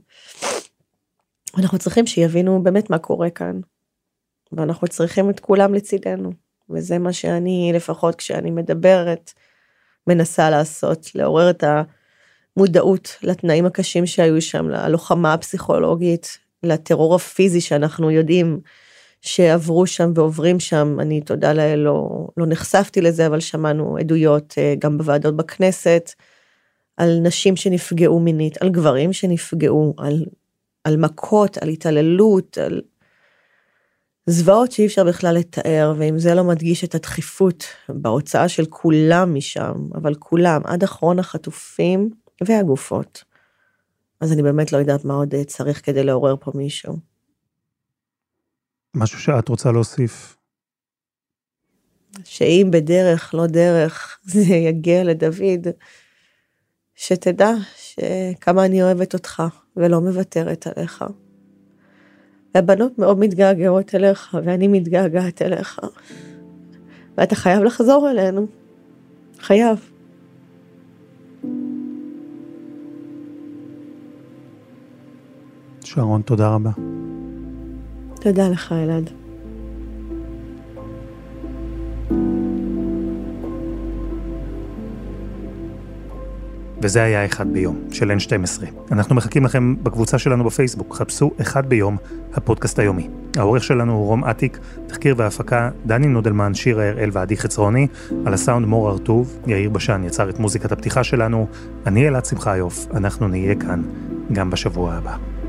אנחנו 1.59 1.79
צריכים 1.79 2.07
שיבינו 2.07 2.63
באמת 2.63 2.91
מה 2.91 2.99
קורה 2.99 3.31
כאן. 3.31 3.61
ואנחנו 4.53 4.89
צריכים 4.89 5.31
את 5.31 5.41
כולם 5.41 5.75
לצידנו. 5.75 6.33
וזה 6.71 6.99
מה 6.99 7.13
שאני, 7.13 7.73
לפחות 7.75 8.15
כשאני 8.15 8.51
מדברת, 8.51 9.33
מנסה 10.07 10.51
לעשות, 10.51 11.15
לעורר 11.15 11.51
את 11.51 11.65
המודעות 12.57 13.17
לתנאים 13.23 13.67
הקשים 13.67 14.07
שהיו 14.07 14.43
שם, 14.43 14.69
ללוחמה 14.69 15.35
הפסיכולוגית, 15.35 16.39
לטרור 16.63 17.15
הפיזי 17.15 17.61
שאנחנו 17.61 18.11
יודעים 18.11 18.61
שעברו 19.21 19.87
שם 19.87 20.13
ועוברים 20.15 20.61
שם. 20.61 20.97
אני, 21.01 21.21
תודה 21.21 21.53
לאל, 21.53 21.79
לא, 21.79 22.29
לא 22.37 22.47
נחשפתי 22.47 23.01
לזה, 23.01 23.27
אבל 23.27 23.41
שמענו 23.41 23.97
עדויות 23.97 24.55
אה, 24.59 24.75
גם 24.79 24.99
בוועדות 24.99 25.37
בכנסת, 25.37 26.11
על 26.97 27.19
נשים 27.23 27.57
שנפגעו 27.57 28.21
מינית, 28.21 28.63
על 28.63 28.69
גברים 28.69 29.13
שנפגעו, 29.13 29.95
על 29.99 30.25
על 30.85 30.97
מכות, 30.97 31.59
על 31.59 31.69
התעללות, 31.69 32.59
על 32.59 32.81
זוועות 34.27 34.73
שאי 34.73 34.87
אפשר 34.87 35.05
בכלל 35.05 35.35
לתאר, 35.35 35.95
ואם 35.99 36.19
זה 36.19 36.35
לא 36.35 36.45
מדגיש 36.45 36.85
את 36.85 36.95
הדחיפות 36.95 37.65
בהוצאה 37.89 38.49
של 38.49 38.65
כולם 38.67 39.35
משם, 39.35 39.75
אבל 39.95 40.15
כולם, 40.15 40.61
עד 40.65 40.83
אחרון 40.83 41.19
החטופים 41.19 42.11
והגופות. 42.45 43.25
אז 44.21 44.33
אני 44.33 44.43
באמת 44.43 44.73
לא 44.73 44.79
יודעת 44.79 45.05
מה 45.05 45.15
עוד 45.15 45.35
צריך 45.47 45.87
כדי 45.87 46.05
לעורר 46.05 46.35
פה 46.41 46.53
מישהו. 46.55 46.97
משהו 48.95 49.19
שאת 49.19 49.49
רוצה 49.49 49.73
להוסיף? 49.73 50.37
שאם 52.25 52.69
בדרך, 52.71 53.35
לא 53.35 53.47
דרך, 53.47 54.19
זה 54.33 54.55
יגיע 54.55 55.05
לדוד, 55.05 55.67
שתדע 57.03 57.51
שכמה 57.77 58.65
אני 58.65 58.83
אוהבת 58.83 59.15
אותך 59.15 59.43
ולא 59.77 60.01
מוותרת 60.01 60.67
עליך. 60.67 61.05
והבנות 62.55 62.99
מאוד 62.99 63.19
מתגעגעות 63.19 63.95
אליך, 63.95 64.39
ואני 64.45 64.69
מתגעגעת 64.69 65.43
אליך. 65.43 65.81
ואתה 67.17 67.35
חייב 67.35 67.63
לחזור 67.63 68.11
אלינו. 68.11 68.47
חייב. 69.39 69.91
שרון, 75.85 76.23
תודה 76.23 76.55
רבה. 76.55 76.71
תודה 78.21 78.49
לך, 78.49 78.73
אלעד. 78.73 79.20
וזה 86.83 87.03
היה 87.03 87.25
אחד 87.25 87.53
ביום, 87.53 87.79
של 87.93 88.11
N12. 88.11 88.65
אנחנו 88.93 89.15
מחכים 89.15 89.45
לכם 89.45 89.75
בקבוצה 89.83 90.19
שלנו 90.19 90.45
בפייסבוק, 90.45 90.95
חפשו 90.95 91.31
אחד 91.41 91.67
ביום, 91.67 91.97
הפודקאסט 92.35 92.79
היומי. 92.79 93.09
העורך 93.37 93.65
שלנו 93.65 93.93
הוא 93.93 94.07
רום 94.07 94.25
אטיק, 94.25 94.59
תחקיר 94.87 95.15
והפקה, 95.19 95.71
דני 95.87 96.07
נודלמן, 96.07 96.55
שירה 96.55 96.89
הראל 96.89 97.11
ועדי 97.13 97.37
חצרוני, 97.37 97.87
על 98.27 98.35
הסאונד 98.35 98.67
מור 98.67 98.89
הרטוב, 98.89 99.39
יאיר 99.47 99.71
בשן 99.71 100.03
יצר 100.05 100.31
את 100.31 100.39
מוזיקת 100.39 100.73
הפתיחה 100.73 101.05
שלנו, 101.05 101.47
אני 101.87 102.09
אלעד 102.09 102.25
שמחיוף, 102.25 102.87
אנחנו 102.95 103.29
נהיה 103.29 103.55
כאן 103.55 103.83
גם 104.33 104.51
בשבוע 104.51 104.95
הבא. 104.95 105.40